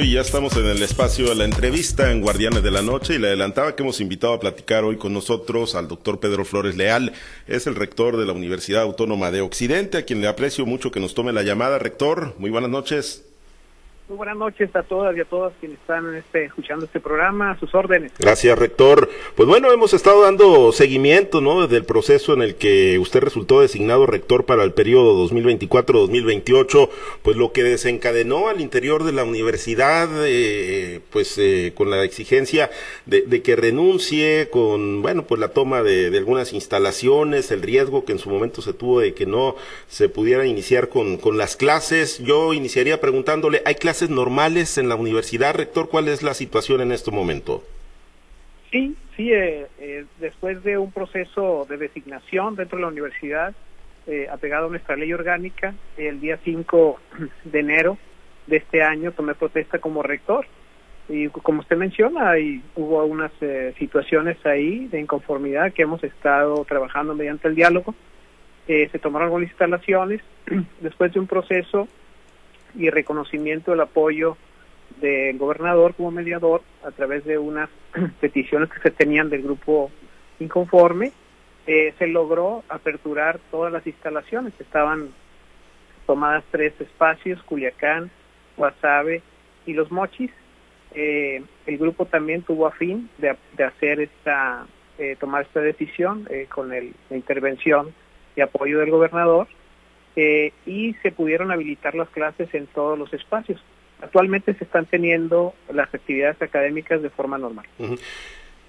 Y 0.00 0.12
ya 0.12 0.20
estamos 0.20 0.56
en 0.56 0.64
el 0.64 0.80
espacio 0.80 1.28
de 1.28 1.34
la 1.34 1.44
entrevista 1.44 2.12
en 2.12 2.20
Guardianes 2.20 2.62
de 2.62 2.70
la 2.70 2.82
Noche 2.82 3.16
y 3.16 3.18
le 3.18 3.26
adelantaba 3.26 3.74
que 3.74 3.82
hemos 3.82 4.00
invitado 4.00 4.32
a 4.32 4.38
platicar 4.38 4.84
hoy 4.84 4.96
con 4.96 5.12
nosotros 5.12 5.74
al 5.74 5.88
doctor 5.88 6.20
Pedro 6.20 6.44
Flores 6.44 6.76
Leal, 6.76 7.12
es 7.48 7.66
el 7.66 7.74
rector 7.74 8.16
de 8.16 8.24
la 8.24 8.32
Universidad 8.32 8.82
Autónoma 8.82 9.32
de 9.32 9.40
Occidente, 9.40 9.98
a 9.98 10.04
quien 10.04 10.20
le 10.20 10.28
aprecio 10.28 10.66
mucho 10.66 10.92
que 10.92 11.00
nos 11.00 11.14
tome 11.14 11.32
la 11.32 11.42
llamada. 11.42 11.80
Rector, 11.80 12.36
muy 12.38 12.48
buenas 12.48 12.70
noches. 12.70 13.27
Muy 14.08 14.16
buenas 14.16 14.38
noches 14.38 14.74
a 14.74 14.82
todas 14.82 15.14
y 15.14 15.20
a 15.20 15.26
todas 15.26 15.52
quienes 15.60 15.78
están 15.80 16.14
este, 16.14 16.46
escuchando 16.46 16.86
este 16.86 16.98
programa, 16.98 17.50
a 17.50 17.58
sus 17.58 17.74
órdenes. 17.74 18.10
Gracias, 18.18 18.58
rector. 18.58 19.10
Pues 19.36 19.46
bueno, 19.46 19.70
hemos 19.70 19.92
estado 19.92 20.22
dando 20.22 20.72
seguimiento, 20.72 21.42
¿no? 21.42 21.60
Desde 21.60 21.76
el 21.76 21.84
proceso 21.84 22.32
en 22.32 22.40
el 22.40 22.54
que 22.54 22.98
usted 22.98 23.20
resultó 23.20 23.60
designado 23.60 24.06
rector 24.06 24.46
para 24.46 24.64
el 24.64 24.72
periodo 24.72 25.28
2024-2028, 25.28 26.88
pues 27.20 27.36
lo 27.36 27.52
que 27.52 27.62
desencadenó 27.62 28.48
al 28.48 28.62
interior 28.62 29.04
de 29.04 29.12
la 29.12 29.24
universidad, 29.24 30.08
eh, 30.24 31.00
pues 31.10 31.36
eh, 31.36 31.74
con 31.74 31.90
la 31.90 32.02
exigencia 32.02 32.70
de, 33.04 33.42
que 33.42 33.56
renuncie, 33.56 34.48
con, 34.50 35.02
bueno, 35.02 35.24
pues 35.24 35.38
la 35.38 35.48
toma 35.48 35.82
de, 35.82 36.16
algunas 36.16 36.54
instalaciones, 36.54 37.50
el 37.50 37.60
riesgo 37.60 38.06
que 38.06 38.12
en 38.12 38.18
su 38.18 38.30
momento 38.30 38.62
se 38.62 38.72
tuvo 38.72 39.00
de 39.00 39.12
que 39.12 39.26
no 39.26 39.54
se 39.86 40.08
pudiera 40.08 40.46
iniciar 40.46 40.88
con, 40.88 41.18
con 41.18 41.36
las 41.36 41.56
clases. 41.56 42.20
Yo 42.20 42.54
iniciaría 42.54 43.02
preguntándole, 43.02 43.60
¿hay 43.66 43.74
clases 43.74 43.97
normales 44.08 44.78
en 44.78 44.88
la 44.88 44.94
universidad, 44.94 45.54
rector? 45.54 45.88
¿Cuál 45.88 46.08
es 46.08 46.22
la 46.22 46.34
situación 46.34 46.80
en 46.80 46.92
este 46.92 47.10
momento? 47.10 47.64
Sí, 48.70 48.96
sí, 49.16 49.32
eh, 49.32 49.66
eh, 49.78 50.04
después 50.20 50.62
de 50.62 50.78
un 50.78 50.92
proceso 50.92 51.66
de 51.68 51.76
designación 51.76 52.54
dentro 52.54 52.76
de 52.76 52.82
la 52.82 52.88
universidad, 52.88 53.54
eh, 54.06 54.28
apegado 54.30 54.66
a 54.66 54.70
nuestra 54.70 54.96
ley 54.96 55.12
orgánica, 55.12 55.74
el 55.96 56.20
día 56.20 56.38
5 56.44 57.00
de 57.44 57.60
enero 57.60 57.98
de 58.46 58.58
este 58.58 58.82
año 58.82 59.12
tomé 59.12 59.34
protesta 59.34 59.78
como 59.78 60.02
rector. 60.02 60.46
Y 61.10 61.28
como 61.28 61.60
usted 61.60 61.76
menciona, 61.76 62.30
hay, 62.30 62.62
hubo 62.76 63.02
unas 63.06 63.32
situaciones 63.78 64.36
ahí 64.44 64.88
de 64.88 65.00
inconformidad 65.00 65.72
que 65.72 65.82
hemos 65.82 66.04
estado 66.04 66.66
trabajando 66.66 67.14
mediante 67.14 67.48
el 67.48 67.54
diálogo. 67.54 67.94
se 68.66 68.98
tomaron 68.98 69.28
algunas 69.28 69.48
instalaciones 69.48 70.20
después 70.82 71.10
de 71.14 71.20
un 71.20 71.26
proceso 71.26 71.88
y 72.74 72.90
reconocimiento 72.90 73.70
del 73.72 73.80
apoyo 73.80 74.36
del 75.00 75.38
gobernador 75.38 75.94
como 75.94 76.10
mediador 76.10 76.62
a 76.84 76.90
través 76.90 77.24
de 77.24 77.38
unas 77.38 77.68
peticiones 78.20 78.70
que 78.70 78.80
se 78.80 78.90
tenían 78.90 79.30
del 79.30 79.42
grupo 79.42 79.90
inconforme, 80.40 81.12
eh, 81.66 81.94
se 81.98 82.06
logró 82.06 82.64
aperturar 82.68 83.38
todas 83.50 83.72
las 83.72 83.86
instalaciones. 83.86 84.54
Estaban 84.58 85.10
tomadas 86.06 86.44
tres 86.50 86.72
espacios, 86.80 87.42
Culiacán, 87.42 88.10
Guasave 88.56 89.22
y 89.66 89.74
Los 89.74 89.90
Mochis. 89.90 90.30
Eh, 90.94 91.42
el 91.66 91.78
grupo 91.78 92.06
también 92.06 92.42
tuvo 92.42 92.66
a 92.66 92.72
fin 92.72 93.10
de, 93.18 93.36
hacer 93.62 94.00
esta, 94.00 94.66
eh, 94.98 95.16
tomar 95.20 95.42
esta 95.42 95.60
decisión 95.60 96.26
con 96.48 96.72
el, 96.72 96.94
la 97.10 97.16
intervención 97.16 97.92
y 98.34 98.40
apoyo 98.40 98.78
del 98.78 98.90
gobernador 98.90 99.46
eh, 100.20 100.52
y 100.66 100.94
se 100.94 101.12
pudieron 101.12 101.52
habilitar 101.52 101.94
las 101.94 102.08
clases 102.08 102.52
en 102.52 102.66
todos 102.66 102.98
los 102.98 103.14
espacios. 103.14 103.62
Actualmente 104.02 104.52
se 104.54 104.64
están 104.64 104.84
teniendo 104.84 105.54
las 105.72 105.94
actividades 105.94 106.42
académicas 106.42 107.00
de 107.02 107.08
forma 107.08 107.38
normal. 107.38 107.66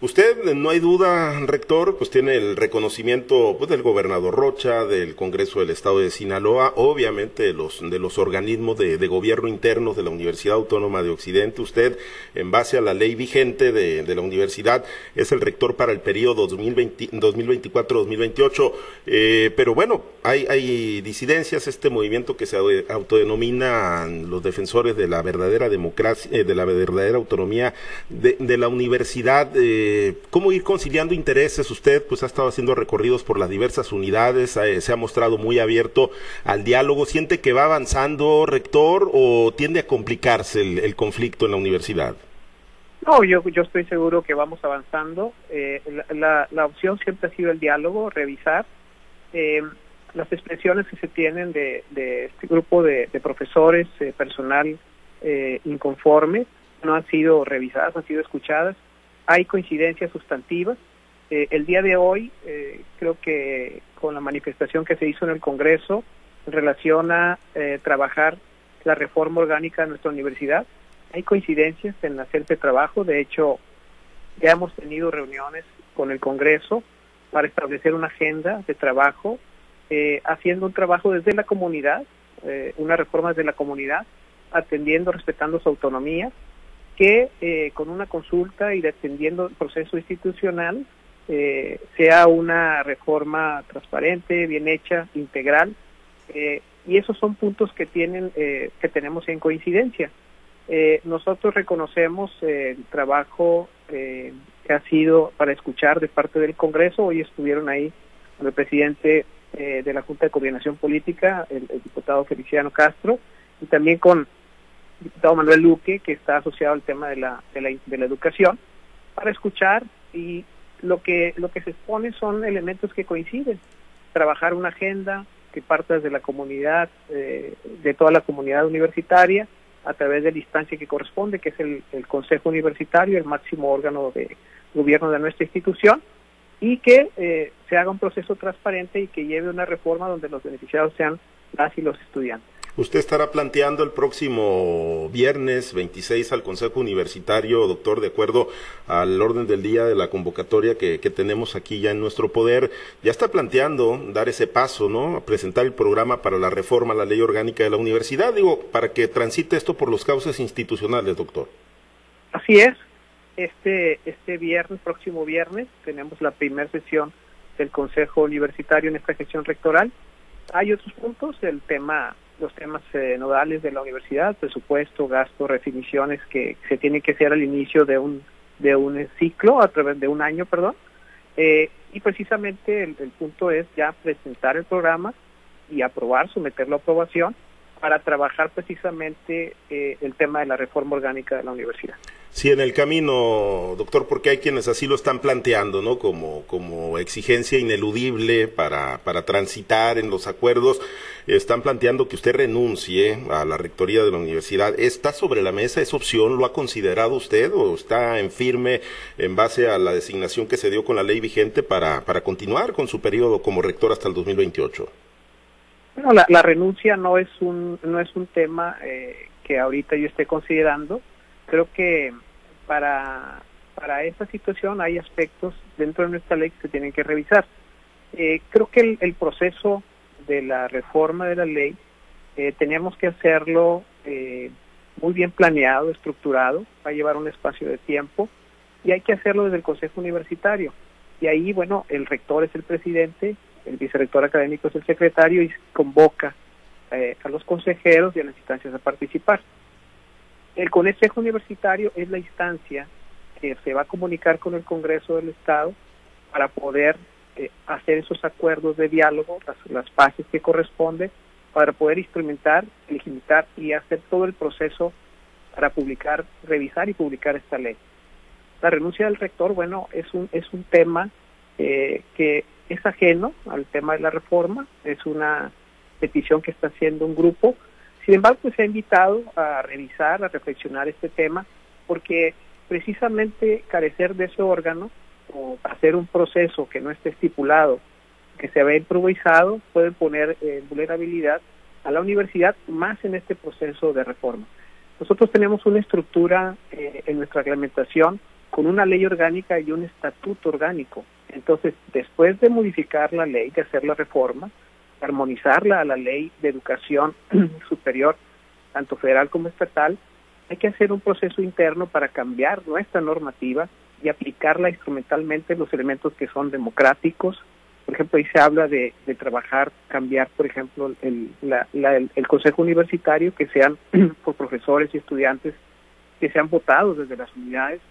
Usted, 0.02 0.54
no 0.54 0.70
hay 0.70 0.80
duda, 0.80 1.38
rector, 1.46 1.98
pues 1.98 2.10
tiene 2.10 2.38
el 2.38 2.56
reconocimiento 2.56 3.58
pues, 3.58 3.70
del 3.70 3.82
gobernador 3.82 4.34
Rocha, 4.34 4.86
del 4.86 5.14
Congreso 5.14 5.60
del 5.60 5.72
Estado 5.72 6.00
de 6.00 6.10
Sinaloa, 6.10 6.72
obviamente 6.78 7.44
de 7.44 7.52
los, 7.52 7.82
de 7.82 8.00
los 8.00 8.18
organismos 8.18 8.78
de, 8.78 8.96
gobierno 9.08 9.50
internos 9.50 9.98
de 9.98 10.04
la 10.04 10.10
Universidad 10.10 10.56
Autónoma 10.56 11.04
de 11.04 11.10
Occidente. 11.10 11.62
Usted, 11.62 11.98
en 12.34 12.50
base 12.50 12.78
a 12.78 12.82
la 12.82 12.94
ley 12.94 13.16
vigente 13.16 13.74
de, 13.74 14.16
la 14.16 14.22
universidad, 14.22 14.86
es 15.16 15.34
el 15.34 15.42
rector 15.42 15.76
para 15.76 15.92
el 15.92 16.00
periodo 16.00 16.48
2024-2028. 16.48 18.72
Eh, 19.06 19.52
pero 19.58 19.76
bueno, 19.76 20.02
hay, 20.24 20.46
hay 20.50 21.02
disidencias, 21.02 21.68
este 21.68 21.90
movimiento 21.90 22.38
que 22.38 22.46
se 22.46 22.56
autodenomina 22.88 24.08
los 24.08 24.42
defensores 24.44 24.96
de 24.96 25.10
la 25.10 25.22
verdadera 25.22 25.68
democracia, 25.68 26.32
eh, 26.32 26.46
de 26.46 26.56
la 26.56 26.64
verdadera 26.64 27.18
autonomía 27.18 27.74
de, 28.08 28.58
la 28.58 28.70
universidad. 28.70 29.52
Eh, 29.58 29.89
eh, 29.90 30.16
cómo 30.30 30.52
ir 30.52 30.64
conciliando 30.64 31.14
intereses. 31.14 31.70
Usted 31.72 32.04
pues 32.08 32.24
ha 32.24 32.26
estado 32.28 32.48
haciendo 32.48 32.76
recorridos 32.76 33.24
por 33.24 33.40
las 33.40 33.50
diversas 33.50 33.92
unidades, 33.92 34.56
eh, 34.58 34.82
se 34.82 34.94
ha 34.94 34.96
mostrado 34.96 35.38
muy 35.38 35.60
abierto 35.60 36.12
al 36.44 36.64
diálogo. 36.64 37.06
¿Siente 37.06 37.40
que 37.40 37.54
va 37.54 37.66
avanzando, 37.66 38.46
rector, 38.46 39.10
o 39.12 39.52
tiende 39.56 39.82
a 39.82 39.88
complicarse 39.88 40.62
el, 40.62 40.96
conflicto 40.96 41.46
en 41.46 41.52
la 41.52 41.58
universidad? 41.58 42.16
No, 43.06 43.24
yo, 43.24 43.42
yo 43.50 43.64
estoy 43.64 43.86
seguro 43.86 44.22
que 44.22 44.34
vamos 44.34 44.60
avanzando. 44.64 45.34
Eh, 45.50 45.82
la, 46.12 46.66
opción 46.66 47.00
siempre 47.00 47.30
ha 47.30 47.36
sido 47.36 47.52
el 47.52 47.60
diálogo, 47.60 48.10
revisar 48.10 48.66
las 50.14 50.32
expresiones 50.32 50.88
que 50.88 50.98
se 50.98 51.08
tienen 51.08 51.52
de, 51.52 51.84
este 52.26 52.48
grupo 52.48 52.84
de, 52.84 53.08
profesores, 53.22 53.88
personal 54.18 54.78
inconforme, 55.66 56.46
no 56.84 56.96
han 56.96 57.06
sido 57.08 57.46
revisadas, 57.46 57.96
han 57.96 58.06
sido 58.08 58.22
escuchadas 58.22 58.76
hay 59.30 59.46
coincidencias 59.46 60.12
sustantivas. 60.12 60.76
Eh, 61.30 61.50
el 61.52 61.68
día 61.68 61.84
de 61.84 61.96
hoy, 61.96 62.32
eh, 62.48 62.82
creo 62.98 63.16
que 63.22 63.84
con 64.02 64.16
la 64.16 64.22
manifestación 64.22 64.84
que 64.84 64.96
se 64.96 65.08
hizo 65.08 65.26
en 65.26 65.32
el 65.32 65.40
Congreso 65.40 66.04
en 66.48 66.52
relación 66.54 67.12
a 67.12 67.38
eh, 67.54 67.80
trabajar 67.84 68.40
la 68.86 68.96
reforma 68.96 69.42
orgánica 69.42 69.84
de 69.84 69.90
nuestra 69.90 70.10
universidad, 70.10 70.66
hay 71.14 71.22
coincidencias 71.22 71.96
en 72.02 72.20
hacer 72.20 72.42
este 72.42 72.58
trabajo. 72.58 73.04
De 73.04 73.22
hecho, 73.22 73.60
ya 74.42 74.50
hemos 74.50 74.74
tenido 74.74 75.12
reuniones 75.12 75.64
con 75.94 76.10
el 76.10 76.20
Congreso 76.20 76.82
para 77.30 77.48
establecer 77.48 77.94
una 77.94 78.08
agenda 78.08 78.64
de 78.66 78.74
trabajo, 78.74 79.38
haciendo 80.24 80.66
un 80.66 80.74
trabajo 80.74 81.12
desde 81.12 81.34
la 81.34 81.44
comunidad, 81.44 82.04
una 82.78 82.96
reforma 82.96 83.30
desde 83.30 83.44
la 83.44 83.54
comunidad, 83.54 84.06
atendiendo, 84.52 85.12
respetando 85.12 85.60
su 85.60 85.70
autonomía, 85.70 86.32
que 87.00 87.30
eh, 87.40 87.72
con 87.74 87.90
una 87.90 88.08
consulta 88.08 88.76
y 88.76 88.82
dependiendo 88.82 89.48
el 89.48 89.56
proceso 89.56 89.98
institucional 89.98 90.86
eh, 91.30 91.80
sea 91.96 92.28
una 92.28 92.84
reforma 92.84 93.64
transparente, 93.68 94.46
bien 94.48 94.68
hecha, 94.68 95.08
integral, 95.16 95.74
eh, 96.34 96.62
y 96.86 96.98
esos 96.98 97.18
son 97.18 97.36
puntos 97.36 97.72
que 97.72 97.86
tienen 97.86 98.32
que 98.32 98.90
tenemos 98.92 99.28
en 99.30 99.40
coincidencia. 99.40 100.10
nosotros 101.04 101.54
reconocemos 101.54 102.32
el 102.42 102.84
trabajo 102.90 103.70
que 103.88 104.34
ha 104.70 104.80
sido 104.90 105.32
para 105.38 105.52
escuchar 105.52 106.00
de 106.00 106.08
parte 106.08 106.40
del 106.40 106.56
Congreso. 106.56 107.06
Hoy 107.06 107.22
estuvieron 107.22 107.70
ahí 107.70 107.92
con 108.38 108.48
el 108.48 108.54
presidente 108.54 109.26
de 109.54 109.94
la 109.94 110.02
Junta 110.02 110.26
de 110.26 110.32
Coordinación 110.32 110.78
Política, 110.78 111.46
el 111.50 111.68
diputado 111.84 112.26
Feliciano 112.26 112.72
Castro, 112.72 113.20
y 113.62 113.66
también 113.66 114.00
con 114.00 114.28
diputado 115.00 115.36
Manuel 115.36 115.62
Luque, 115.62 116.00
que 116.00 116.14
está 116.14 116.38
asociado 116.38 116.74
al 116.74 116.82
tema 116.82 117.10
de 117.10 117.18
la, 117.18 117.44
de 117.54 117.62
la, 117.62 117.70
de 117.86 117.98
la 117.98 118.06
educación, 118.06 118.60
para 119.16 119.32
escuchar 119.32 119.84
y 120.14 120.46
lo 120.82 121.02
que, 121.02 121.34
lo 121.38 121.50
que 121.50 121.62
se 121.62 121.72
expone 121.72 122.12
son 122.14 122.44
elementos 122.46 122.94
que 122.94 123.06
coinciden. 123.06 123.60
Trabajar 124.14 124.54
una 124.54 124.70
agenda 124.70 125.26
que 125.52 125.62
parta 125.62 125.96
desde 125.96 126.12
la 126.12 126.20
comunidad, 126.20 126.90
eh, 127.10 127.56
de 127.84 127.94
toda 127.94 128.12
la 128.12 128.22
comunidad 128.22 128.66
universitaria, 128.66 129.48
a 129.86 129.94
través 129.94 130.24
de 130.24 130.32
la 130.32 130.38
instancia 130.38 130.78
que 130.78 130.88
corresponde, 130.88 131.40
que 131.40 131.50
es 131.50 131.60
el, 131.60 131.84
el 131.92 132.06
Consejo 132.06 132.50
Universitario, 132.50 133.18
el 133.18 133.24
máximo 133.24 133.72
órgano 133.72 134.12
de 134.14 134.36
gobierno 134.74 135.10
de 135.10 135.20
nuestra 135.20 135.46
institución, 135.46 136.02
y 136.60 136.78
que 136.78 137.10
eh, 137.18 137.54
se 137.70 137.78
haga 137.78 137.90
un 137.90 138.00
proceso 138.00 138.36
transparente 138.36 139.00
y 139.00 139.08
que 139.08 139.26
lleve 139.26 139.50
una 139.50 139.66
reforma 139.66 140.10
donde 140.10 140.30
los 140.30 140.44
beneficiados 140.44 140.94
sean 140.96 141.20
las 141.58 141.76
y 141.78 141.82
los 141.82 142.00
estudiantes. 142.02 142.59
Usted 142.80 143.00
estará 143.00 143.30
planteando 143.32 143.84
el 143.84 143.92
próximo 143.92 145.10
viernes 145.10 145.74
26 145.74 146.32
al 146.32 146.44
Consejo 146.44 146.80
Universitario, 146.80 147.68
doctor, 147.68 148.00
de 148.00 148.08
acuerdo 148.08 148.48
al 148.88 149.22
orden 149.22 149.48
del 149.48 149.62
día 149.62 149.84
de 149.84 149.96
la 149.96 150.10
convocatoria 150.10 150.78
que, 150.78 150.98
tenemos 151.10 151.58
aquí 151.58 151.82
ya 151.82 151.92
en 151.92 152.00
nuestro 152.00 152.32
poder, 152.32 152.72
ya 153.04 153.12
está 153.12 153.28
planteando 153.28 154.02
dar 154.14 154.30
ese 154.30 154.48
paso, 154.48 154.88
¿no? 154.88 155.22
presentar 155.26 155.66
el 155.66 155.74
programa 155.74 156.22
para 156.22 156.38
la 156.38 156.50
reforma 156.50 156.94
a 156.94 156.96
la 156.96 157.04
ley 157.04 157.20
orgánica 157.20 157.66
de 157.66 157.70
la 157.70 157.76
universidad, 157.76 158.34
digo, 158.34 158.62
para 158.72 158.94
que 158.94 159.10
transite 159.10 159.58
esto 159.58 159.74
por 159.74 159.92
los 159.92 160.06
cauces 160.06 160.40
institucionales, 160.40 161.18
doctor. 161.18 161.50
Así 162.32 162.62
es. 162.62 162.78
Este, 163.36 164.00
este 164.06 164.38
viernes, 164.38 164.80
próximo 164.82 165.26
viernes, 165.26 165.68
tenemos 165.84 166.22
la 166.22 166.32
primera 166.32 166.72
sesión 166.72 167.12
del 167.58 167.72
Consejo 167.72 168.22
Universitario 168.22 168.90
en 168.90 168.96
esta 168.96 169.16
gestión 169.16 169.44
rectoral. 169.44 169.92
Hay 170.54 170.72
otros 170.72 170.94
puntos, 170.94 171.36
el 171.42 171.60
tema 171.60 172.16
los 172.40 172.54
temas 172.54 172.82
eh, 172.94 173.16
nodales 173.20 173.62
de 173.62 173.72
la 173.72 173.82
universidad, 173.82 174.36
presupuesto, 174.36 175.08
gasto, 175.08 175.48
definiciones 175.48 176.22
que 176.30 176.58
se 176.68 176.78
tienen 176.78 177.02
que 177.02 177.12
hacer 177.12 177.34
al 177.34 177.44
inicio 177.44 177.86
de 177.86 177.98
un 177.98 178.24
de 178.60 178.76
un 178.76 179.08
ciclo, 179.18 179.62
a 179.62 179.70
través 179.70 180.00
de 180.00 180.08
un 180.08 180.22
año, 180.22 180.46
perdón. 180.46 180.76
Eh, 181.38 181.70
y 181.94 182.00
precisamente 182.02 182.84
el, 182.84 182.96
punto 183.18 183.50
es 183.50 183.66
ya 183.76 183.94
presentar 183.94 184.58
el 184.58 184.66
programa 184.66 185.14
y 185.72 185.82
aprobar, 185.82 186.30
someterlo 186.30 186.76
a 186.76 186.80
aprobación 186.80 187.36
para 187.80 188.00
trabajar 188.00 188.50
precisamente 188.50 189.56
eh, 189.70 189.98
el 190.02 190.14
tema 190.14 190.40
de 190.40 190.46
la 190.46 190.58
reforma 190.58 190.96
orgánica 190.96 191.38
de 191.38 191.44
la 191.44 191.52
universidad. 191.52 191.96
Sí, 192.32 192.52
en 192.52 192.60
el 192.60 192.74
camino, 192.74 193.74
doctor, 193.76 194.08
porque 194.08 194.30
hay 194.30 194.38
quienes 194.38 194.68
así 194.68 194.86
lo 194.86 194.94
están 194.94 195.20
planteando, 195.20 195.82
¿no? 195.82 195.98
Como, 195.98 196.44
como 196.46 197.00
exigencia 197.00 197.58
ineludible 197.58 198.48
para, 198.48 199.00
para 199.00 199.26
transitar 199.26 199.98
en 199.98 200.12
los 200.12 200.28
acuerdos, 200.28 200.80
están 201.26 201.64
planteando 201.64 202.08
que 202.08 202.16
usted 202.16 202.36
renuncie 202.36 203.26
a 203.32 203.46
la 203.46 203.58
rectoría 203.58 204.04
de 204.04 204.12
la 204.12 204.18
universidad. 204.18 204.80
¿Está 204.80 205.12
sobre 205.12 205.42
la 205.42 205.52
mesa 205.52 205.82
esa 205.82 205.98
opción? 205.98 206.38
¿Lo 206.38 206.46
ha 206.46 206.54
considerado 206.54 207.16
usted 207.16 207.52
o 207.52 207.74
está 207.74 208.20
en 208.20 208.30
firme 208.32 208.82
en 209.18 209.36
base 209.36 209.68
a 209.68 209.80
la 209.80 209.92
designación 209.92 210.48
que 210.48 210.58
se 210.58 210.70
dio 210.70 210.86
con 210.86 210.96
la 210.96 211.04
ley 211.04 211.20
vigente 211.20 211.64
para, 211.64 212.06
para 212.06 212.22
continuar 212.22 212.74
con 212.74 212.88
su 212.88 213.02
periodo 213.02 213.42
como 213.42 213.64
rector 213.64 213.92
hasta 213.92 214.08
el 214.08 214.14
2028? 214.14 214.88
Bueno, 216.02 216.24
la, 216.28 216.42
renuncia 216.42 216.98
no 216.98 217.18
es 217.18 217.30
un, 217.42 217.80
no 217.84 218.00
es 218.00 218.16
un 218.16 218.28
tema 218.28 218.78
eh, 218.84 219.28
que 219.44 219.60
ahorita 219.60 219.96
yo 219.96 220.08
esté 220.08 220.26
considerando 220.26 221.02
creo 221.50 221.68
que 221.74 222.14
para, 222.68 223.42
para 223.76 224.04
esta 224.04 224.26
situación 224.28 224.80
hay 224.82 224.98
aspectos 224.98 225.54
dentro 225.78 226.06
de 226.06 226.12
nuestra 226.12 226.38
ley 226.38 226.52
que 226.52 226.62
se 226.62 226.70
tienen 226.70 226.92
que 226.92 227.04
revisar. 227.04 227.46
Eh, 228.14 228.42
creo 228.50 228.68
que 228.68 228.98
el, 229.00 229.14
proceso 229.14 229.84
de 230.28 230.42
la 230.42 230.68
reforma 230.68 231.28
de 231.28 231.36
la 231.36 231.46
ley 231.46 231.76
eh, 232.38 232.54
teníamos 232.58 232.96
que 232.98 233.08
hacerlo 233.08 233.84
eh, 234.06 234.52
muy 235.02 235.14
bien 235.14 235.32
planeado, 235.32 235.92
estructurado, 235.92 236.66
va 236.86 236.92
a 236.92 236.94
llevar 236.94 237.18
un 237.18 237.28
espacio 237.28 237.68
de 237.68 237.78
tiempo 237.78 238.30
y 238.84 238.92
hay 238.92 239.02
que 239.02 239.14
hacerlo 239.14 239.46
desde 239.46 239.58
el 239.58 239.64
Consejo 239.64 240.00
Universitario. 240.00 240.74
Y 241.22 241.28
ahí, 241.28 241.52
bueno, 241.52 241.86
el 241.90 242.06
rector 242.06 242.44
es 242.44 242.56
el 242.56 242.64
presidente, 242.64 243.36
el 243.70 243.78
vicerrector 243.78 244.24
académico 244.24 244.68
es 244.68 244.76
el 244.76 244.86
secretario 244.86 245.44
y 245.44 245.52
convoca 245.74 246.36
a 247.24 247.30
los 247.30 247.44
consejeros 247.44 248.16
y 248.16 248.20
a 248.20 248.24
las 248.24 248.36
instancias 248.36 248.74
a 248.74 248.80
participar. 248.80 249.42
El 250.56 250.72
Consejo 250.72 251.22
Universitario 251.22 251.92
es 251.96 252.10
la 252.10 252.18
instancia 252.18 252.88
que 253.40 253.56
se 253.64 253.74
va 253.74 253.82
a 253.82 253.86
comunicar 253.86 254.40
con 254.40 254.56
el 254.56 254.64
Congreso 254.64 255.18
del 255.18 255.30
Estado 255.30 255.74
para 256.32 256.48
poder 256.48 256.98
eh, 257.36 257.52
hacer 257.68 258.00
esos 258.00 258.26
acuerdos 258.26 258.76
de 258.76 258.90
diálogo, 258.90 259.40
las, 259.46 259.56
las 259.70 259.90
fases 259.92 260.26
que 260.32 260.40
corresponden, 260.40 261.12
para 261.54 261.72
poder 261.72 262.00
instrumentar, 262.00 262.66
legitimar 262.90 263.46
y 263.56 263.74
hacer 263.74 264.02
todo 264.10 264.26
el 264.26 264.34
proceso 264.34 264.92
para 265.54 265.70
publicar, 265.70 266.26
revisar 266.44 266.90
y 266.90 266.94
publicar 266.94 267.36
esta 267.36 267.58
ley. 267.58 267.78
La 268.62 268.70
renuncia 268.70 269.06
del 269.06 269.16
rector, 269.16 269.54
bueno, 269.54 269.88
es 269.94 270.12
un, 270.14 270.28
es 270.32 270.52
un 270.54 270.64
tema 270.64 271.10
eh, 271.58 272.02
que 272.16 272.44
es 272.70 272.86
ajeno 272.86 273.34
al 273.50 273.66
tema 273.66 273.94
de 273.94 274.00
la 274.00 274.10
reforma, 274.10 274.68
es 274.84 275.06
una 275.06 275.52
petición 276.00 276.42
que 276.42 276.52
está 276.52 276.68
haciendo 276.68 277.06
un 277.06 277.16
grupo 277.16 277.56
sin 278.10 278.16
embargo, 278.16 278.40
pues, 278.42 278.56
se 278.56 278.64
ha 278.64 278.66
invitado 278.66 279.22
a 279.36 279.62
revisar, 279.62 280.24
a 280.24 280.30
reflexionar 280.30 280.88
este 280.88 281.10
tema, 281.10 281.46
porque 281.86 282.34
precisamente 282.68 283.64
carecer 283.68 284.16
de 284.16 284.26
ese 284.26 284.42
órgano 284.42 284.90
o 285.32 285.60
hacer 285.64 285.96
un 285.96 286.08
proceso 286.08 286.68
que 286.68 286.82
no 286.82 286.90
esté 286.90 287.10
estipulado, 287.10 287.80
que 288.40 288.48
se 288.48 288.64
vea 288.64 288.78
improvisado, 288.78 289.62
puede 289.74 289.92
poner 289.92 290.38
en 290.42 290.68
vulnerabilidad 290.70 291.40
a 291.84 291.92
la 291.92 292.02
universidad 292.02 292.56
más 292.68 292.98
en 293.06 293.14
este 293.14 293.36
proceso 293.36 293.94
de 293.94 294.04
reforma. 294.04 294.46
Nosotros 295.00 295.32
tenemos 295.32 295.64
una 295.68 295.80
estructura 295.80 296.56
eh, 296.72 297.04
en 297.06 297.18
nuestra 297.18 297.44
reglamentación 297.44 298.20
con 298.50 298.66
una 298.66 298.86
ley 298.86 299.06
orgánica 299.06 299.60
y 299.60 299.72
un 299.72 299.84
estatuto 299.84 300.50
orgánico. 300.50 301.06
Entonces, 301.30 301.74
después 301.94 302.40
de 302.40 302.50
modificar 302.50 303.14
la 303.14 303.26
ley, 303.26 303.52
de 303.52 303.62
hacer 303.62 303.84
la 303.84 303.94
reforma, 303.94 304.50
armonizarla 305.02 305.82
a 305.82 305.86
la 305.86 305.96
ley 305.96 306.32
de 306.42 306.50
educación 306.50 307.14
superior, 307.70 308.16
tanto 308.74 308.96
federal 308.96 309.30
como 309.30 309.48
estatal, 309.48 309.98
hay 310.50 310.58
que 310.58 310.68
hacer 310.68 310.92
un 310.92 311.00
proceso 311.00 311.42
interno 311.42 311.86
para 311.86 312.08
cambiar 312.08 312.68
nuestra 312.68 313.02
normativa 313.02 313.70
y 314.02 314.10
aplicarla 314.10 314.70
instrumentalmente 314.70 315.54
en 315.54 315.60
los 315.60 315.72
elementos 315.74 316.14
que 316.14 316.28
son 316.28 316.50
democráticos. 316.50 317.40
Por 317.86 317.96
ejemplo, 317.96 318.18
ahí 318.18 318.26
se 318.26 318.40
habla 318.40 318.68
de, 318.68 318.94
trabajar, 319.18 319.72
cambiar, 319.88 320.28
por 320.36 320.46
ejemplo, 320.46 320.92
el, 321.02 321.30
el, 322.16 322.28
consejo 322.28 322.62
universitario, 322.62 323.34
que 323.34 323.48
sean 323.48 323.78
por 324.24 324.36
profesores 324.36 324.90
y 324.94 324.98
estudiantes 324.98 325.54
que 326.20 326.30
sean 326.30 326.50
votados 326.50 326.98
desde 326.98 327.18
las 327.18 327.34
unidades. 327.36 327.82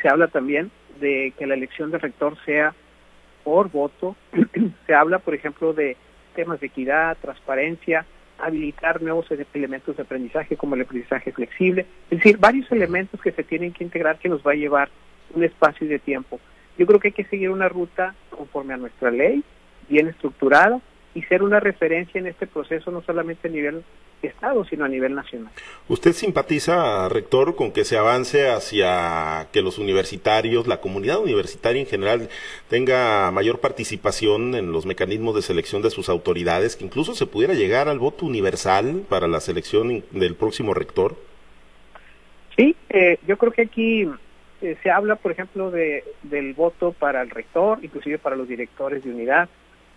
Se 0.00 0.08
habla 0.08 0.28
también 0.28 0.70
de 1.00 1.32
que 1.38 1.46
la 1.46 1.54
elección 1.54 1.90
del 1.90 2.00
rector 2.00 2.36
sea 2.44 2.74
por 3.44 3.70
voto. 3.70 4.16
se 4.86 4.94
habla, 4.94 5.18
por 5.18 5.34
ejemplo, 5.34 5.72
de 5.72 5.96
temas 6.34 6.60
de 6.60 6.66
equidad, 6.66 7.16
transparencia, 7.20 8.06
habilitar 8.38 9.02
nuevos 9.02 9.26
elementos 9.52 9.96
de 9.96 10.02
aprendizaje 10.02 10.56
como 10.56 10.74
el 10.74 10.82
aprendizaje 10.82 11.32
flexible, 11.32 11.86
es 12.10 12.18
decir, 12.18 12.38
varios 12.38 12.70
elementos 12.70 13.20
que 13.20 13.32
se 13.32 13.42
tienen 13.42 13.72
que 13.72 13.84
integrar 13.84 14.18
que 14.18 14.28
nos 14.28 14.46
va 14.46 14.52
a 14.52 14.56
llevar 14.56 14.88
un 15.34 15.42
espacio 15.42 15.88
de 15.88 15.98
tiempo. 15.98 16.40
Yo 16.78 16.86
creo 16.86 17.00
que 17.00 17.08
hay 17.08 17.12
que 17.12 17.24
seguir 17.24 17.50
una 17.50 17.68
ruta 17.68 18.14
conforme 18.30 18.74
a 18.74 18.76
nuestra 18.76 19.10
ley, 19.10 19.42
bien 19.88 20.06
estructurada, 20.06 20.80
y 21.18 21.22
ser 21.22 21.42
una 21.42 21.58
referencia 21.58 22.20
en 22.20 22.28
este 22.28 22.46
proceso 22.46 22.92
no 22.92 23.02
solamente 23.02 23.48
a 23.48 23.50
nivel 23.50 23.82
Estado, 24.22 24.64
sino 24.64 24.84
a 24.84 24.88
nivel 24.88 25.14
nacional. 25.14 25.52
¿Usted 25.88 26.12
simpatiza, 26.12 27.08
rector, 27.08 27.54
con 27.54 27.72
que 27.72 27.84
se 27.84 27.96
avance 27.96 28.48
hacia 28.48 29.46
que 29.52 29.62
los 29.62 29.78
universitarios, 29.78 30.66
la 30.66 30.80
comunidad 30.80 31.20
universitaria 31.20 31.80
en 31.80 31.86
general, 31.86 32.28
tenga 32.68 33.30
mayor 33.30 33.60
participación 33.60 34.54
en 34.54 34.72
los 34.72 34.86
mecanismos 34.86 35.34
de 35.34 35.42
selección 35.42 35.82
de 35.82 35.90
sus 35.90 36.08
autoridades, 36.08 36.76
que 36.76 36.84
incluso 36.84 37.14
se 37.14 37.26
pudiera 37.26 37.54
llegar 37.54 37.88
al 37.88 37.98
voto 37.98 38.26
universal 38.26 39.02
para 39.08 39.28
la 39.28 39.40
selección 39.40 40.04
del 40.10 40.34
próximo 40.34 40.74
rector? 40.74 41.16
Sí, 42.56 42.74
eh, 42.88 43.18
yo 43.26 43.36
creo 43.38 43.52
que 43.52 43.62
aquí 43.62 44.08
eh, 44.62 44.76
se 44.82 44.90
habla, 44.90 45.14
por 45.14 45.30
ejemplo, 45.30 45.70
de, 45.70 46.02
del 46.24 46.54
voto 46.54 46.92
para 46.92 47.22
el 47.22 47.30
rector, 47.30 47.78
inclusive 47.82 48.18
para 48.18 48.34
los 48.34 48.48
directores 48.48 49.04
de 49.04 49.10
unidad. 49.10 49.48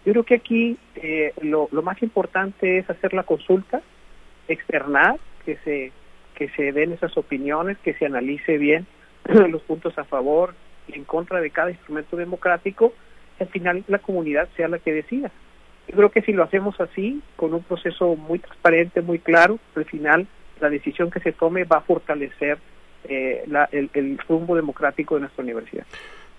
Yo 0.05 0.13
creo 0.13 0.23
que 0.23 0.35
aquí 0.35 0.77
eh, 0.95 1.33
lo, 1.41 1.69
más 1.83 2.01
importante 2.01 2.79
es 2.79 2.89
hacer 2.89 3.13
la 3.13 3.23
consulta, 3.23 3.81
externar, 4.47 5.19
que 5.45 5.57
se, 5.57 5.91
que 6.35 6.49
se 6.49 6.71
den 6.71 6.93
esas 6.93 7.15
opiniones, 7.17 7.77
que 7.79 7.93
se 7.93 8.05
analice 8.05 8.57
bien 8.57 8.87
los 9.25 9.61
puntos 9.61 9.97
a 9.97 10.03
favor 10.03 10.55
y 10.87 10.97
en 10.97 11.03
contra 11.03 11.39
de 11.39 11.51
cada 11.51 11.69
instrumento 11.69 12.17
democrático, 12.17 12.93
y 13.39 13.43
al 13.43 13.49
final 13.49 13.83
la 13.87 13.99
comunidad 13.99 14.49
sea 14.55 14.67
la 14.67 14.79
que 14.79 14.91
decida. 14.91 15.31
Yo 15.87 15.95
creo 15.95 16.09
que 16.09 16.21
si 16.21 16.33
lo 16.33 16.43
hacemos 16.43 16.79
así, 16.79 17.21
con 17.35 17.53
un 17.53 17.63
proceso 17.63 18.15
muy 18.15 18.39
transparente, 18.39 19.01
muy 19.01 19.19
claro, 19.19 19.59
al 19.75 19.85
final 19.85 20.27
la 20.59 20.69
decisión 20.69 21.11
que 21.11 21.19
se 21.19 21.31
tome 21.31 21.63
va 21.63 21.77
a 21.77 21.81
fortalecer 21.81 22.57
eh, 23.03 23.43
el, 23.71 23.89
el 23.93 24.17
rumbo 24.27 24.55
democrático 24.55 25.15
de 25.15 25.21
nuestra 25.21 25.43
universidad. 25.43 25.85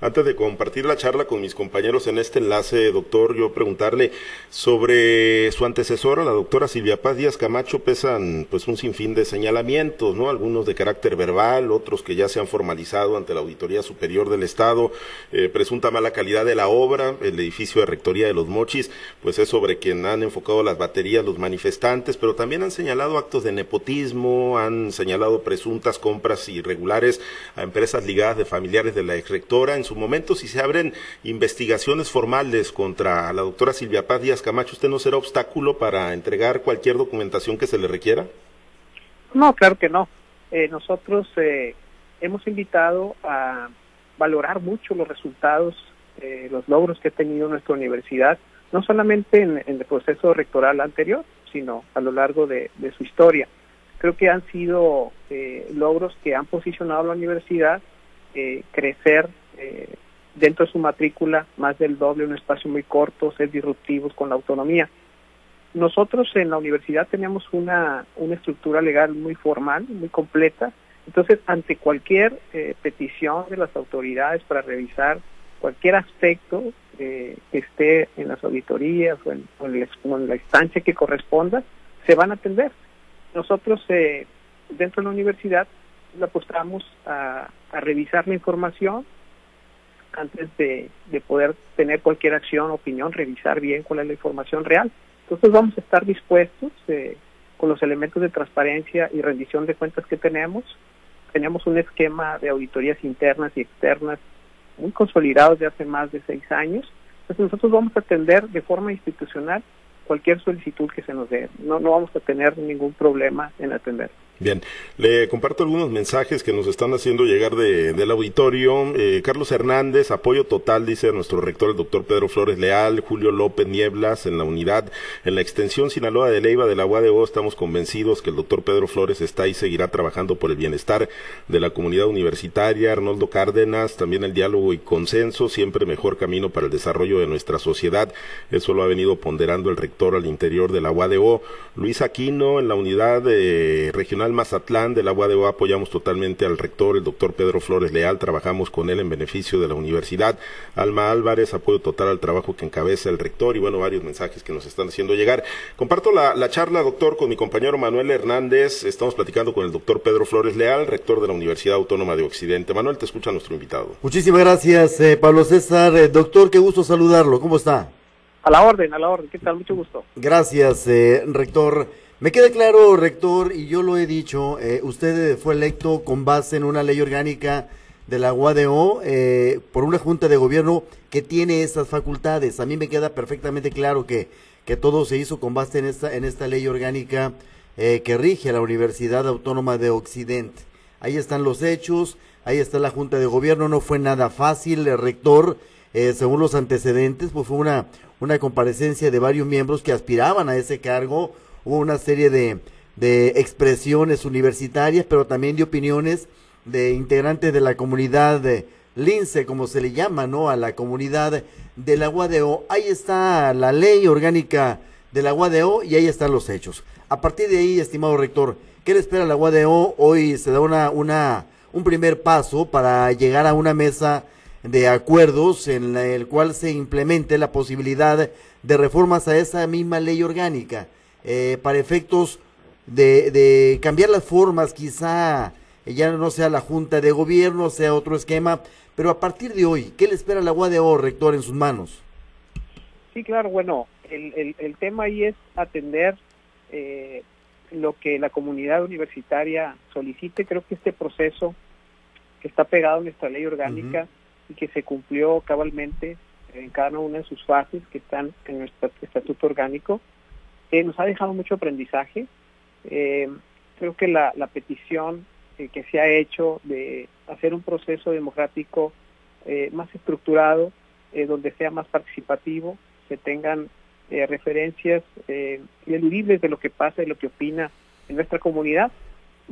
Antes 0.02 0.25
de 0.25 0.35
compartir 0.35 0.85
la 0.85 0.97
charla 0.97 1.26
con 1.26 1.40
mis 1.40 1.54
compañeros 1.54 2.09
en 2.09 2.18
este 2.18 2.40
enlace, 2.40 2.90
doctor, 2.90 3.37
yo 3.37 3.52
preguntarle 3.52 4.11
sobre 4.50 5.52
su 5.52 5.64
antecesora, 5.64 6.25
la 6.25 6.32
doctora 6.32 6.66
Silvia 6.66 7.00
Paz 7.00 7.16
Díaz 7.16 7.37
Camacho, 7.37 7.85
pesan 7.85 8.49
pues 8.50 8.66
un 8.66 8.76
sinfín 8.76 9.14
de 9.14 9.25
señalamientos, 9.25 10.16
¿no? 10.16 10.28
Algunos 10.28 10.66
de 10.66 10.75
carácter 10.75 11.14
verbal, 11.14 11.71
otros 11.71 12.02
que 12.02 12.16
ya 12.16 12.28
se 12.28 12.40
han 12.40 12.49
formalizado 12.49 13.16
ante 13.16 13.32
la 13.32 13.42
Auditoría 13.42 13.85
Superior 13.85 14.28
del 14.28 14.42
Estado, 14.42 14.90
eh, 15.30 15.49
presunta 15.49 15.92
mala 15.92 16.11
calidad 16.11 16.44
de 16.44 16.56
la 16.56 16.66
obra, 16.66 17.14
el 17.23 17.38
edificio 17.38 17.80
de 17.80 17.87
Rectoría 17.87 18.26
de 18.26 18.35
los 18.35 18.49
Mochis, 18.49 18.90
pues 19.23 19.38
es 19.38 19.50
sobre 19.50 19.78
quien 19.78 20.04
han 20.04 20.25
enfocado 20.25 20.64
las 20.64 20.78
baterías 20.78 21.25
los 21.25 21.38
manifestantes, 21.38 22.16
pero 22.16 22.35
también 22.35 22.64
han 22.64 22.73
señalado 22.73 23.18
actos 23.18 23.44
de 23.44 23.52
nepotismo, 23.52 24.59
han 24.59 24.90
señalado 24.90 25.44
presuntas 25.44 26.00
compras 26.00 26.49
irregulares 26.49 27.21
a 27.54 27.62
empresas 27.62 28.04
ligadas 28.04 28.37
de 28.37 28.44
familiares 28.44 28.97
de 28.97 29.04
la 29.04 29.14
exrectora 29.14 29.76
en 29.76 29.92
momento, 29.97 30.35
si 30.35 30.49
se 30.49 30.61
abren 30.61 30.93
investigaciones 31.25 32.11
formales 32.11 32.73
contra 32.73 33.33
la 33.33 33.43
doctora 33.43 33.73
Silvia 33.73 34.07
Paz 34.07 34.23
Díaz 34.23 34.43
Camacho, 34.43 34.73
¿usted 34.73 34.89
no 34.89 34.99
será 34.99 35.17
obstáculo 35.17 35.79
para 35.79 36.13
entregar 36.15 36.63
cualquier 36.63 36.97
documentación 36.97 37.59
que 37.59 37.67
se 37.67 37.79
le 37.79 37.89
requiera? 37.89 38.27
No, 39.35 39.55
claro 39.55 39.77
que 39.77 39.89
no. 39.89 40.09
Eh, 40.51 40.69
nosotros 40.69 41.27
eh, 41.37 41.75
hemos 42.21 42.47
invitado 42.47 43.17
a 43.25 43.69
valorar 44.19 44.61
mucho 44.61 44.95
los 44.95 45.09
resultados, 45.09 45.75
eh, 46.21 46.49
los 46.51 46.69
logros 46.69 47.01
que 47.01 47.09
ha 47.09 47.13
tenido 47.13 47.49
nuestra 47.49 47.75
universidad, 47.75 48.39
no 48.71 48.83
solamente 48.83 49.41
en, 49.41 49.63
el 49.67 49.85
proceso 49.87 50.35
rectoral 50.35 50.81
anterior, 50.81 51.25
sino 51.51 51.85
a 51.95 52.01
lo 52.01 52.13
largo 52.13 52.47
de, 52.47 52.71
su 52.97 53.05
historia. 53.05 53.49
Creo 53.99 54.17
que 54.17 54.29
han 54.29 54.43
sido 54.49 55.13
logros 55.75 56.17
que 56.25 56.35
han 56.35 56.47
posicionado 56.47 57.01
a 57.01 57.05
la 57.05 57.13
universidad 57.13 57.81
crecer 58.73 59.29
eh, 59.59 59.94
dentro 60.35 60.66
de 60.66 60.73
su 60.73 60.78
matrícula 60.78 61.47
más 61.56 61.78
del 61.78 61.99
doble, 61.99 62.25
un 62.25 62.35
espacio 62.35 62.71
muy 62.71 62.82
corto, 62.82 63.32
ser 63.32 63.50
disruptivos 63.50 64.14
con 64.14 64.28
la 64.28 64.35
autonomía. 64.35 64.88
Nosotros 65.75 66.30
en 66.35 66.50
la 66.50 66.59
universidad 66.59 67.09
tenemos 67.11 67.44
una, 67.52 68.04
una 68.16 68.35
estructura 68.35 68.82
legal 68.82 69.14
muy 69.14 69.35
formal, 69.35 69.87
muy 69.88 70.09
completa, 70.09 70.73
entonces 71.06 71.40
ante 71.47 71.76
cualquier 71.76 72.38
eh, 72.52 72.75
petición 72.82 73.47
de 73.49 73.56
las 73.56 73.75
autoridades 73.75 74.42
para 74.44 74.62
revisar 74.62 75.18
cualquier 75.61 75.94
aspecto 75.94 76.73
eh, 76.99 77.38
que 77.50 77.59
esté 77.59 78.09
en 78.16 78.28
las 78.28 78.42
auditorías 78.44 79.18
o 79.25 79.32
en, 79.32 80.28
la 80.28 80.35
instancia 80.35 80.82
que 80.82 80.92
corresponda, 80.92 81.62
se 82.06 82.14
van 82.14 82.32
a 82.32 82.35
atender. 82.35 82.71
Nosotros 83.35 83.82
eh, 83.88 84.26
dentro 84.68 85.00
de 85.00 85.04
la 85.04 85.14
universidad 85.14 85.66
le 86.18 86.25
apostamos 86.25 86.85
a, 87.06 87.49
revisar 87.73 88.28
la 88.28 88.35
información 88.35 89.06
antes 90.16 90.49
de, 90.59 90.90
poder 91.26 91.54
tener 91.76 92.00
cualquier 92.00 92.35
acción, 92.35 92.71
opinión, 92.71 93.12
revisar 93.12 93.61
bien 93.61 93.83
cuál 93.83 94.00
es 94.00 94.07
la 94.07 94.12
información 94.12 94.64
real. 94.64 94.90
Entonces 95.25 95.50
vamos 95.50 95.76
a 95.76 95.81
estar 95.81 96.04
dispuestos 96.04 96.73
eh, 96.88 97.16
con 97.57 97.69
los 97.69 97.83
elementos 97.83 98.21
de 98.23 98.28
transparencia 98.28 99.09
y 99.12 99.23
rendición 99.23 99.66
de 99.66 99.75
cuentas 99.75 100.07
que 100.07 100.16
tenemos. 100.16 100.64
Tenemos 101.33 101.66
un 101.66 101.78
esquema 101.78 102.38
de 102.38 102.50
auditorías 102.50 103.02
internas 103.04 103.52
y 103.57 103.62
externas 103.62 104.19
muy 104.78 104.90
consolidado 104.90 105.57
de 105.57 105.66
hace 105.66 105.85
más 105.85 106.11
de 106.12 106.21
seis 106.26 106.50
años. 106.50 106.90
Entonces 107.23 107.45
nosotros 107.45 107.73
vamos 107.73 107.97
a 107.97 108.00
atender 108.00 108.49
de 108.49 108.62
forma 108.62 108.92
institucional 108.92 109.62
cualquier 110.07 110.40
solicitud 110.40 110.90
que 110.90 111.02
se 111.02 111.14
nos 111.14 111.31
dé. 111.31 111.49
No, 111.59 111.78
no 111.78 111.92
vamos 111.92 112.14
a 112.16 112.21
tener 112.21 112.59
ningún 112.59 112.92
problema 112.92 113.52
en 113.59 113.73
atender. 113.73 114.11
Bien, 114.43 114.61
le 114.99 115.29
comparto 115.29 115.63
algunos 115.63 115.89
mensajes 115.89 116.43
que 116.43 116.53
nos 116.53 116.67
están 116.67 116.93
haciendo 116.95 117.23
llegar 117.23 117.55
de, 117.55 117.93
del 117.93 118.11
auditorio. 118.11 118.93
Eh, 118.97 119.23
Carlos 119.23 119.53
Hernández, 119.53 120.11
apoyo 120.11 120.43
total, 120.43 120.85
dice 120.85 121.13
nuestro 121.13 121.41
rector, 121.41 121.71
el 121.71 121.77
doctor 121.77 122.03
Pedro 122.03 122.29
Flores 122.29 122.59
Leal, 122.59 123.05
Julio 123.07 123.31
López 123.31 123.69
Nieblas, 123.69 124.27
en 124.27 124.39
la 124.39 124.45
unidad, 124.45 124.91
en 125.25 125.37
la 125.37 125.43
extensión 125.43 125.91
Sinaloa 125.91 126.29
de 126.29 126.41
Leiva 126.41 126.67
de 126.67 126.75
la 126.75 126.85
UADO, 126.85 127.23
estamos 127.23 127.55
convencidos 127.55 128.21
que 128.21 128.31
el 128.31 128.37
doctor 128.37 128.63
Pedro 128.63 128.89
Flores 128.89 129.21
está 129.21 129.47
y 129.47 129.55
seguirá 129.55 129.93
trabajando 129.93 130.35
por 130.35 130.51
el 130.51 130.57
bienestar 130.57 131.09
de 131.47 131.61
la 131.61 131.71
comunidad 131.71 132.07
universitaria. 132.07 132.91
Arnoldo 132.91 133.31
Cárdenas, 133.31 133.97
también 133.97 134.25
el 134.25 134.35
diálogo 134.35 134.73
y 134.73 134.79
consenso, 134.79 135.49
siempre 135.49 135.87
mejor 135.87 136.17
camino 136.17 136.51
para 136.51 136.67
el 136.67 136.73
desarrollo 136.73 137.21
de 137.21 137.29
nuestra 137.29 137.61
sociedad. 137.61 138.13
Eso 138.51 138.75
lo 138.75 138.83
ha 138.83 138.89
venido 138.89 139.15
ponderando 139.15 139.71
el 139.71 139.77
rector 139.77 140.17
al 140.17 140.27
interior 140.27 140.73
de 140.73 140.81
la 140.81 140.91
UADO. 140.91 141.43
Luis 141.77 142.03
Aquino, 142.03 142.59
en 142.59 142.67
la 142.67 142.75
unidad 142.75 143.23
eh, 143.29 143.93
regional 143.95 144.32
Mazatlán 144.33 144.95
de 144.95 145.03
la 145.03 145.12
UADO 145.12 145.47
apoyamos 145.47 145.91
totalmente 145.91 146.45
al 146.45 146.59
rector, 146.59 146.97
el 146.97 147.05
doctor 147.05 147.33
Pedro 147.35 147.61
Flores 147.61 147.93
Leal, 147.93 148.19
trabajamos 148.19 148.71
con 148.71 148.91
él 148.91 149.01
en 149.01 149.09
beneficio 149.09 149.61
de 149.61 149.69
la 149.69 149.75
universidad. 149.75 150.39
Alma 150.75 151.11
Álvarez, 151.11 151.55
apoyo 151.55 151.81
total 151.81 152.09
al 152.09 152.21
trabajo 152.21 152.57
que 152.57 152.65
encabeza 152.65 153.11
el 153.11 153.19
rector 153.19 153.57
y 153.57 153.61
bueno, 153.61 153.79
varios 153.79 154.03
mensajes 154.03 154.43
que 154.43 154.53
nos 154.53 154.67
están 154.67 154.89
haciendo 154.89 155.15
llegar. 155.15 155.45
Comparto 155.77 156.12
la, 156.12 156.35
la 156.35 156.51
charla, 156.51 156.83
doctor, 156.83 157.17
con 157.17 157.29
mi 157.29 157.37
compañero 157.37 157.79
Manuel 157.79 158.11
Hernández. 158.11 158.85
Estamos 158.85 159.15
platicando 159.15 159.55
con 159.55 159.65
el 159.65 159.73
doctor 159.73 160.01
Pedro 160.01 160.25
Flores 160.25 160.57
Leal, 160.57 160.87
rector 160.87 161.21
de 161.21 161.29
la 161.29 161.35
Universidad 161.35 161.77
Autónoma 161.77 162.17
de 162.17 162.23
Occidente. 162.23 162.75
Manuel, 162.75 162.99
te 162.99 163.05
escucha 163.05 163.33
nuestro 163.33 163.55
invitado. 163.55 163.97
Muchísimas 164.03 164.41
gracias, 164.41 165.01
eh, 165.01 165.17
Pablo 165.17 165.45
César. 165.45 165.97
Eh, 165.97 166.09
doctor, 166.09 166.51
qué 166.51 166.59
gusto 166.59 166.83
saludarlo. 166.85 167.41
¿Cómo 167.41 167.57
está? 167.57 167.91
A 168.43 168.51
la 168.51 168.62
orden, 168.62 168.93
a 168.93 168.99
la 168.99 169.09
orden. 169.09 169.29
¿Qué 169.31 169.39
tal? 169.39 169.57
Mucho 169.57 169.75
gusto. 169.75 170.05
Gracias, 170.17 170.87
eh, 170.89 171.23
rector. 171.27 171.87
Me 172.23 172.31
queda 172.31 172.50
claro, 172.50 172.95
rector, 172.95 173.52
y 173.52 173.67
yo 173.67 173.83
lo 173.83 173.97
he 173.97 174.07
dicho, 174.07 174.61
eh, 174.61 174.79
usted 174.85 175.37
fue 175.37 175.55
electo 175.55 176.05
con 176.05 176.25
base 176.25 176.57
en 176.57 176.62
una 176.62 176.85
ley 176.85 177.00
orgánica 177.00 177.67
de 178.07 178.21
la 178.21 178.33
UADO 178.33 179.00
eh, 179.02 179.59
por 179.73 179.83
una 179.83 179.99
junta 179.99 180.29
de 180.29 180.37
gobierno 180.37 180.85
que 181.11 181.21
tiene 181.21 181.64
esas 181.64 181.88
facultades. 181.88 182.61
A 182.61 182.64
mí 182.64 182.76
me 182.76 182.87
queda 182.87 183.09
perfectamente 183.09 183.73
claro 183.73 184.07
que, 184.07 184.29
que 184.64 184.76
todo 184.76 185.05
se 185.05 185.17
hizo 185.17 185.41
con 185.41 185.52
base 185.52 185.81
en 185.81 185.87
esta, 185.87 186.14
en 186.14 186.23
esta 186.23 186.47
ley 186.47 186.64
orgánica 186.69 187.33
eh, 187.76 188.02
que 188.05 188.17
rige 188.17 188.50
a 188.50 188.52
la 188.52 188.61
Universidad 188.61 189.26
Autónoma 189.26 189.76
de 189.76 189.91
Occidente. 189.91 190.62
Ahí 191.00 191.17
están 191.17 191.43
los 191.43 191.61
hechos, 191.61 192.19
ahí 192.45 192.59
está 192.59 192.79
la 192.79 192.91
junta 192.91 193.19
de 193.19 193.26
gobierno, 193.26 193.69
no 193.69 193.81
fue 193.81 193.99
nada 193.99 194.31
fácil, 194.31 194.85
rector, 194.97 195.57
eh, 195.93 196.14
según 196.17 196.38
los 196.38 196.55
antecedentes, 196.55 197.31
pues 197.33 197.49
fue 197.49 197.57
una, 197.57 197.88
una 198.21 198.38
comparecencia 198.38 199.11
de 199.11 199.19
varios 199.19 199.49
miembros 199.49 199.83
que 199.83 199.91
aspiraban 199.91 200.49
a 200.49 200.55
ese 200.55 200.79
cargo 200.79 201.33
hubo 201.64 201.78
una 201.78 201.99
serie 201.99 202.31
de, 202.31 202.59
de 202.97 203.28
expresiones 203.37 204.25
universitarias, 204.25 205.07
pero 205.09 205.26
también 205.26 205.57
de 205.57 205.62
opiniones 205.62 206.28
de 206.64 206.92
integrantes 206.92 207.52
de 207.52 207.61
la 207.61 207.76
comunidad 207.76 208.40
de 208.40 208.66
lince, 208.95 209.47
como 209.47 209.66
se 209.66 209.81
le 209.81 209.92
llama, 209.92 210.26
¿no? 210.26 210.50
A 210.50 210.57
la 210.57 210.75
comunidad 210.75 211.42
de 211.76 211.97
la 211.97 212.09
UADO. 212.09 212.64
Ahí 212.69 212.85
está 212.87 213.52
la 213.54 213.73
ley 213.73 214.07
orgánica 214.07 214.81
de 215.12 215.23
la 215.23 215.35
UADO 215.35 215.83
y 215.83 215.95
ahí 215.95 216.07
están 216.07 216.33
los 216.33 216.49
hechos. 216.49 216.85
A 217.09 217.21
partir 217.21 217.49
de 217.49 217.59
ahí, 217.59 217.81
estimado 217.81 218.16
rector, 218.16 218.57
¿qué 218.85 218.95
le 218.95 219.00
espera 219.00 219.26
la 219.26 219.37
UADO? 219.37 219.95
Hoy 219.99 220.38
se 220.38 220.50
da 220.50 220.61
una, 220.61 220.90
una, 220.90 221.47
un 221.73 221.85
primer 221.85 222.23
paso 222.23 222.66
para 222.66 223.11
llegar 223.12 223.47
a 223.47 223.54
una 223.54 223.75
mesa 223.75 224.25
de 224.62 224.88
acuerdos 224.88 225.66
en 225.69 225.97
el 225.97 226.28
cual 226.28 226.54
se 226.54 226.71
implemente 226.71 227.37
la 227.37 227.50
posibilidad 227.50 228.31
de 228.62 228.76
reformas 228.76 229.26
a 229.26 229.37
esa 229.37 229.66
misma 229.66 229.99
ley 229.99 230.23
orgánica. 230.23 230.87
Eh, 231.25 231.59
para 231.62 231.79
efectos 231.79 232.41
de, 232.87 233.31
de, 233.31 233.79
cambiar 233.81 234.11
las 234.11 234.25
formas, 234.25 234.75
quizá 234.75 235.52
ya 235.87 236.11
no 236.11 236.31
sea 236.31 236.49
la 236.49 236.61
Junta 236.61 237.00
de 237.00 237.12
Gobierno, 237.12 237.71
sea 237.71 237.95
otro 237.95 238.17
esquema, 238.17 238.61
pero 238.97 239.11
a 239.11 239.21
partir 239.21 239.55
de 239.55 239.64
hoy, 239.64 239.93
¿qué 239.97 240.09
le 240.09 240.14
espera 240.14 240.41
la 240.41 240.52
UADO, 240.52 240.99
rector, 240.99 241.35
en 241.35 241.43
sus 241.43 241.55
manos? 241.55 242.02
Sí, 243.14 243.23
claro, 243.25 243.50
bueno, 243.50 243.87
el, 244.11 244.55
el, 244.59 244.76
tema 244.76 245.05
ahí 245.05 245.25
es 245.25 245.35
atender 245.55 246.17
eh, 246.71 247.23
lo 247.71 247.95
que 247.95 248.19
la 248.19 248.31
comunidad 248.31 248.85
universitaria 248.85 249.76
solicite. 249.93 250.45
Creo 250.45 250.62
que 250.67 250.75
este 250.75 250.93
proceso 250.93 251.55
que 252.41 252.49
está 252.49 252.64
pegado 252.64 252.99
en 252.99 253.05
nuestra 253.05 253.29
ley 253.29 253.47
orgánica 253.47 254.07
y 254.49 254.55
que 254.55 254.69
se 254.69 254.83
cumplió 254.83 255.41
cabalmente 255.41 256.17
en 256.55 256.71
cada 256.71 256.99
una 256.99 257.19
de 257.19 257.25
sus 257.25 257.45
fases 257.45 257.83
que 257.91 257.99
están 257.99 258.35
en 258.47 258.59
nuestro 258.61 258.91
estatuto 259.00 259.47
orgánico, 259.47 260.00
nos 260.85 260.99
ha 260.99 261.05
dejado 261.05 261.35
mucho 261.35 261.55
aprendizaje. 261.55 262.26
Eh, 262.85 263.29
creo 263.79 263.95
que 263.95 264.09
la, 264.09 264.33
petición 264.52 265.26
eh, 265.59 265.69
que 265.69 265.85
se 265.85 266.00
ha 266.00 266.09
hecho 266.09 266.61
de 266.64 267.09
hacer 267.29 267.52
un 267.55 267.62
proceso 267.62 268.11
democrático 268.11 268.93
eh, 269.47 269.71
más 269.73 269.95
estructurado, 269.95 270.73
donde 271.29 271.50
sea 271.52 271.71
más 271.71 271.87
participativo, 271.88 272.79
se 273.07 273.19
tengan 273.19 273.69
referencias 274.09 275.02
ineludibles 275.87 276.41
de 276.41 276.49
lo 276.49 276.59
que 276.59 276.71
pasa 276.71 277.02
y 277.02 277.07
lo 277.07 277.19
que 277.19 277.26
opina 277.26 277.71
en 278.09 278.17
nuestra 278.17 278.38
comunidad. 278.38 278.91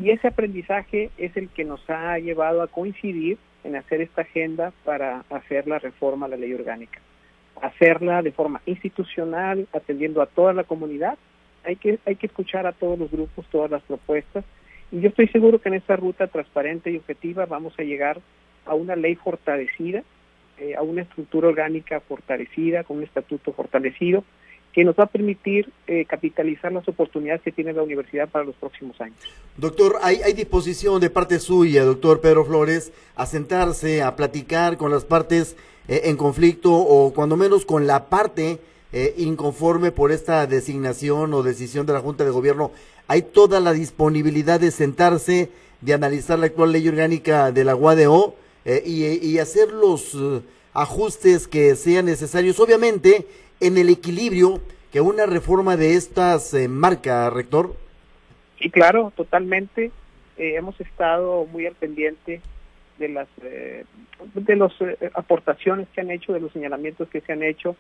Y 0.00 0.08
ese 0.08 0.28
aprendizaje 0.28 1.10
es 1.18 1.36
el 1.36 1.50
que 1.50 1.64
nos 1.64 1.82
ha 1.90 2.18
llevado 2.18 2.62
a 2.62 2.68
coincidir 2.68 3.36
en 3.62 3.76
hacer 3.76 4.00
esta 4.00 4.22
agenda 4.22 4.72
para 4.86 5.22
hacer 5.28 5.68
la 5.68 5.78
reforma 5.78 6.24
a 6.24 6.30
la 6.30 6.38
ley 6.38 6.54
orgánica 6.54 6.98
hacerla 7.60 8.22
de 8.22 8.32
forma 8.32 8.60
institucional, 8.66 9.68
atendiendo 9.72 10.22
a 10.22 10.26
toda 10.26 10.52
la 10.52 10.64
comunidad. 10.64 11.18
Hay 11.64 11.76
que, 11.76 11.98
hay 12.06 12.16
que 12.16 12.26
escuchar 12.26 12.66
a 12.66 12.72
todos 12.72 12.98
los 12.98 13.10
grupos, 13.10 13.46
todas 13.50 13.70
las 13.70 13.82
propuestas. 13.82 14.44
Y 14.90 15.00
yo 15.00 15.08
estoy 15.08 15.28
seguro 15.28 15.60
que 15.60 15.68
en 15.68 15.76
esta 15.76 15.96
ruta 15.96 16.26
transparente 16.26 16.90
y 16.90 16.96
objetiva 16.96 17.46
vamos 17.46 17.78
a 17.78 17.82
llegar 17.82 18.20
a 18.66 18.74
una 18.74 18.96
ley 18.96 19.14
fortalecida, 19.14 20.02
eh, 20.58 20.74
a 20.74 20.82
una 20.82 21.02
estructura 21.02 21.48
orgánica 21.48 22.00
fortalecida, 22.00 22.84
con 22.84 22.98
un 22.98 23.04
estatuto 23.04 23.52
fortalecido, 23.52 24.24
que 24.72 24.84
nos 24.84 24.94
va 24.94 25.04
a 25.04 25.06
permitir 25.08 25.70
eh, 25.86 26.04
capitalizar 26.04 26.72
las 26.72 26.86
oportunidades 26.86 27.42
que 27.42 27.50
tiene 27.50 27.72
la 27.72 27.82
universidad 27.82 28.28
para 28.28 28.44
los 28.44 28.54
próximos 28.54 29.00
años. 29.00 29.18
Doctor, 29.56 29.98
¿hay, 30.02 30.22
¿hay 30.22 30.32
disposición 30.32 31.00
de 31.00 31.10
parte 31.10 31.40
suya, 31.40 31.84
doctor 31.84 32.20
Pedro 32.20 32.44
Flores, 32.44 32.92
a 33.16 33.26
sentarse, 33.26 34.02
a 34.02 34.14
platicar 34.14 34.76
con 34.76 34.90
las 34.90 35.04
partes 35.04 35.56
eh, 35.90 36.02
en 36.04 36.16
conflicto 36.16 36.72
o 36.72 37.12
cuando 37.12 37.36
menos 37.36 37.66
con 37.66 37.88
la 37.88 38.08
parte 38.08 38.60
eh, 38.92 39.14
inconforme 39.18 39.90
por 39.90 40.12
esta 40.12 40.46
designación 40.46 41.34
o 41.34 41.42
decisión 41.42 41.84
de 41.84 41.92
la 41.92 42.00
Junta 42.00 42.24
de 42.24 42.30
Gobierno, 42.30 42.70
hay 43.08 43.22
toda 43.22 43.58
la 43.58 43.72
disponibilidad 43.72 44.60
de 44.60 44.70
sentarse, 44.70 45.50
de 45.80 45.92
analizar 45.92 46.38
la 46.38 46.46
actual 46.46 46.70
ley 46.70 46.86
orgánica 46.86 47.50
de 47.50 47.64
la 47.64 47.74
UADO 47.74 48.36
eh, 48.64 48.84
y, 48.86 49.38
hacer 49.38 49.72
los 49.72 50.16
ajustes 50.74 51.48
que 51.48 51.74
sean 51.74 52.04
necesarios, 52.04 52.60
obviamente 52.60 53.26
en 53.60 53.78
el 53.78 53.88
equilibrio 53.88 54.60
que 54.92 55.00
una 55.00 55.26
reforma 55.26 55.76
de 55.76 55.94
estas 55.94 56.54
marca, 56.68 57.30
rector. 57.30 57.74
Sí, 58.58 58.70
claro, 58.70 59.12
totalmente. 59.16 59.90
hemos 60.36 60.80
estado 60.80 61.46
muy 61.46 61.66
al 61.66 61.74
pendiente 61.74 62.40
de 63.00 63.08
las 63.08 63.28
eh, 63.42 63.84
de 64.34 64.56
las 64.56 64.72
eh, 64.80 65.10
aportaciones 65.14 65.88
que 65.88 66.02
han 66.02 66.10
hecho, 66.12 66.32
de 66.32 66.40
los 66.40 66.52
señalamientos 66.52 67.08
que 67.08 67.22
se 67.22 67.32
han 67.32 67.42
hecho, 67.42 67.74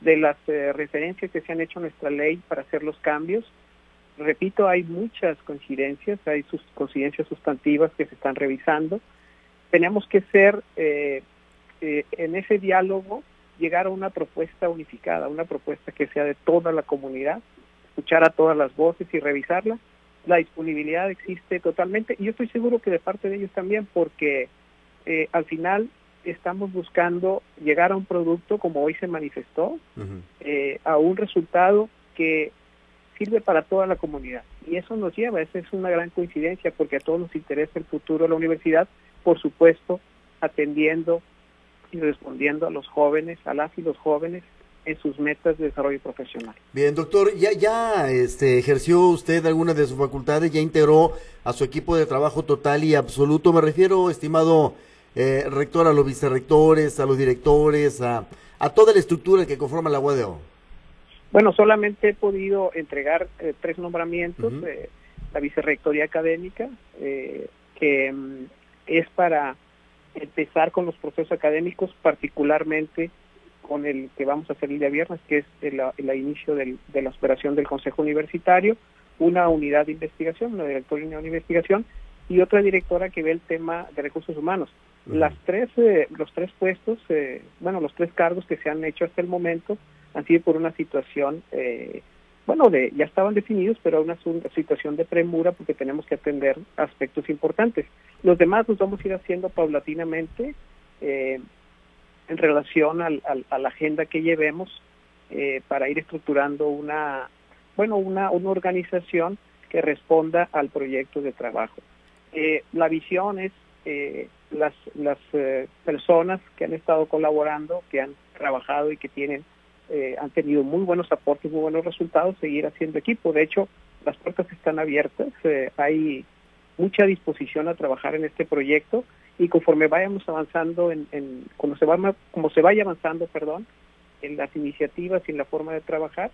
de 0.00 0.16
las 0.16 0.36
eh, 0.46 0.72
referencias 0.72 1.32
que 1.32 1.40
se 1.40 1.50
han 1.50 1.60
hecho 1.60 1.80
a 1.80 1.82
nuestra 1.82 2.10
ley 2.10 2.36
para 2.46 2.62
hacer 2.62 2.84
los 2.84 2.96
cambios. 2.98 3.44
Repito, 4.18 4.68
hay 4.68 4.84
muchas 4.84 5.38
coincidencias, 5.38 6.20
hay 6.26 6.44
sus 6.44 6.60
coincidencias 6.74 7.26
sustantivas 7.26 7.90
que 7.96 8.04
se 8.04 8.14
están 8.14 8.34
revisando. 8.34 9.00
Tenemos 9.70 10.06
que 10.08 10.22
ser 10.32 10.62
en 11.80 12.34
ese 12.34 12.58
diálogo 12.58 13.22
llegar 13.58 13.86
a 13.86 13.90
una 13.90 14.10
propuesta 14.10 14.68
unificada, 14.68 15.28
una 15.28 15.44
propuesta 15.44 15.92
que 15.92 16.06
sea 16.08 16.24
de 16.24 16.34
toda 16.34 16.72
la 16.72 16.82
comunidad, 16.82 17.40
escuchar 17.88 18.24
a 18.24 18.30
todas 18.30 18.56
las 18.56 18.74
voces 18.76 19.06
y 19.12 19.18
revisarla 19.18 19.78
la 20.28 20.36
disponibilidad 20.36 21.10
existe 21.10 21.58
totalmente 21.58 22.14
y 22.18 22.24
yo 22.24 22.30
estoy 22.30 22.48
seguro 22.48 22.78
que 22.78 22.90
de 22.90 22.98
parte 22.98 23.28
de 23.28 23.36
ellos 23.36 23.50
también 23.52 23.88
porque 23.92 24.48
eh, 25.06 25.28
al 25.32 25.44
final 25.46 25.88
estamos 26.24 26.72
buscando 26.72 27.42
llegar 27.62 27.92
a 27.92 27.96
un 27.96 28.04
producto 28.04 28.58
como 28.58 28.82
hoy 28.82 28.94
se 28.94 29.06
manifestó, 29.06 29.78
eh, 30.40 30.78
a 30.84 30.98
un 30.98 31.16
resultado 31.16 31.88
que 32.14 32.52
sirve 33.16 33.40
para 33.40 33.62
toda 33.62 33.86
la 33.86 33.96
comunidad. 33.96 34.42
Y 34.66 34.76
eso 34.76 34.96
nos 34.96 35.16
lleva, 35.16 35.40
esa 35.40 35.58
es 35.58 35.72
una 35.72 35.88
gran 35.88 36.10
coincidencia, 36.10 36.70
porque 36.76 36.96
a 36.96 37.00
todos 37.00 37.20
nos 37.20 37.34
interesa 37.34 37.78
el 37.78 37.86
futuro 37.86 38.24
de 38.24 38.28
la 38.28 38.34
universidad, 38.34 38.86
por 39.24 39.40
supuesto, 39.40 40.00
atendiendo 40.40 41.22
y 41.92 42.00
respondiendo 42.00 42.66
a 42.66 42.70
los 42.70 42.86
jóvenes, 42.88 43.38
a 43.44 43.54
las 43.54 43.70
y 43.76 43.82
los 43.82 43.96
jóvenes 43.98 44.42
en 44.84 44.98
sus 45.00 45.18
metas 45.18 45.58
de 45.58 45.66
desarrollo 45.66 46.00
profesional. 46.00 46.54
Bien, 46.72 46.94
doctor, 46.94 47.34
ya 47.34 47.52
ya 47.52 48.10
este 48.10 48.58
ejerció 48.58 49.08
usted 49.08 49.44
alguna 49.46 49.74
de 49.74 49.86
sus 49.86 49.98
facultades, 49.98 50.50
ya 50.50 50.60
integró 50.60 51.12
a 51.44 51.52
su 51.52 51.64
equipo 51.64 51.96
de 51.96 52.06
trabajo 52.06 52.42
total 52.42 52.84
y 52.84 52.94
absoluto. 52.94 53.52
Me 53.52 53.60
refiero, 53.60 54.08
estimado 54.10 54.74
eh, 55.14 55.44
rector, 55.50 55.86
a 55.86 55.92
los 55.92 56.06
vicerrectores, 56.06 57.00
a 57.00 57.06
los 57.06 57.18
directores, 57.18 58.00
a, 58.00 58.26
a 58.58 58.70
toda 58.70 58.92
la 58.92 58.98
estructura 58.98 59.46
que 59.46 59.58
conforma 59.58 59.90
la 59.90 59.98
UADO. 59.98 60.38
Bueno, 61.32 61.52
solamente 61.52 62.10
he 62.10 62.14
podido 62.14 62.70
entregar 62.74 63.28
eh, 63.38 63.52
tres 63.60 63.76
nombramientos, 63.78 64.52
eh, 64.66 64.88
la 65.34 65.40
vicerrectoría 65.40 66.04
académica, 66.04 66.70
que 66.98 68.12
mm, 68.12 68.44
es 68.86 69.08
para 69.10 69.56
empezar 70.14 70.72
con 70.72 70.86
los 70.86 70.94
procesos 70.96 71.32
académicos, 71.32 71.94
particularmente 72.02 73.10
con 73.62 73.84
el 73.84 74.08
que 74.16 74.24
vamos 74.24 74.48
a 74.48 74.54
hacer 74.54 74.70
el 74.70 74.78
día 74.78 74.88
viernes, 74.88 75.20
que 75.28 75.38
es 75.38 75.46
el, 75.60 75.80
inicio 76.16 76.54
del, 76.54 76.78
de 76.88 77.02
la 77.02 77.10
operación 77.10 77.54
del 77.54 77.66
Consejo 77.66 78.02
Universitario, 78.02 78.76
una 79.18 79.48
unidad 79.48 79.86
de 79.86 79.92
investigación, 79.92 80.54
una 80.54 80.64
directora 80.64 81.04
de 81.04 81.26
investigación 81.26 81.84
y 82.28 82.40
otra 82.40 82.62
directora 82.62 83.08
que 83.10 83.22
ve 83.22 83.32
el 83.32 83.40
tema 83.40 83.86
de 83.94 84.02
recursos 84.02 84.36
humanos. 84.36 84.70
Las 85.06 85.34
tres, 85.46 85.70
eh, 85.76 86.06
los 86.16 86.32
tres 86.32 86.50
puestos, 86.58 86.98
eh, 87.08 87.42
bueno, 87.60 87.80
los 87.80 87.94
tres 87.94 88.12
cargos 88.12 88.44
que 88.46 88.58
se 88.58 88.68
han 88.68 88.84
hecho 88.84 89.06
hasta 89.06 89.22
el 89.22 89.26
momento 89.26 89.78
han 90.14 90.26
sido 90.26 90.42
por 90.42 90.56
una 90.56 90.72
situación, 90.72 91.42
eh, 91.52 92.02
bueno, 92.48 92.70
de, 92.70 92.90
ya 92.96 93.04
estaban 93.04 93.34
definidos, 93.34 93.76
pero 93.82 94.00
una, 94.00 94.16
una 94.24 94.48
situación 94.54 94.96
de 94.96 95.04
premura 95.04 95.52
porque 95.52 95.74
tenemos 95.74 96.06
que 96.06 96.14
atender 96.14 96.56
aspectos 96.78 97.28
importantes. 97.28 97.84
Los 98.22 98.38
demás 98.38 98.66
los 98.66 98.78
vamos 98.78 98.98
a 99.00 99.06
ir 99.06 99.12
haciendo 99.12 99.50
paulatinamente. 99.50 100.54
Eh, 101.02 101.40
en 102.28 102.36
relación 102.36 103.02
al, 103.02 103.22
a 103.50 103.58
la 103.58 103.68
agenda 103.68 104.06
que 104.06 104.22
llevemos 104.22 104.70
eh, 105.30 105.60
para 105.68 105.88
ir 105.88 105.98
estructurando 105.98 106.68
una, 106.68 107.28
bueno, 107.76 107.96
una, 107.96 108.30
una 108.30 108.50
organización 108.50 109.38
que 109.68 109.82
responda 109.82 110.48
al 110.52 110.68
proyecto 110.68 111.20
de 111.20 111.32
trabajo. 111.32 111.80
Eh, 112.32 112.62
la 112.72 112.88
visión 112.88 113.38
es 113.38 113.52
eh, 113.84 114.28
las, 114.50 114.74
las 114.94 115.18
personas 115.84 116.40
que 116.56 116.64
han 116.64 116.72
estado 116.72 117.06
colaborando, 117.06 117.82
que 117.90 118.00
han 118.00 118.14
trabajado 118.36 118.90
y 118.92 118.96
que 118.96 119.08
tienen 119.08 119.44
han 120.20 120.30
tenido 120.30 120.62
muy 120.62 120.84
buenos 120.84 121.10
aportes, 121.10 121.50
muy 121.50 121.62
buenos 121.62 121.84
resultados, 121.84 122.36
seguir 122.40 122.66
haciendo 122.66 122.98
equipo. 122.98 123.32
De 123.32 123.42
hecho, 123.42 123.68
las 124.04 124.16
puertas 124.16 124.50
están 124.52 124.78
abiertas, 124.78 125.28
hay 125.76 126.24
mucha 126.78 127.04
disposición 127.04 127.68
a 127.68 127.74
trabajar 127.74 128.14
en 128.14 128.24
este 128.24 128.44
proyecto 128.44 129.04
y 129.38 129.48
conforme 129.48 129.88
vayamos 129.88 130.28
avanzando 130.28 130.90
en, 130.90 131.06
en 131.12 131.44
como 131.56 131.76
se 131.76 131.84
va 131.84 132.14
como 132.30 132.50
se 132.50 132.62
vaya 132.62 132.82
avanzando 132.82 133.26
perdón 133.26 133.66
en 134.22 134.36
las 134.36 134.54
iniciativas 134.56 135.22
y 135.26 135.32
en 135.32 135.38
la 135.38 135.44
forma 135.44 135.72
de 135.72 135.80
trabajar 135.80 136.30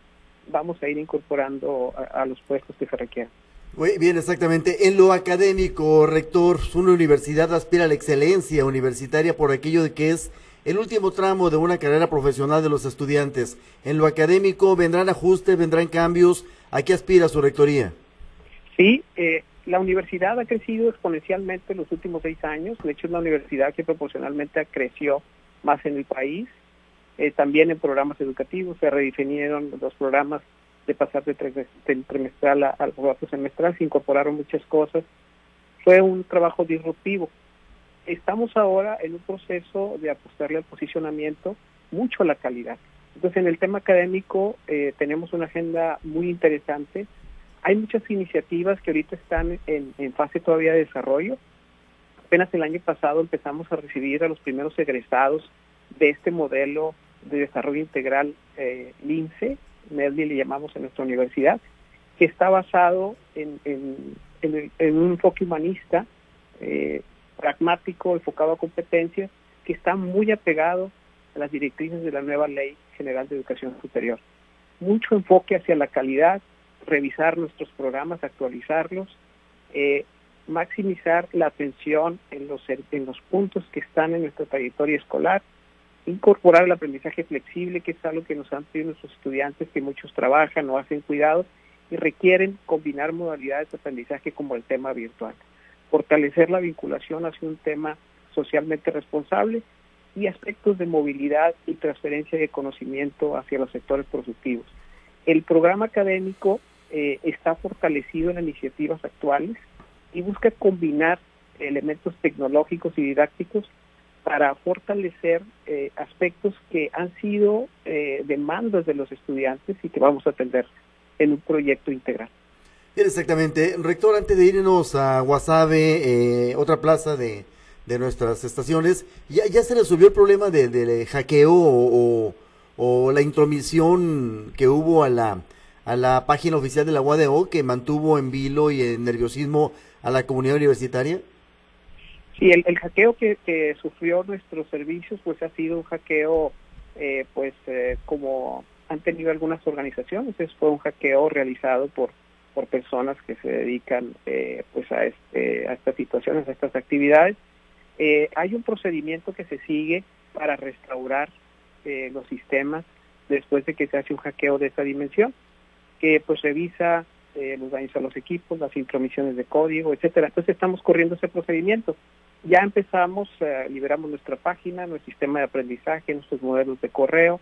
vamos 0.51 0.83
a 0.83 0.89
ir 0.89 0.99
incorporando 0.99 1.93
a, 1.97 2.25
los 2.27 2.41
puestos 2.43 2.77
que 2.77 2.87
se 2.87 2.97
requieran 2.97 3.33
muy 3.77 3.99
bien, 3.99 4.17
exactamente. 4.17 4.87
En 4.87 4.97
lo 4.97 5.13
académico, 5.13 6.07
rector, 6.07 6.61
una 6.77 6.93
universidad 6.93 7.53
aspira 7.53 7.87
a 7.87 7.89
la 7.89 7.95
excelencia 7.95 8.65
universitaria 8.65 9.37
por 9.37 9.51
aquello 9.51 9.83
de 9.83 9.93
que 9.93 10.11
es 10.11 10.31
el 10.65 10.79
último 10.79 11.11
tramo 11.11 11.51
de 11.51 11.57
una 11.57 11.79
carrera 11.79 12.09
profesional 12.09 12.63
de 12.63 12.71
los 12.71 12.85
estudiantes. 12.85 13.59
En 13.85 13.99
lo 13.99 14.07
académico, 14.07 14.77
¿vendrán 14.77 15.09
ajustes, 15.09 15.59
vendrán 15.59 15.89
cambios? 15.89 16.45
¿A 16.71 16.83
qué 16.83 16.95
aspira 16.95 17.29
su 17.29 17.41
rectoría? 17.41 17.93
Sí, 18.77 19.03
eh, 19.17 19.45
la 19.67 19.79
universidad 19.79 20.39
ha 20.39 20.45
crecido 20.45 20.89
exponencialmente 20.89 21.73
en 21.73 21.79
los 21.79 21.93
últimos 21.93 22.23
seis 22.23 22.43
años. 22.45 22.79
De 22.83 22.93
hecho, 22.93 23.07
es 23.07 23.13
la 23.13 23.19
universidad 23.19 23.75
que 23.75 23.85
proporcionalmente 23.85 24.67
creció 24.71 25.23
más 25.63 25.85
en 25.85 25.97
el 25.97 26.05
país. 26.05 26.49
Eh, 27.19 27.31
también 27.31 27.71
en 27.71 27.79
programas 27.79 28.21
educativos 28.21 28.77
se 28.81 28.91
redefinieron 28.91 29.71
los 29.81 29.95
programas 29.95 30.43
de 30.87 30.95
pasar 30.95 31.25
de, 31.25 31.35
trimestral 32.07 32.65
al 32.65 32.93
programa 32.93 33.19
semestral, 33.31 33.77
se 33.79 33.85
incorporaron 33.85 34.35
muchas 34.35 34.63
cosas. 34.67 35.05
Fue 35.83 36.01
un 36.01 36.25
trabajo 36.25 36.65
disruptivo. 36.65 37.31
Estamos 38.07 38.57
ahora 38.57 38.99
en 39.03 39.15
un 39.15 39.21
proceso 39.21 39.97
de 40.01 40.11
apostarle 40.11 40.59
al 40.59 40.65
posicionamiento 40.65 41.57
mucho 41.91 42.23
a 42.23 42.27
la 42.27 42.35
calidad. 42.35 42.77
Entonces, 43.15 43.39
en 43.39 43.47
el 43.47 43.59
tema 43.59 43.79
académico 43.79 44.57
eh, 44.67 44.93
tenemos 44.99 45.33
una 45.33 45.47
agenda 45.47 45.99
muy 46.03 46.29
interesante 46.29 47.07
hay 47.65 47.77
muchas 47.77 48.09
iniciativas 48.11 48.79
que 48.83 48.91
ahorita 48.91 49.17
están 49.17 49.59
en, 49.67 50.13
fase 50.13 50.39
todavía 50.39 50.75
de 50.75 50.85
desarrollo. 50.85 51.39
Apenas 52.27 52.53
el 52.53 52.63
año 52.63 52.79
pasado 52.85 53.23
empezamos 53.23 53.73
a 53.73 53.77
recibir 53.77 54.23
a 54.23 54.29
los 54.29 54.39
primeros 54.39 54.79
egresados 54.79 55.51
de 55.99 56.11
este 56.11 56.31
modelo 56.31 56.95
de 57.23 57.39
desarrollo 57.39 57.81
integral 57.81 58.35
eh, 58.59 58.93
LINCE, 59.03 59.57
MEDLI 59.91 60.27
le 60.27 60.37
llamamos 60.37 60.77
en 60.77 60.83
nuestra 60.83 61.05
universidad, 61.05 61.59
que 62.19 62.27
está 62.27 62.51
basado 62.51 63.17
en, 63.35 63.59
un 64.43 65.11
enfoque 65.11 65.45
humanista, 65.45 66.05
eh, 66.61 67.01
pragmático, 67.37 68.15
enfocado 68.15 68.53
a 68.53 68.57
competencias, 68.57 69.31
que 69.65 69.73
está 69.73 69.97
muy 69.97 70.31
apegado 70.31 70.91
a 71.35 71.39
las 71.39 71.51
directrices 71.51 72.03
de 72.03 72.13
la 72.13 72.23
nueva 72.23 72.49
Ley 72.49 72.77
General 72.97 73.29
de 73.29 73.37
Educación 73.37 73.77
Superior. 73.81 74.19
Mucho 74.81 75.15
enfoque 75.15 75.57
hacia 75.57 75.77
la 75.77 75.87
calidad, 75.87 76.43
revisar 76.87 77.39
nuestros 77.39 77.69
programas, 77.71 78.23
actualizarlos, 78.23 79.09
eh, 79.73 80.05
maximizar 80.47 81.29
la 81.33 81.47
atención 81.47 82.19
en 82.31 82.49
los, 82.49 82.63
en 82.69 83.07
los 83.07 83.21
puntos 83.31 83.65
que 83.73 83.81
están 83.81 84.15
en 84.15 84.23
nuestra 84.23 84.45
trayectoria 84.47 84.97
escolar, 84.97 85.43
incorporar 86.07 86.65
el 86.65 86.73
aprendizaje 86.73 87.25
flexible, 87.25 87.81
que 87.81 87.93
es 87.93 88.05
algo 88.05 88.25
que 88.25 88.35
nos 88.35 88.53
han 88.53 88.65
pedido 88.65 88.89
nuestros 88.89 89.13
estudiantes, 89.13 89.69
que 89.73 89.81
muchos 89.81 90.13
trabajan 90.13 90.69
o 90.69 90.77
hacen 90.77 91.01
cuidados 91.01 91.47
y 91.91 91.97
requieren 91.97 92.59
combinar 92.67 93.13
modalidades 93.13 93.71
de 93.71 93.79
aprendizaje 93.79 94.33
como 94.33 94.55
el 94.55 94.63
tema 94.63 94.93
virtual. 94.93 95.35
Fortalecer 95.95 96.51
la 96.51 96.59
vinculación 96.59 97.25
hacia 97.25 97.47
un 97.47 97.55
tema 97.57 97.97
socialmente 98.35 98.91
responsable 98.91 99.63
y 100.17 100.27
aspectos 100.27 100.77
de 100.77 100.87
movilidad 100.87 101.55
y 101.69 101.75
transferencia 101.75 102.37
de 102.37 102.49
conocimiento 102.49 103.37
hacia 103.37 103.61
los 103.61 103.71
sectores 103.71 104.05
productivos. 104.07 104.67
El 105.25 105.45
programa 105.45 105.85
académico 105.85 106.59
eh, 106.91 107.21
está 107.23 107.55
fortalecido 107.55 108.33
en 108.33 108.41
iniciativas 108.41 109.05
actuales 109.05 109.57
y 110.13 110.23
busca 110.23 110.51
combinar 110.51 111.21
elementos 111.61 112.13
tecnológicos 112.23 112.93
y 112.99 113.03
didácticos 113.03 113.71
para 114.25 114.57
fortalecer 114.57 115.43
eh, 115.67 115.93
aspectos 115.95 116.55
que 116.73 116.91
han 116.93 117.15
sido 117.21 117.69
eh, 117.85 118.25
demandas 118.25 118.85
de 118.85 118.95
los 118.95 119.13
estudiantes 119.13 119.77
y 119.81 119.91
que 119.91 120.01
vamos 120.01 120.27
a 120.27 120.31
atender 120.31 120.67
en 121.21 121.35
un 121.35 121.41
proyecto 121.41 121.93
integral. 121.93 122.31
Bien, 122.95 123.09
exactamente. 123.09 123.75
Rector, 123.77 124.15
antes 124.15 124.37
de 124.37 124.45
irnos 124.45 124.95
a 124.95 125.21
Guasave, 125.21 126.55
otra 126.57 126.81
plaza 126.81 127.17
de, 127.17 127.45
de, 127.87 127.99
nuestras 127.99 128.45
estaciones, 128.45 129.05
¿ya, 129.29 129.47
¿ya 129.47 129.63
se 129.63 129.75
resolvió 129.75 130.07
el 130.07 130.13
problema 130.13 130.51
del 130.51 130.71
de 130.71 131.07
hackeo 131.07 131.53
o, 131.53 132.35
o, 132.77 133.13
la 133.13 133.21
intromisión 133.21 134.53
que 134.57 134.69
hubo 134.69 135.03
a 135.03 135.09
la, 135.09 135.43
a 135.85 135.97
la 135.97 136.25
página 136.27 136.57
oficial 136.57 136.87
de 136.87 136.93
la 136.93 137.01
UADO 137.01 137.51
que 137.51 137.65
mantuvo 137.65 138.17
en 138.17 138.31
vilo 138.31 138.71
y 138.71 138.83
en 138.83 139.05
nerviosismo 139.05 139.73
a 140.03 140.11
la 140.11 140.25
comunidad 140.25 140.57
universitaria? 140.57 141.21
Sí, 142.39 142.51
el, 142.51 142.79
hackeo 142.79 143.17
que, 143.17 143.77
sufrió 143.81 144.23
nuestros 144.25 144.69
servicios 144.69 145.21
pues 145.25 145.43
ha 145.43 145.49
sido 145.51 145.79
un 145.79 145.83
hackeo 145.85 146.53
eh, 146.97 147.27
pues 147.35 147.55
eh, 147.67 147.97
como 148.07 148.65
han 148.89 149.01
tenido 149.01 149.31
algunas 149.31 149.67
organizaciones, 149.67 150.39
es 150.39 150.53
fue 150.55 150.71
un 150.71 150.79
hackeo 150.79 151.29
realizado 151.29 151.89
por 151.89 152.11
por 152.55 152.67
personas 152.67 153.21
que 153.23 153.35
se 153.37 153.49
dedican 153.49 154.15
eh, 154.27 154.65
pues 154.73 154.91
a, 154.93 155.05
este, 155.05 155.69
a 155.69 155.75
estas 155.75 155.97
situaciones, 155.97 156.49
a 156.49 156.53
estas 156.53 156.75
actividades. 156.77 157.37
hay 158.37 158.55
un 158.55 158.63
procedimiento 158.63 159.33
que 159.33 159.45
se 159.45 159.59
sigue 159.67 160.05
para 160.33 160.57
restaurar 160.57 161.29
los 161.85 162.27
sistemas 162.29 162.85
después 163.29 163.67
de 163.67 163.75
que 163.75 163.87
se 163.87 163.99
hace 163.99 164.15
un 164.15 164.19
hackeo 164.19 164.59
de 164.59 164.69
esa 164.69 164.83
dimensión 164.83 165.35
que 166.01 166.21
pues 166.25 166.41
revisa 166.43 167.05
eh, 167.35 167.57
los 167.59 167.71
daños 167.71 167.95
a 167.97 168.01
los 168.01 168.17
equipos, 168.17 168.59
las 168.59 168.77
intromisiones 168.77 169.37
de 169.37 169.45
código, 169.45 169.93
etcétera. 169.93 170.29
Entonces 170.29 170.55
estamos 170.55 170.83
corriendo 170.83 171.15
ese 171.15 171.29
procedimiento. 171.29 171.97
Ya 172.45 172.59
empezamos, 172.59 173.29
eh, 173.41 173.67
liberamos 173.71 174.11
nuestra 174.11 174.37
página, 174.37 174.87
nuestro 174.87 175.11
sistema 175.11 175.41
de 175.41 175.47
aprendizaje, 175.47 176.15
nuestros 176.15 176.43
modelos 176.43 176.81
de 176.81 176.91
correo 176.91 177.41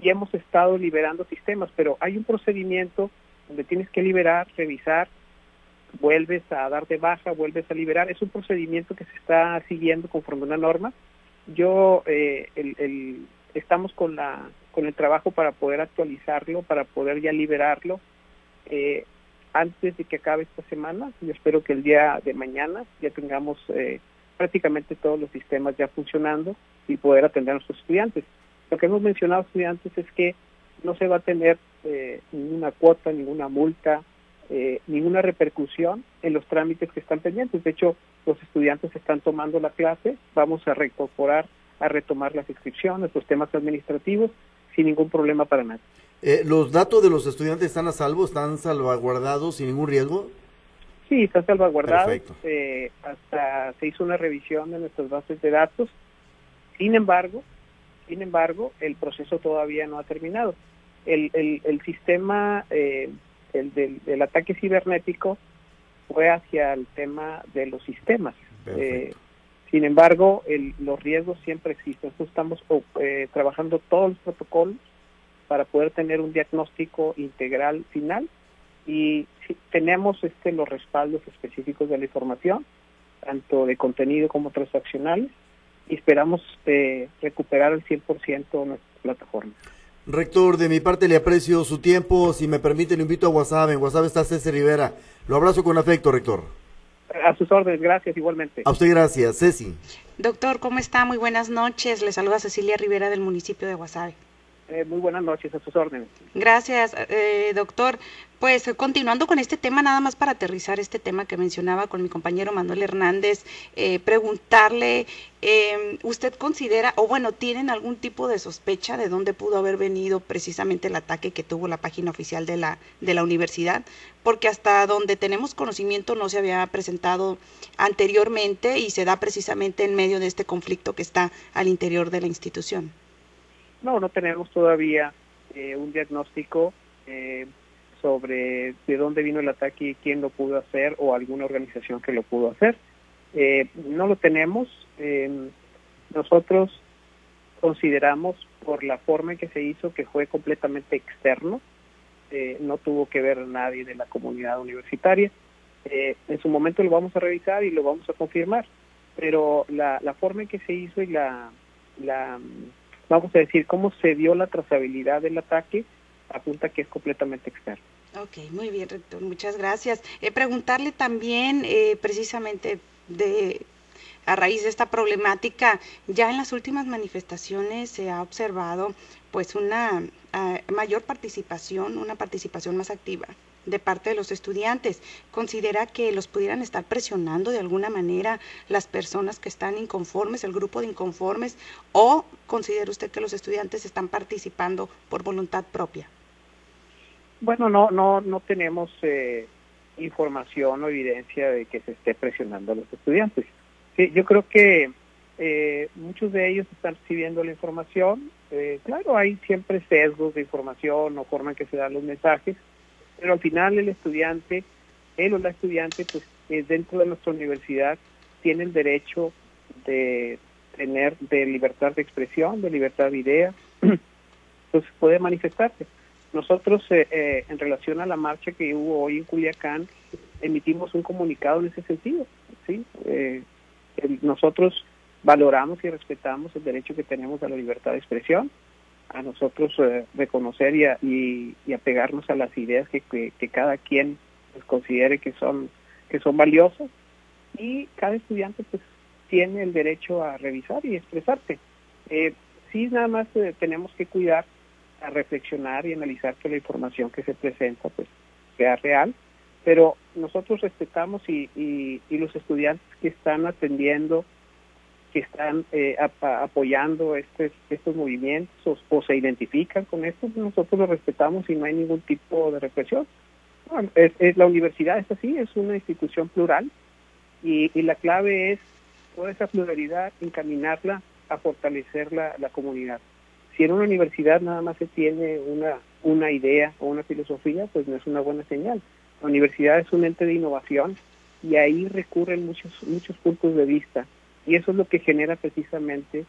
y 0.00 0.08
hemos 0.08 0.32
estado 0.34 0.78
liberando 0.78 1.24
sistemas, 1.24 1.70
pero 1.74 1.96
hay 2.00 2.16
un 2.16 2.24
procedimiento 2.24 3.10
donde 3.48 3.64
tienes 3.64 3.88
que 3.90 4.02
liberar, 4.02 4.46
revisar, 4.56 5.08
vuelves 6.00 6.42
a 6.50 6.68
dar 6.68 6.86
de 6.86 6.98
baja, 6.98 7.32
vuelves 7.32 7.70
a 7.70 7.74
liberar. 7.74 8.10
Es 8.10 8.20
un 8.22 8.28
procedimiento 8.28 8.94
que 8.94 9.04
se 9.04 9.16
está 9.16 9.60
siguiendo 9.68 10.08
conforme 10.08 10.42
a 10.42 10.46
una 10.46 10.56
norma. 10.56 10.92
Yo 11.46 12.02
eh, 12.06 12.48
el, 12.56 13.26
estamos 13.54 13.92
con 13.92 14.16
la 14.16 14.48
con 14.72 14.84
el 14.84 14.94
trabajo 14.94 15.30
para 15.30 15.52
poder 15.52 15.80
actualizarlo, 15.80 16.60
para 16.60 16.84
poder 16.84 17.22
ya 17.22 17.32
liberarlo 17.32 17.98
eh, 18.66 19.04
antes 19.54 19.96
de 19.96 20.04
que 20.04 20.16
acabe 20.16 20.42
esta 20.42 20.62
semana. 20.68 21.12
Yo 21.22 21.32
espero 21.32 21.64
que 21.64 21.72
el 21.72 21.82
día 21.82 22.20
de 22.22 22.34
mañana 22.34 22.84
ya 23.00 23.08
tengamos 23.08 23.58
eh, 23.68 24.00
prácticamente 24.36 24.94
todos 24.94 25.18
los 25.18 25.30
sistemas 25.30 25.76
ya 25.78 25.88
funcionando 25.88 26.56
y 26.88 26.98
poder 26.98 27.24
atender 27.24 27.52
a 27.52 27.54
nuestros 27.54 27.78
estudiantes. 27.78 28.24
Lo 28.70 28.76
que 28.76 28.84
hemos 28.84 29.00
mencionado 29.00 29.42
estudiantes 29.42 29.96
es 29.96 30.10
que 30.12 30.34
no 30.86 30.94
se 30.96 31.08
va 31.08 31.16
a 31.16 31.20
tener 31.20 31.58
eh, 31.84 32.20
ninguna 32.32 32.72
cuota, 32.72 33.12
ninguna 33.12 33.48
multa, 33.48 34.02
eh, 34.48 34.80
ninguna 34.86 35.20
repercusión 35.20 36.04
en 36.22 36.32
los 36.32 36.46
trámites 36.46 36.90
que 36.92 37.00
están 37.00 37.20
pendientes. 37.20 37.62
De 37.62 37.70
hecho, 37.70 37.96
los 38.24 38.40
estudiantes 38.42 38.94
están 38.94 39.20
tomando 39.20 39.60
la 39.60 39.70
clase, 39.70 40.16
vamos 40.34 40.66
a 40.66 40.74
reincorporar, 40.74 41.46
a 41.80 41.88
retomar 41.88 42.34
las 42.34 42.48
inscripciones, 42.48 43.10
los 43.14 43.26
temas 43.26 43.54
administrativos, 43.54 44.30
sin 44.74 44.86
ningún 44.86 45.10
problema 45.10 45.44
para 45.44 45.64
nadie. 45.64 45.82
Eh, 46.22 46.42
¿Los 46.44 46.72
datos 46.72 47.02
de 47.02 47.10
los 47.10 47.26
estudiantes 47.26 47.66
están 47.66 47.88
a 47.88 47.92
salvo, 47.92 48.24
están 48.24 48.56
salvaguardados 48.56 49.56
sin 49.56 49.66
ningún 49.66 49.88
riesgo? 49.88 50.30
Sí, 51.08 51.24
están 51.24 51.44
salvaguardados. 51.46 52.20
Eh, 52.42 52.90
hasta 53.02 53.74
se 53.78 53.86
hizo 53.86 54.02
una 54.04 54.16
revisión 54.16 54.70
de 54.70 54.78
nuestras 54.78 55.08
bases 55.08 55.40
de 55.42 55.50
datos. 55.50 55.88
Sin 56.78 56.94
embargo, 56.94 57.42
sin 58.08 58.22
embargo, 58.22 58.72
el 58.80 58.94
proceso 58.96 59.38
todavía 59.38 59.86
no 59.86 59.98
ha 59.98 60.04
terminado. 60.04 60.54
El, 61.06 61.30
el, 61.34 61.62
el 61.64 61.80
sistema 61.82 62.64
eh, 62.70 63.10
el 63.52 63.72
del, 63.74 64.22
ataque 64.22 64.54
cibernético 64.54 65.38
fue 66.08 66.28
hacia 66.30 66.72
el 66.74 66.86
tema 66.94 67.42
de 67.54 67.66
los 67.66 67.82
sistemas. 67.84 68.34
Eh, 68.66 69.12
sin 69.70 69.84
embargo, 69.84 70.42
el, 70.46 70.74
los 70.78 71.02
riesgos 71.02 71.38
siempre 71.44 71.72
existen. 71.72 72.10
Nosotros 72.10 72.28
estamos 72.28 72.64
eh, 73.00 73.28
trabajando 73.32 73.80
todos 73.88 74.10
los 74.10 74.18
protocolos 74.18 74.76
para 75.48 75.64
poder 75.64 75.90
tener 75.90 76.20
un 76.20 76.32
diagnóstico 76.32 77.14
integral 77.16 77.84
final 77.90 78.28
y 78.86 79.26
tenemos 79.70 80.22
este 80.22 80.52
los 80.52 80.68
respaldos 80.68 81.22
específicos 81.26 81.88
de 81.88 81.98
la 81.98 82.04
información, 82.04 82.64
tanto 83.20 83.66
de 83.66 83.76
contenido 83.76 84.28
como 84.28 84.50
transaccionales, 84.50 85.30
y 85.88 85.94
esperamos 85.94 86.40
eh, 86.66 87.08
recuperar 87.20 87.72
el 87.72 87.84
100% 87.84 88.44
de 88.50 88.66
nuestra 88.66 89.02
plataforma. 89.02 89.52
Rector, 90.06 90.56
de 90.56 90.68
mi 90.68 90.78
parte 90.78 91.08
le 91.08 91.16
aprecio 91.16 91.64
su 91.64 91.78
tiempo. 91.78 92.32
Si 92.32 92.46
me 92.46 92.60
permite, 92.60 92.96
le 92.96 93.02
invito 93.02 93.26
a 93.26 93.30
WhatsApp. 93.30 93.70
En 93.70 93.82
WhatsApp 93.82 94.04
está 94.04 94.24
César 94.24 94.52
Rivera. 94.52 94.92
Lo 95.26 95.34
abrazo 95.34 95.64
con 95.64 95.76
afecto, 95.78 96.12
rector. 96.12 96.44
A 97.24 97.34
sus 97.36 97.50
órdenes, 97.50 97.80
gracias 97.80 98.16
igualmente. 98.16 98.62
A 98.64 98.70
usted 98.70 98.88
gracias, 98.88 99.38
Ceci. 99.38 99.74
Doctor, 100.18 100.60
¿cómo 100.60 100.78
está? 100.78 101.04
Muy 101.04 101.16
buenas 101.16 101.50
noches. 101.50 102.02
Le 102.02 102.12
saluda 102.12 102.38
Cecilia 102.38 102.76
Rivera 102.76 103.10
del 103.10 103.20
municipio 103.20 103.66
de 103.66 103.74
Guasave. 103.74 104.14
Eh, 104.68 104.84
muy 104.84 104.98
buenas 104.98 105.22
noches, 105.22 105.54
a 105.54 105.60
sus 105.60 105.76
órdenes. 105.76 106.08
Gracias, 106.34 106.94
eh, 107.08 107.52
doctor. 107.54 107.98
Pues 108.40 108.68
continuando 108.76 109.26
con 109.26 109.38
este 109.38 109.56
tema, 109.56 109.80
nada 109.80 110.00
más 110.00 110.14
para 110.14 110.32
aterrizar 110.32 110.78
este 110.78 110.98
tema 110.98 111.24
que 111.24 111.38
mencionaba 111.38 111.86
con 111.86 112.02
mi 112.02 112.10
compañero 112.10 112.52
Manuel 112.52 112.82
Hernández, 112.82 113.44
eh, 113.76 113.98
preguntarle, 114.00 115.06
em, 115.40 115.98
¿usted 116.02 116.34
considera, 116.34 116.92
o 116.96 117.06
bueno, 117.06 117.32
tienen 117.32 117.70
algún 117.70 117.96
tipo 117.96 118.28
de 118.28 118.38
sospecha 118.38 118.98
de 118.98 119.08
dónde 119.08 119.32
pudo 119.32 119.56
haber 119.56 119.78
venido 119.78 120.20
precisamente 120.20 120.88
el 120.88 120.96
ataque 120.96 121.30
que 121.30 121.44
tuvo 121.44 121.66
la 121.66 121.78
página 121.78 122.10
oficial 122.10 122.44
de 122.44 122.58
la, 122.58 122.78
de 123.00 123.14
la 123.14 123.22
universidad? 123.22 123.84
Porque 124.22 124.48
hasta 124.48 124.86
donde 124.86 125.16
tenemos 125.16 125.54
conocimiento 125.54 126.14
no 126.14 126.28
se 126.28 126.38
había 126.38 126.66
presentado 126.66 127.38
anteriormente 127.78 128.78
y 128.78 128.90
se 128.90 129.06
da 129.06 129.18
precisamente 129.18 129.84
en 129.84 129.94
medio 129.94 130.20
de 130.20 130.26
este 130.26 130.44
conflicto 130.44 130.92
que 130.94 131.02
está 131.02 131.32
al 131.54 131.68
interior 131.68 132.10
de 132.10 132.20
la 132.20 132.26
institución. 132.26 132.92
No, 133.86 134.00
no 134.00 134.08
tenemos 134.08 134.50
todavía 134.50 135.12
eh, 135.54 135.76
un 135.76 135.92
diagnóstico 135.92 136.74
eh, 137.06 137.46
sobre 138.02 138.74
de 138.84 138.96
dónde 138.96 139.22
vino 139.22 139.38
el 139.38 139.48
ataque 139.48 139.90
y 139.90 139.94
quién 139.94 140.20
lo 140.20 140.28
pudo 140.28 140.58
hacer 140.58 140.96
o 140.98 141.14
alguna 141.14 141.44
organización 141.44 142.02
que 142.02 142.10
lo 142.10 142.24
pudo 142.24 142.50
hacer. 142.50 142.76
Eh, 143.32 143.68
no 143.86 144.08
lo 144.08 144.16
tenemos. 144.16 144.66
nosotros 146.12 146.82
consideramos 147.60 148.34
por 148.64 148.82
la 148.82 148.98
forma 148.98 149.32
en 149.32 149.38
que 149.38 149.48
se 149.48 149.62
hizo 149.62 149.94
que 149.94 150.04
fue 150.04 150.26
completamente 150.26 150.96
externo, 150.96 151.60
no 152.58 152.78
tuvo 152.78 153.06
que 153.06 153.22
ver 153.22 153.38
nadie 153.38 153.84
de 153.84 153.94
la 153.94 154.06
comunidad 154.06 154.60
universitaria. 154.60 155.30
en 155.84 156.38
su 156.40 156.48
momento 156.48 156.82
lo 156.82 156.90
vamos 156.90 157.14
a 157.14 157.20
revisar 157.20 157.62
y 157.62 157.70
lo 157.70 157.84
vamos 157.84 158.08
a 158.10 158.14
confirmar, 158.14 158.66
pero 159.14 159.64
la, 159.68 160.00
la 160.02 160.14
forma 160.14 160.42
en 160.42 160.48
que 160.48 160.58
se 160.58 160.72
hizo 160.72 161.02
y 161.02 161.06
la, 161.06 161.50
la 162.02 162.40
vamos 163.08 163.34
a 163.34 163.38
decir, 163.38 163.66
cómo 163.66 163.92
se 164.00 164.14
dio 164.14 164.34
la 164.34 164.46
trazabilidad 164.46 165.22
del 165.22 165.38
ataque, 165.38 165.84
apunta 166.28 166.68
que 166.68 166.82
es 166.82 166.88
completamente 166.88 167.50
externo. 167.50 167.82
Ok, 168.20 168.50
muy 168.50 168.70
bien, 168.70 168.88
rector, 168.88 169.20
muchas 169.20 169.58
gracias. 169.58 170.02
Eh, 170.20 170.32
preguntarle 170.32 170.92
también, 170.92 171.62
eh, 171.64 171.96
precisamente, 172.00 172.78
de 173.08 173.60
a 174.24 174.34
raíz 174.34 174.64
de 174.64 174.68
esta 174.68 174.86
problemática, 174.86 175.80
ya 176.08 176.30
en 176.30 176.36
las 176.36 176.52
últimas 176.52 176.84
manifestaciones 176.86 177.90
se 177.90 178.10
ha 178.10 178.22
observado 178.22 178.92
pues 179.30 179.54
una 179.54 180.02
ah, 180.32 180.60
mayor 180.74 181.02
participación, 181.02 181.96
una 181.96 182.16
participación 182.16 182.76
más 182.76 182.90
activa 182.90 183.28
de 183.66 183.78
parte 183.78 184.10
de 184.10 184.16
los 184.16 184.32
estudiantes. 184.32 185.02
¿Considera 185.30 185.86
que 185.86 186.12
los 186.12 186.28
pudieran 186.28 186.62
estar 186.62 186.84
presionando 186.84 187.50
de 187.50 187.58
alguna 187.58 187.90
manera 187.90 188.40
las 188.68 188.86
personas 188.86 189.38
que 189.38 189.48
están 189.48 189.76
inconformes, 189.76 190.44
el 190.44 190.52
grupo 190.52 190.80
de 190.80 190.86
inconformes, 190.86 191.58
o 191.92 192.24
considera 192.46 192.90
usted 192.90 193.10
que 193.10 193.20
los 193.20 193.32
estudiantes 193.32 193.84
están 193.84 194.08
participando 194.08 194.88
por 195.08 195.22
voluntad 195.22 195.64
propia? 195.70 196.08
Bueno, 197.40 197.68
no, 197.68 197.90
no, 197.90 198.20
no 198.20 198.40
tenemos 198.40 198.90
eh, 199.02 199.46
información 199.98 200.82
o 200.82 200.88
evidencia 200.88 201.50
de 201.50 201.66
que 201.66 201.80
se 201.80 201.92
esté 201.92 202.14
presionando 202.14 202.72
a 202.72 202.76
los 202.76 202.92
estudiantes. 202.92 203.44
yo 203.96 204.24
creo 204.24 204.48
que 204.48 204.90
eh, 205.38 205.88
muchos 205.94 206.32
de 206.32 206.48
ellos 206.48 206.66
están 206.72 206.96
recibiendo 207.02 207.44
la 207.44 207.50
información. 207.50 208.30
Eh, 208.50 208.80
claro, 208.84 209.16
hay 209.16 209.36
siempre 209.46 209.82
sesgos 209.88 210.34
de 210.34 210.42
información 210.42 211.18
o 211.18 211.24
forma 211.24 211.50
en 211.50 211.56
que 211.56 211.66
se 211.66 211.76
dan 211.76 211.94
los 211.94 212.02
mensajes, 212.02 212.56
pero 213.20 213.34
al 213.34 213.40
final 213.40 213.78
el 213.78 213.88
estudiante, 213.88 214.64
él 215.16 215.34
o 215.34 215.38
la 215.38 215.50
estudiante, 215.50 216.04
pues 216.04 216.24
eh, 216.48 216.64
dentro 216.66 216.98
de 216.98 217.06
nuestra 217.06 217.32
universidad 217.32 217.98
tiene 218.42 218.64
el 218.64 218.72
derecho 218.72 219.32
de 219.84 220.38
tener 220.76 221.16
de 221.18 221.46
libertad 221.46 221.92
de 221.92 222.02
expresión, 222.02 222.60
de 222.60 222.70
libertad 222.70 223.10
de 223.10 223.18
idea, 223.18 223.54
pues 224.70 224.84
puede 225.00 225.18
manifestarse. 225.18 225.86
Nosotros, 226.32 226.84
eh, 226.90 227.06
eh, 227.10 227.44
en 227.48 227.58
relación 227.58 228.00
a 228.00 228.06
la 228.06 228.16
marcha 228.16 228.52
que 228.52 228.74
hubo 228.74 229.02
hoy 229.02 229.18
en 229.18 229.24
Culiacán, 229.24 229.88
emitimos 230.42 230.94
un 230.94 231.02
comunicado 231.02 231.60
en 231.60 231.66
ese 231.66 231.82
sentido. 231.82 232.26
¿sí? 232.66 232.84
nosotros 234.20 234.84
valoramos 235.22 235.82
y 235.82 235.88
respetamos 235.88 236.54
el 236.54 236.64
derecho 236.64 236.94
que 236.94 237.02
tenemos 237.02 237.42
a 237.42 237.48
la 237.48 237.56
libertad 237.56 237.92
de 237.92 237.98
expresión, 237.98 238.50
a 239.10 239.22
nosotros 239.22 239.74
eh, 239.78 240.04
reconocer 240.14 240.74
y, 240.74 240.84
a, 240.84 240.98
y, 241.02 241.54
apegarnos 241.72 242.28
a 242.30 242.34
las 242.34 242.56
ideas 242.56 242.88
que, 242.88 243.00
que, 243.00 243.48
cada 243.48 243.76
quien 243.76 244.18
pues, 244.52 244.64
considere 244.64 245.18
que 245.18 245.32
son 245.32 245.70
que 246.08 246.20
son 246.20 246.36
valiosas 246.36 246.88
y 247.58 247.86
cada 247.96 248.14
estudiante 248.14 248.62
pues 248.70 248.82
tiene 249.28 249.62
el 249.62 249.72
derecho 249.72 250.22
a 250.22 250.36
revisar 250.36 250.84
y 250.84 250.96
expresarse. 250.96 251.58
Eh, 252.10 252.32
sí, 252.72 252.86
nada 252.88 253.08
más 253.08 253.26
eh, 253.34 253.54
tenemos 253.58 253.90
que 253.92 254.06
cuidar 254.06 254.44
a 255.00 255.10
reflexionar 255.10 255.84
y 255.84 255.94
analizar 255.94 256.34
que 256.36 256.48
la 256.48 256.56
información 256.56 257.10
que 257.10 257.22
se 257.22 257.34
presenta 257.34 257.88
pues 257.88 258.08
sea 258.56 258.76
real, 258.76 259.14
pero 259.64 259.96
nosotros 260.14 260.60
respetamos 260.60 261.28
y, 261.28 261.50
y, 261.56 262.00
y 262.08 262.18
los 262.18 262.34
estudiantes 262.36 262.86
que 263.00 263.08
están 263.08 263.46
atendiendo 263.46 264.24
que 265.16 265.20
están 265.20 265.64
eh, 265.72 265.96
apoyando 266.20 267.16
este, 267.16 267.50
estos 267.70 267.96
movimientos 267.96 268.84
o, 268.90 269.00
se 269.02 269.16
identifican 269.16 269.86
con 269.86 270.04
esto, 270.04 270.28
nosotros 270.36 270.78
lo 270.78 270.84
respetamos 270.84 271.48
y 271.48 271.54
no 271.54 271.64
hay 271.64 271.72
ningún 271.72 272.02
tipo 272.02 272.52
de 272.52 272.60
represión. 272.60 273.06
es, 273.94 274.36
la 274.36 274.44
universidad 274.44 274.98
es 274.98 275.10
así, 275.10 275.38
es 275.38 275.48
una 275.56 275.74
institución 275.74 276.28
plural 276.28 276.70
y, 277.42 277.70
la 277.80 277.94
clave 277.94 278.52
es 278.52 278.60
toda 279.14 279.30
esa 279.30 279.46
pluralidad 279.46 280.12
encaminarla 280.20 281.00
a 281.30 281.38
fortalecer 281.38 282.12
la, 282.12 282.34
la 282.36 282.50
comunidad. 282.50 283.00
Si 283.56 283.64
en 283.64 283.72
una 283.72 283.84
universidad 283.84 284.42
nada 284.42 284.60
más 284.60 284.76
se 284.76 284.84
tiene 284.84 285.38
una, 285.38 285.78
una 286.02 286.30
idea 286.30 286.74
o 286.78 286.88
una 286.88 287.04
filosofía, 287.04 287.66
pues 287.72 287.88
no 287.88 287.96
es 287.96 288.06
una 288.06 288.20
buena 288.20 288.44
señal. 288.44 288.82
La 289.22 289.28
universidad 289.28 289.78
es 289.78 289.90
un 289.94 290.04
ente 290.04 290.26
de 290.26 290.34
innovación 290.34 290.94
y 291.42 291.56
ahí 291.56 291.88
recurren 291.88 292.44
muchos, 292.44 292.70
muchos 292.82 293.16
puntos 293.16 293.56
de 293.56 293.64
vista 293.64 294.06
y 294.46 294.54
eso 294.56 294.70
es 294.70 294.76
lo 294.76 294.86
que 294.86 294.98
genera 294.98 295.36
precisamente 295.36 296.24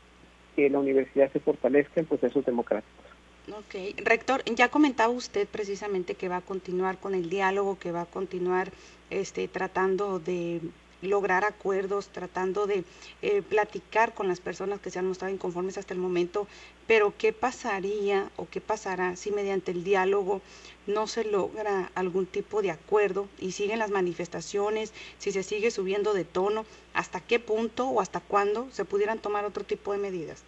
que 0.55 0.69
la 0.69 0.79
universidad 0.79 1.31
se 1.31 1.39
fortalezca 1.39 1.99
en 1.99 2.07
procesos 2.07 2.45
democráticos. 2.45 3.05
Ok, 3.49 3.97
rector, 4.03 4.43
ya 4.43 4.69
comentaba 4.69 5.09
usted 5.09 5.47
precisamente 5.47 6.15
que 6.15 6.27
va 6.27 6.37
a 6.37 6.41
continuar 6.41 6.97
con 6.97 7.13
el 7.13 7.29
diálogo, 7.29 7.79
que 7.79 7.91
va 7.91 8.01
a 8.01 8.05
continuar 8.05 8.71
este, 9.09 9.47
tratando 9.47 10.19
de 10.19 10.59
lograr 11.01 11.43
acuerdos, 11.43 12.09
tratando 12.09 12.67
de 12.67 12.83
eh, 13.21 13.41
platicar 13.41 14.13
con 14.13 14.27
las 14.27 14.39
personas 14.39 14.79
que 14.79 14.89
se 14.89 14.99
han 14.99 15.07
mostrado 15.07 15.33
inconformes 15.33 15.77
hasta 15.77 15.93
el 15.93 15.99
momento, 15.99 16.47
pero 16.87 17.13
¿qué 17.17 17.33
pasaría 17.33 18.29
o 18.35 18.47
qué 18.49 18.61
pasará 18.61 19.15
si 19.15 19.31
mediante 19.31 19.71
el 19.71 19.83
diálogo 19.83 20.41
no 20.87 21.07
se 21.07 21.23
logra 21.23 21.91
algún 21.95 22.25
tipo 22.25 22.61
de 22.61 22.71
acuerdo 22.71 23.27
y 23.39 23.51
siguen 23.51 23.79
las 23.79 23.91
manifestaciones, 23.91 24.93
si 25.17 25.31
se 25.31 25.43
sigue 25.43 25.69
subiendo 25.71 26.13
de 26.13 26.23
tono, 26.23 26.65
hasta 26.93 27.19
qué 27.19 27.39
punto 27.39 27.87
o 27.89 28.01
hasta 28.01 28.19
cuándo 28.21 28.67
se 28.71 28.85
pudieran 28.85 29.19
tomar 29.19 29.45
otro 29.45 29.63
tipo 29.63 29.91
de 29.91 29.99
medidas? 29.99 30.43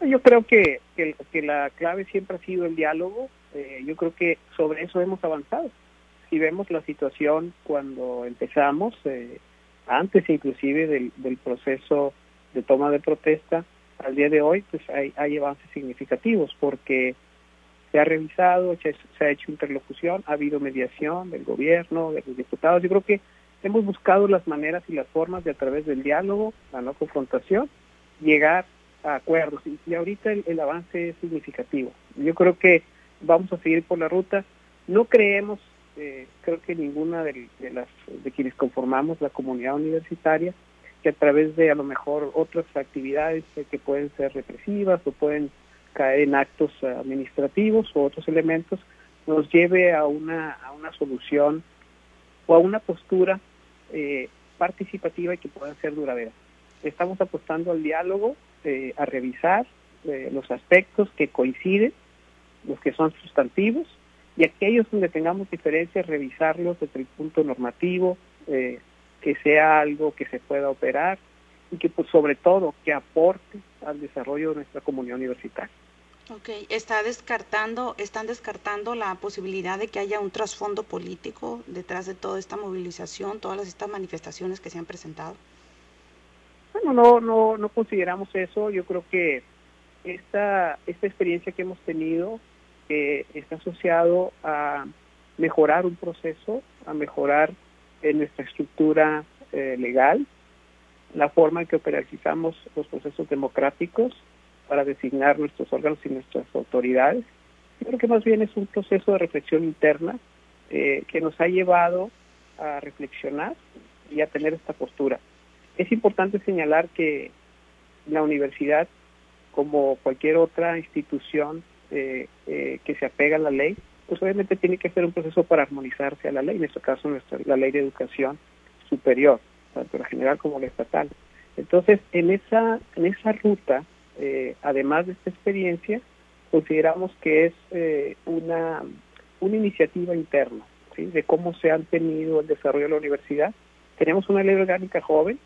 Yo 0.00 0.20
creo 0.20 0.42
que, 0.44 0.80
que, 0.96 1.42
la 1.42 1.70
clave 1.70 2.04
siempre 2.06 2.36
ha 2.36 2.40
sido 2.40 2.64
el 2.66 2.74
diálogo. 2.74 3.28
Eh, 3.54 3.82
yo 3.84 3.94
creo 3.94 4.14
que 4.14 4.38
sobre 4.56 4.82
eso 4.82 5.00
hemos 5.00 5.22
avanzado. 5.22 5.70
Si 6.32 6.38
vemos 6.38 6.70
la 6.70 6.80
situación 6.80 7.52
cuando 7.62 8.24
empezamos, 8.24 8.94
eh, 9.04 9.36
antes 9.86 10.26
inclusive 10.30 10.86
del, 10.86 11.12
del, 11.18 11.36
proceso 11.36 12.14
de 12.54 12.62
toma 12.62 12.90
de 12.90 13.00
protesta, 13.00 13.66
al 13.98 14.14
día 14.14 14.30
de 14.30 14.40
hoy, 14.40 14.64
pues 14.70 14.80
hay, 14.88 15.12
hay 15.16 15.36
avances 15.36 15.68
significativos 15.74 16.56
porque 16.58 17.14
se 17.90 17.98
ha 17.98 18.04
revisado, 18.04 18.74
se, 18.78 18.96
ha 19.22 19.28
hecho 19.28 19.50
interlocución, 19.50 20.24
ha 20.26 20.32
habido 20.32 20.58
mediación 20.58 21.30
del 21.30 21.44
gobierno, 21.44 22.12
de 22.12 22.24
los 22.26 22.34
diputados. 22.34 22.82
Yo 22.82 22.88
creo 22.88 23.02
que 23.02 23.20
hemos 23.62 23.84
buscado 23.84 24.26
las 24.26 24.48
maneras 24.48 24.82
y 24.88 24.94
las 24.94 25.06
formas 25.08 25.44
de 25.44 25.50
a 25.50 25.54
través 25.54 25.84
del 25.84 26.02
diálogo, 26.02 26.54
la 26.72 26.80
no 26.80 26.94
confrontación, 26.94 27.68
llegar 28.22 28.64
acuerdos 29.04 29.60
y, 29.86 29.94
ahorita 29.94 30.32
el, 30.32 30.60
avance 30.60 31.10
es 31.10 31.16
significativo. 31.20 31.92
Yo 32.16 32.34
creo 32.34 32.58
que 32.58 32.84
vamos 33.20 33.52
a 33.52 33.58
seguir 33.58 33.82
por 33.82 33.98
la 33.98 34.08
ruta. 34.08 34.46
No 34.86 35.04
creemos, 35.04 35.60
eh, 35.96 36.26
creo 36.42 36.60
que 36.60 36.74
ninguna 36.74 37.22
de, 37.24 37.48
las 37.72 37.88
de 38.06 38.30
quienes 38.30 38.54
conformamos 38.54 39.20
la 39.20 39.30
comunidad 39.30 39.74
universitaria, 39.74 40.54
que 41.02 41.10
a 41.10 41.12
través 41.12 41.56
de 41.56 41.70
a 41.70 41.74
lo 41.74 41.84
mejor 41.84 42.30
otras 42.34 42.64
actividades 42.74 43.44
que 43.70 43.78
pueden 43.78 44.10
ser 44.16 44.32
represivas 44.32 45.00
o 45.04 45.12
pueden 45.12 45.50
caer 45.92 46.20
en 46.20 46.34
actos 46.34 46.72
administrativos 46.82 47.90
o 47.94 48.04
otros 48.04 48.26
elementos, 48.28 48.80
nos 49.26 49.50
lleve 49.52 49.92
a 49.92 50.06
una, 50.06 50.52
a 50.52 50.72
una 50.72 50.92
solución 50.92 51.62
o 52.46 52.54
a 52.54 52.58
una 52.58 52.78
postura 52.78 53.40
eh, 53.92 54.28
participativa 54.58 55.34
y 55.34 55.38
que 55.38 55.48
pueda 55.48 55.74
ser 55.76 55.94
duradera. 55.94 56.30
Estamos 56.82 57.20
apostando 57.20 57.72
al 57.72 57.82
diálogo, 57.82 58.36
eh, 58.64 58.94
a 58.96 59.04
revisar 59.04 59.66
eh, 60.04 60.30
los 60.32 60.50
aspectos 60.50 61.08
que 61.16 61.28
coinciden, 61.28 61.92
los 62.66 62.80
que 62.80 62.92
son 62.92 63.12
sustantivos, 63.22 63.86
y 64.42 64.44
aquellos 64.44 64.90
donde 64.90 65.08
tengamos 65.08 65.48
diferencias, 65.48 66.04
revisarlos 66.04 66.80
desde 66.80 66.98
el 66.98 67.06
punto 67.06 67.44
normativo, 67.44 68.18
eh, 68.48 68.80
que 69.20 69.36
sea 69.36 69.78
algo 69.78 70.12
que 70.16 70.26
se 70.26 70.40
pueda 70.40 70.68
operar 70.68 71.20
y 71.70 71.76
que 71.76 71.88
pues, 71.88 72.08
sobre 72.08 72.34
todo 72.34 72.74
que 72.84 72.92
aporte 72.92 73.60
al 73.86 74.00
desarrollo 74.00 74.50
de 74.50 74.56
nuestra 74.56 74.80
comunidad 74.80 75.18
universitaria. 75.18 75.70
Ok, 76.28 76.48
está 76.70 77.04
descartando, 77.04 77.94
están 77.98 78.26
descartando 78.26 78.96
la 78.96 79.14
posibilidad 79.14 79.78
de 79.78 79.86
que 79.86 80.00
haya 80.00 80.18
un 80.18 80.32
trasfondo 80.32 80.82
político 80.82 81.62
detrás 81.68 82.06
de 82.06 82.14
toda 82.16 82.40
esta 82.40 82.56
movilización, 82.56 83.38
todas 83.38 83.68
estas 83.68 83.88
manifestaciones 83.90 84.58
que 84.58 84.70
se 84.70 84.78
han 84.78 84.86
presentado. 84.86 85.36
Bueno, 86.72 86.92
no, 86.92 87.20
no, 87.20 87.56
no 87.58 87.68
consideramos 87.68 88.28
eso. 88.34 88.70
Yo 88.70 88.84
creo 88.86 89.04
que 89.08 89.44
esta, 90.02 90.80
esta 90.84 91.06
experiencia 91.06 91.52
que 91.52 91.62
hemos 91.62 91.78
tenido 91.82 92.40
eh, 92.94 93.24
está 93.32 93.56
asociado 93.56 94.34
a 94.44 94.84
mejorar 95.38 95.86
un 95.86 95.96
proceso, 95.96 96.62
a 96.84 96.92
mejorar 96.92 97.50
en 98.02 98.18
nuestra 98.18 98.44
estructura 98.44 99.24
eh, 99.50 99.76
legal, 99.78 100.26
la 101.14 101.30
forma 101.30 101.62
en 101.62 101.68
que 101.68 101.76
operarizamos 101.76 102.54
los 102.76 102.86
procesos 102.88 103.26
democráticos 103.30 104.12
para 104.68 104.84
designar 104.84 105.38
nuestros 105.38 105.72
órganos 105.72 105.98
y 106.04 106.10
nuestras 106.10 106.44
autoridades. 106.54 107.24
Yo 107.80 107.86
creo 107.86 107.98
que 107.98 108.08
más 108.08 108.24
bien 108.24 108.42
es 108.42 108.54
un 108.56 108.66
proceso 108.66 109.12
de 109.12 109.18
reflexión 109.18 109.64
interna 109.64 110.18
eh, 110.68 111.04
que 111.08 111.22
nos 111.22 111.40
ha 111.40 111.46
llevado 111.46 112.10
a 112.58 112.80
reflexionar 112.80 113.54
y 114.10 114.20
a 114.20 114.26
tener 114.26 114.52
esta 114.52 114.74
postura. 114.74 115.18
Es 115.78 115.90
importante 115.92 116.40
señalar 116.40 116.88
que 116.90 117.30
la 118.06 118.22
universidad, 118.22 118.86
como 119.52 119.96
cualquier 120.02 120.36
otra 120.36 120.76
institución 120.76 121.64
eh, 121.92 122.28
eh, 122.46 122.78
que 122.84 122.94
se 122.94 123.06
apega 123.06 123.36
a 123.36 123.40
la 123.40 123.50
ley, 123.50 123.76
pues 124.08 124.20
obviamente 124.22 124.56
tiene 124.56 124.78
que 124.78 124.90
ser 124.90 125.04
un 125.04 125.12
proceso 125.12 125.44
para 125.44 125.62
armonizarse 125.62 126.28
a 126.28 126.32
la 126.32 126.42
ley, 126.42 126.56
en 126.56 126.64
este 126.64 126.80
caso 126.80 127.08
nuestra, 127.08 127.38
la 127.44 127.56
ley 127.56 127.70
de 127.70 127.80
educación 127.80 128.38
superior, 128.88 129.40
tanto 129.74 129.98
la 129.98 130.04
general 130.04 130.38
como 130.38 130.58
la 130.58 130.66
estatal. 130.66 131.08
Entonces, 131.56 132.00
en 132.12 132.30
esa, 132.30 132.80
en 132.96 133.06
esa 133.06 133.32
ruta, 133.32 133.84
eh, 134.18 134.56
además 134.62 135.06
de 135.06 135.12
esta 135.12 135.30
experiencia, 135.30 136.00
consideramos 136.50 137.12
que 137.20 137.46
es 137.46 137.54
una, 138.26 138.82
una 139.40 139.56
iniciativa 139.56 140.14
interna, 140.14 140.64
¿sí? 140.96 141.06
de 141.06 141.22
cómo 141.22 141.54
se 141.54 141.70
han 141.70 141.84
tenido 141.84 142.40
el 142.40 142.46
desarrollo 142.46 142.84
de 142.84 142.90
la 142.90 142.98
universidad. 142.98 143.54
Tenemos 143.96 144.28
una 144.28 144.42
ley 144.42 144.54
orgánica 144.54 145.00
joven, 145.00 145.38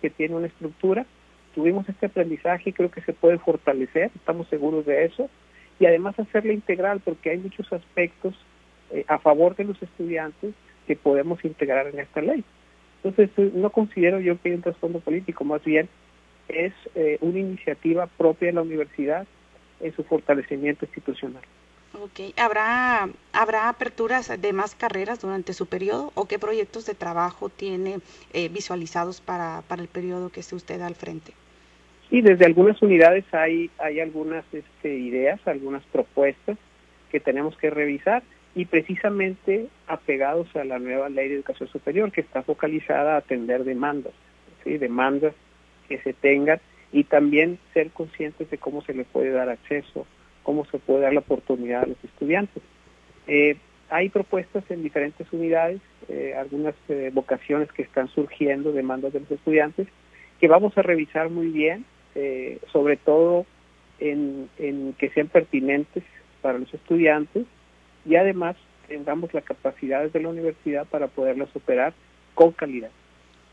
que 0.00 0.10
tiene 0.10 0.34
una 0.34 0.46
estructura. 0.46 1.06
Tuvimos 1.54 1.88
este 1.88 2.06
aprendizaje 2.06 2.70
y 2.70 2.72
creo 2.72 2.90
que 2.90 3.00
se 3.02 3.12
puede 3.12 3.38
fortalecer, 3.38 4.10
estamos 4.14 4.48
seguros 4.48 4.86
de 4.86 5.04
eso, 5.04 5.28
y 5.80 5.86
además 5.86 6.16
hacerla 6.18 6.52
integral 6.52 7.00
porque 7.00 7.30
hay 7.30 7.38
muchos 7.38 7.72
aspectos 7.72 8.34
eh, 8.90 9.04
a 9.08 9.18
favor 9.18 9.56
de 9.56 9.64
los 9.64 9.82
estudiantes 9.82 10.54
que 10.86 10.94
podemos 10.94 11.44
integrar 11.44 11.88
en 11.88 11.98
esta 11.98 12.20
ley. 12.20 12.44
Entonces, 13.02 13.30
eh, 13.38 13.50
no 13.54 13.70
considero 13.70 14.20
yo 14.20 14.40
que 14.40 14.50
hay 14.50 14.54
un 14.54 14.62
trasfondo 14.62 15.00
político, 15.00 15.42
más 15.44 15.64
bien 15.64 15.88
es 16.48 16.74
eh, 16.94 17.16
una 17.20 17.38
iniciativa 17.38 18.06
propia 18.06 18.48
de 18.48 18.54
la 18.54 18.62
universidad 18.62 19.26
en 19.80 19.94
su 19.96 20.04
fortalecimiento 20.04 20.84
institucional. 20.84 21.42
Ok, 21.98 22.36
¿Habrá, 22.36 23.08
¿habrá 23.32 23.68
aperturas 23.68 24.40
de 24.40 24.52
más 24.52 24.74
carreras 24.74 25.20
durante 25.20 25.54
su 25.54 25.66
periodo 25.66 26.12
o 26.14 26.26
qué 26.26 26.38
proyectos 26.38 26.86
de 26.86 26.94
trabajo 26.94 27.48
tiene 27.48 27.98
eh, 28.32 28.48
visualizados 28.48 29.20
para, 29.20 29.62
para 29.66 29.82
el 29.82 29.88
periodo 29.88 30.30
que 30.30 30.40
esté 30.40 30.54
usted 30.54 30.80
al 30.82 30.94
frente? 30.94 31.32
Sí, 32.10 32.22
desde 32.22 32.44
algunas 32.44 32.80
unidades 32.82 33.24
hay, 33.32 33.70
hay 33.78 34.00
algunas 34.00 34.44
este, 34.52 34.96
ideas, 34.96 35.40
algunas 35.46 35.84
propuestas 35.84 36.58
que 37.10 37.20
tenemos 37.20 37.56
que 37.56 37.70
revisar 37.70 38.22
y 38.54 38.64
precisamente 38.64 39.68
apegados 39.86 40.54
a 40.56 40.64
la 40.64 40.78
nueva 40.78 41.08
ley 41.08 41.28
de 41.28 41.36
educación 41.36 41.68
superior 41.68 42.10
que 42.10 42.20
está 42.20 42.42
focalizada 42.42 43.14
a 43.14 43.18
atender 43.18 43.64
demandas, 43.64 44.12
¿sí? 44.64 44.76
demandas 44.76 45.34
que 45.88 45.98
se 45.98 46.12
tengan 46.12 46.60
y 46.92 47.04
también 47.04 47.58
ser 47.72 47.90
conscientes 47.90 48.50
de 48.50 48.58
cómo 48.58 48.82
se 48.82 48.92
le 48.92 49.04
puede 49.04 49.30
dar 49.30 49.48
acceso 49.48 50.04
cómo 50.42 50.64
se 50.66 50.78
puede 50.78 51.02
dar 51.02 51.12
la 51.12 51.20
oportunidad 51.20 51.84
a 51.84 51.86
los 51.86 52.04
estudiantes. 52.04 52.62
Eh, 53.26 53.56
hay 53.88 54.08
propuestas 54.08 54.64
en 54.70 54.82
diferentes 54.82 55.32
unidades, 55.32 55.80
eh, 56.08 56.34
algunas 56.36 56.74
eh, 56.88 57.10
vocaciones 57.12 57.70
que 57.72 57.82
están 57.82 58.08
surgiendo, 58.08 58.72
demandas 58.72 59.12
de 59.12 59.20
los 59.20 59.30
estudiantes, 59.30 59.88
que 60.40 60.48
vamos 60.48 60.76
a 60.78 60.82
revisar 60.82 61.28
muy 61.28 61.48
bien, 61.48 61.84
sobre 62.72 62.96
todo 62.96 63.46
en, 63.98 64.48
en 64.58 64.94
que 64.94 65.10
sean 65.10 65.28
pertinentes 65.28 66.02
para 66.42 66.58
los 66.58 66.72
estudiantes 66.72 67.46
y 68.04 68.16
además 68.16 68.56
tengamos 68.88 69.32
la 69.34 69.42
capacidad 69.42 70.02
desde 70.02 70.20
la 70.20 70.28
universidad 70.28 70.86
para 70.86 71.06
poderlas 71.06 71.54
operar 71.54 71.92
con 72.34 72.52
calidad. 72.52 72.90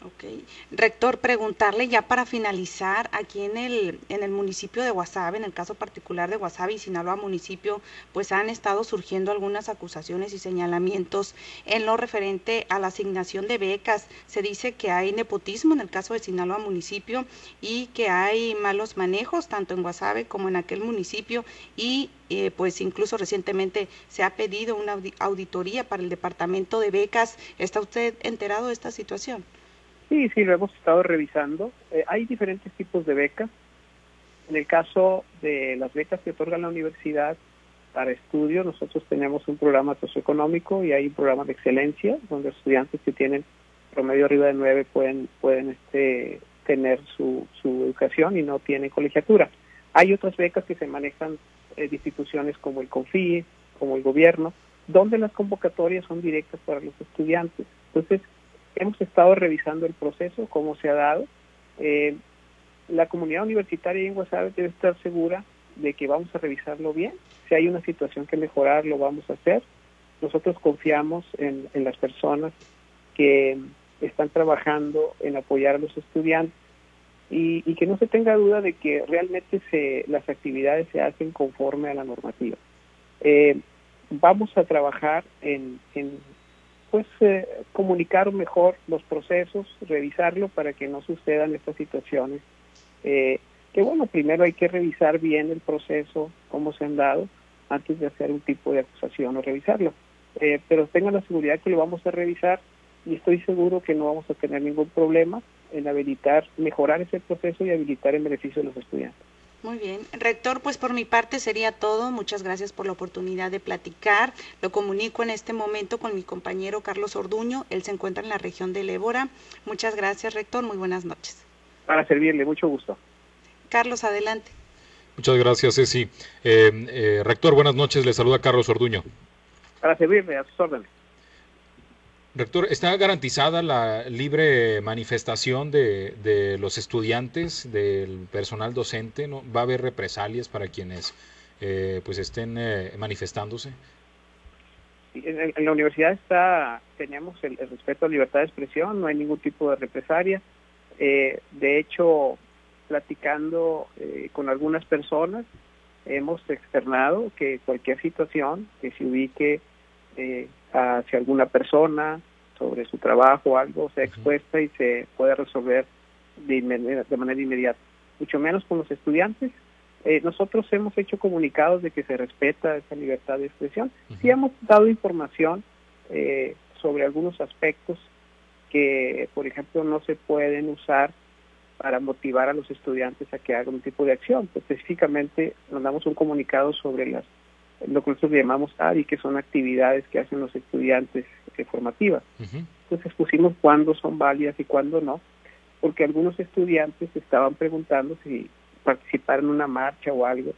Ok. 0.08 0.24
Rector, 0.72 1.20
preguntarle 1.20 1.90
ya 1.90 2.02
para 2.08 2.26
finalizar, 2.26 3.10
aquí 3.12 3.42
en 3.42 3.58
el, 3.58 4.00
en 4.08 4.24
el 4.24 4.32
municipio 4.32 4.82
de 4.82 4.92
Guasave, 4.92 5.38
en 5.38 5.44
el 5.44 5.52
caso 5.54 5.76
particular 5.76 6.30
de 6.30 6.38
Guasave 6.38 6.74
y 6.74 6.80
Sinaloa 6.80 7.18
municipio, 7.18 7.82
pues 8.14 8.32
han 8.32 8.50
estado 8.50 8.86
surgiendo 8.86 9.34
algunas 9.34 9.68
acusaciones 9.68 10.32
y 10.32 10.40
señalamientos 10.40 11.36
en 11.66 11.86
lo 11.86 11.98
referente 11.98 12.66
a 12.70 12.80
la 12.80 12.88
asignación 12.88 13.50
de 13.50 13.58
becas. 13.58 14.08
Se 14.28 14.42
dice 14.42 14.76
que 14.76 14.92
hay 14.92 15.12
nepotismo 15.12 15.74
en 15.74 15.82
el 15.82 15.90
caso 15.90 16.14
de 16.14 16.20
Sinaloa 16.20 16.60
municipio 16.60 17.26
y 17.60 17.88
que 17.88 18.08
hay 18.08 18.56
malos 18.56 18.96
manejos 18.96 19.50
tanto 19.50 19.74
en 19.74 19.82
Guasave 19.82 20.26
como 20.26 20.48
en 20.48 20.56
aquel 20.56 20.80
municipio 20.80 21.44
y 21.76 22.12
eh, 22.30 22.52
pues 22.52 22.80
incluso 22.80 23.18
recientemente 23.18 23.90
se 24.08 24.24
ha 24.24 24.38
pedido 24.38 24.78
una 24.78 24.98
auditoría 25.20 25.84
para 25.90 26.02
el 26.02 26.08
departamento 26.10 26.80
de 26.80 26.92
becas. 26.92 27.36
¿Está 27.58 27.82
usted 27.82 28.16
enterado 28.22 28.68
de 28.68 28.74
esta 28.74 28.92
situación? 28.92 29.44
Sí, 30.10 30.30
sí, 30.30 30.44
lo 30.46 30.54
hemos 30.54 30.74
estado 30.76 31.04
revisando. 31.04 31.72
Eh, 31.92 32.04
hay 32.08 32.26
diferentes 32.26 32.72
tipos 32.74 33.06
de 33.06 33.14
becas. 33.14 33.50
En 34.50 34.56
el 34.56 34.66
caso 34.66 35.26
de 35.42 35.76
las 35.76 35.94
becas 35.94 36.22
que 36.22 36.32
otorga 36.32 36.58
la 36.58 36.70
universidad 36.70 37.38
para 37.94 38.12
estudio, 38.12 38.64
nosotros 38.64 39.04
tenemos 39.10 39.48
un 39.48 39.58
programa 39.58 39.96
socioeconómico 39.96 40.84
y 40.84 40.94
hay 40.94 41.08
un 41.08 41.14
programa 41.14 41.44
de 41.44 41.54
excelencia, 41.54 42.18
donde 42.30 42.50
estudiantes 42.50 43.02
que 43.02 43.12
tienen 43.12 43.44
promedio 43.94 44.26
arriba 44.26 44.46
de 44.46 44.54
nueve 44.54 44.86
pueden, 44.86 45.28
pueden 45.42 45.72
este, 45.72 46.40
tener 46.66 47.00
su, 47.18 47.48
su 47.62 47.86
educación 47.86 48.38
y 48.38 48.44
no 48.44 48.60
tienen 48.60 48.90
colegiatura. 48.90 49.50
Hay 49.94 50.14
otras 50.14 50.38
becas 50.38 50.64
que 50.66 50.76
se 50.76 50.88
manejan 50.88 51.38
eh, 51.76 51.90
de 51.90 51.96
instituciones 51.96 52.58
como 52.60 52.82
el 52.82 52.88
CONFIE, 52.88 53.44
como 53.80 53.98
el 53.98 54.04
gobierno, 54.04 54.54
donde 54.88 55.18
las 55.18 55.32
convocatorias 55.32 56.06
son 56.06 56.22
directas 56.22 56.60
para 56.66 56.80
los 56.80 56.94
estudiantes. 57.02 57.66
Entonces, 57.94 58.22
hemos 58.80 59.00
estado 59.02 59.36
revisando 59.36 59.86
el 59.86 59.94
proceso, 59.94 60.48
cómo 60.50 60.76
se 60.76 60.90
ha 60.90 60.94
dado. 60.94 61.26
Eh, 61.80 62.16
la 62.88 63.08
comunidad 63.08 63.44
universitaria 63.44 64.08
en 64.08 64.14
Guasave 64.14 64.52
debe 64.56 64.70
estar 64.70 64.98
segura 65.02 65.44
de 65.76 65.94
que 65.94 66.08
vamos 66.08 66.34
a 66.34 66.40
revisarlo 66.40 66.94
bien. 66.94 67.14
Si 67.48 67.56
hay 67.56 67.68
una 67.68 67.82
situación 67.82 68.26
que 68.26 68.38
mejorar, 68.38 68.86
lo 68.86 68.98
vamos 68.98 69.30
a 69.30 69.34
hacer. 69.34 69.62
Nosotros 70.22 70.58
confiamos 70.60 71.26
en, 71.38 71.70
las 71.74 71.98
personas 71.98 72.54
que 73.14 73.58
están 74.02 74.30
trabajando 74.30 75.14
en 75.20 75.38
apoyar 75.38 75.76
a 75.76 75.80
los 75.80 75.96
estudiantes 75.96 76.54
y, 77.30 77.62
que 77.76 77.86
no 77.86 77.98
se 77.98 78.08
tenga 78.08 78.36
duda 78.36 78.62
de 78.62 78.74
que 78.74 79.04
realmente 79.08 79.62
se, 79.70 80.06
las 80.08 80.28
actividades 80.30 80.88
se 80.92 81.02
hacen 81.02 81.32
conforme 81.32 81.90
a 81.90 81.94
la 81.94 82.04
normativa. 82.04 82.58
Eh, 83.22 83.60
vamos 84.10 84.58
a 84.58 84.64
trabajar 84.64 85.24
en 85.42 85.80
pues 86.92 87.06
eh, 87.20 87.48
comunicar 87.74 88.32
mejor 88.32 88.76
los 88.88 89.04
procesos, 89.04 89.68
revisarlo 89.88 90.48
para 90.48 90.74
que 90.74 90.88
no 90.88 91.02
sucedan 91.02 91.54
estas 91.54 91.76
situaciones. 91.76 92.42
Eh, 93.04 93.40
que 93.74 93.82
bueno, 93.82 94.06
primero 94.06 94.44
hay 94.44 94.54
que 94.54 94.68
revisar 94.68 95.20
bien 95.20 95.52
el 95.52 95.60
proceso, 95.60 96.32
cómo 96.50 96.74
se 96.74 96.86
han 96.86 96.96
dado, 96.96 97.28
antes 97.70 98.00
de 98.00 98.08
hacer 98.08 98.32
un 98.32 98.40
tipo 98.40 98.72
de 98.72 98.80
acusación 98.80 99.36
o 99.38 99.42
revisarlo. 99.42 99.94
Eh, 100.40 100.60
pero 100.68 100.88
tengan 100.88 101.14
la 101.14 101.22
seguridad 101.22 101.60
que 101.60 101.70
lo 101.70 101.78
vamos 101.78 102.06
a 102.06 102.12
revisar 102.12 102.60
y 103.06 103.16
estoy 103.16 103.40
seguro 103.42 103.82
que 103.82 103.96
no 103.96 104.06
vamos 104.06 104.30
a 104.30 104.34
tener 104.34 104.62
ningún 104.62 104.90
problema 104.90 105.42
en 105.74 105.88
habilitar, 105.88 106.46
mejorar 106.58 107.02
ese 107.02 107.20
proceso 107.20 107.66
y 107.66 107.72
habilitar 107.72 108.16
en 108.16 108.24
beneficio 108.24 108.62
de 108.62 108.70
los 108.70 108.78
estudiantes. 108.78 109.27
Muy 109.64 109.78
bien. 109.80 110.02
Rector, 110.14 110.62
pues 110.62 110.78
por 110.78 110.94
mi 110.94 111.04
parte 111.04 111.40
sería 111.40 111.72
todo. 111.72 112.12
Muchas 112.12 112.44
gracias 112.44 112.72
por 112.72 112.86
la 112.86 112.92
oportunidad 112.92 113.50
de 113.50 113.60
platicar. 113.60 114.34
Lo 114.62 114.72
comunico 114.72 115.24
en 115.24 115.32
este 115.32 115.52
momento 115.52 115.98
con 115.98 116.14
mi 116.16 116.24
compañero 116.24 116.82
Carlos 116.82 117.16
Orduño. 117.16 117.66
Él 117.70 117.84
se 117.84 117.92
encuentra 117.92 118.24
en 118.24 118.30
la 118.30 118.38
región 118.38 118.72
de 118.74 118.82
Ébora. 118.94 119.30
Muchas 119.66 119.96
gracias, 119.96 120.34
rector. 120.36 120.64
Muy 120.64 120.78
buenas 120.78 121.06
noches. 121.06 121.44
Para 121.86 122.06
servirle, 122.06 122.46
mucho 122.46 122.68
gusto. 122.68 122.98
Carlos, 123.70 124.04
adelante. 124.04 124.52
Muchas 125.18 125.38
gracias, 125.38 125.76
Ceci. 125.76 126.04
Eh, 126.44 126.72
eh, 126.90 127.22
rector, 127.26 127.56
buenas 127.56 127.74
noches. 127.74 128.06
Le 128.06 128.14
saluda 128.14 128.40
Carlos 128.40 128.70
Orduño. 128.70 129.04
Para 129.82 129.98
servirle, 129.98 130.38
a 130.38 130.44
sus 130.44 130.60
órdenes. 130.60 130.88
Rector, 132.38 132.68
¿está 132.70 132.96
garantizada 132.98 133.64
la 133.64 134.04
libre 134.10 134.80
manifestación 134.82 135.72
de, 135.72 136.58
los 136.60 136.78
estudiantes, 136.78 137.72
del 137.72 138.28
personal 138.32 138.76
docente? 138.76 139.28
¿no? 139.28 139.42
¿Va 139.52 139.62
a 139.62 139.64
haber 139.64 139.82
represalias 139.82 140.48
para 140.48 140.68
quienes 140.68 141.16
eh, 141.62 142.02
pues 142.06 142.20
estén 142.20 142.58
eh, 142.60 142.92
manifestándose? 142.98 143.72
En, 145.16 145.66
la 145.66 145.72
universidad 145.72 146.12
está 146.12 146.82
tenemos 146.98 147.44
el, 147.44 147.58
respeto 147.58 148.06
a 148.06 148.10
libertad 148.10 148.42
de 148.42 148.46
expresión, 148.46 149.02
no 149.02 149.08
hay 149.08 149.16
ningún 149.16 149.40
tipo 149.40 149.72
de 149.72 149.78
represalia. 149.78 150.40
Eh, 151.00 151.40
de 151.52 151.80
hecho, 151.80 152.38
platicando 152.88 153.88
eh, 154.00 154.30
con 154.32 154.50
algunas 154.50 154.86
personas, 154.86 155.46
hemos 156.06 156.48
externado 156.50 157.32
que 157.36 157.60
cualquier 157.66 158.00
situación 158.02 158.68
que 158.80 158.92
se 158.92 159.06
ubique 159.06 159.60
eh, 160.18 160.48
hacia 160.78 161.20
alguna 161.20 161.48
persona 161.48 162.20
sobre 162.58 162.86
su 162.86 162.98
trabajo 162.98 163.52
o 163.52 163.58
algo 163.58 163.90
sea 163.92 164.04
expuesta 164.04 164.62
y 164.62 164.70
se 164.70 165.08
puede 165.16 165.36
resolver 165.36 165.86
de, 166.38 167.06
de 167.10 167.18
manera 167.18 167.42
inmediata. 167.42 167.80
Mucho 168.20 168.40
menos 168.40 168.64
con 168.66 168.80
los 168.80 168.90
estudiantes. 168.90 169.52
Eh, 170.06 170.22
nosotros 170.24 170.66
hemos 170.72 170.98
hecho 170.98 171.18
comunicados 171.18 171.82
de 171.82 171.92
que 171.92 172.04
se 172.04 172.18
respeta 172.18 172.78
esa 172.78 172.96
libertad 172.96 173.40
de 173.40 173.48
expresión. 173.48 173.92
Sí 174.22 174.30
hemos 174.30 174.52
dado 174.62 174.88
información 174.88 175.64
eh, 176.10 176.56
sobre 176.82 177.04
algunos 177.04 177.40
aspectos 177.42 178.00
que, 178.70 179.30
por 179.34 179.48
ejemplo, 179.48 179.84
no 179.84 180.00
se 180.02 180.16
pueden 180.16 180.70
usar 180.70 181.12
para 181.78 182.00
motivar 182.00 182.50
a 182.50 182.54
los 182.54 182.70
estudiantes 182.72 183.32
a 183.34 183.38
que 183.38 183.56
hagan 183.56 183.76
un 183.76 183.82
tipo 183.82 184.06
de 184.06 184.14
acción. 184.14 184.50
Específicamente, 184.56 185.54
nos 185.72 185.84
damos 185.84 186.06
un 186.06 186.14
comunicado 186.14 186.74
sobre 186.74 187.06
las 187.06 187.24
lo 187.86 188.04
que 188.04 188.12
nosotros 188.12 188.32
llamamos 188.32 188.74
ADI, 188.80 189.06
que 189.06 189.18
son 189.18 189.38
actividades 189.38 190.08
que 190.08 190.20
hacen 190.20 190.40
los 190.40 190.56
estudiantes 190.56 191.26
eh, 191.58 191.66
formativas. 191.66 192.24
Uh 192.40 192.44
-huh. 192.44 192.66
Entonces 192.90 193.14
pusimos 193.14 193.54
cuándo 193.62 193.94
son 193.94 194.18
válidas 194.18 194.56
y 194.60 194.64
cuándo 194.64 195.02
no, 195.02 195.20
porque 195.82 196.04
algunos 196.04 196.40
estudiantes 196.40 197.10
estaban 197.16 197.54
preguntando 197.56 198.18
si 198.24 198.50
participar 198.84 199.40
en 199.40 199.50
una 199.50 199.68
marcha 199.68 200.14
o 200.14 200.26
algo 200.26 200.54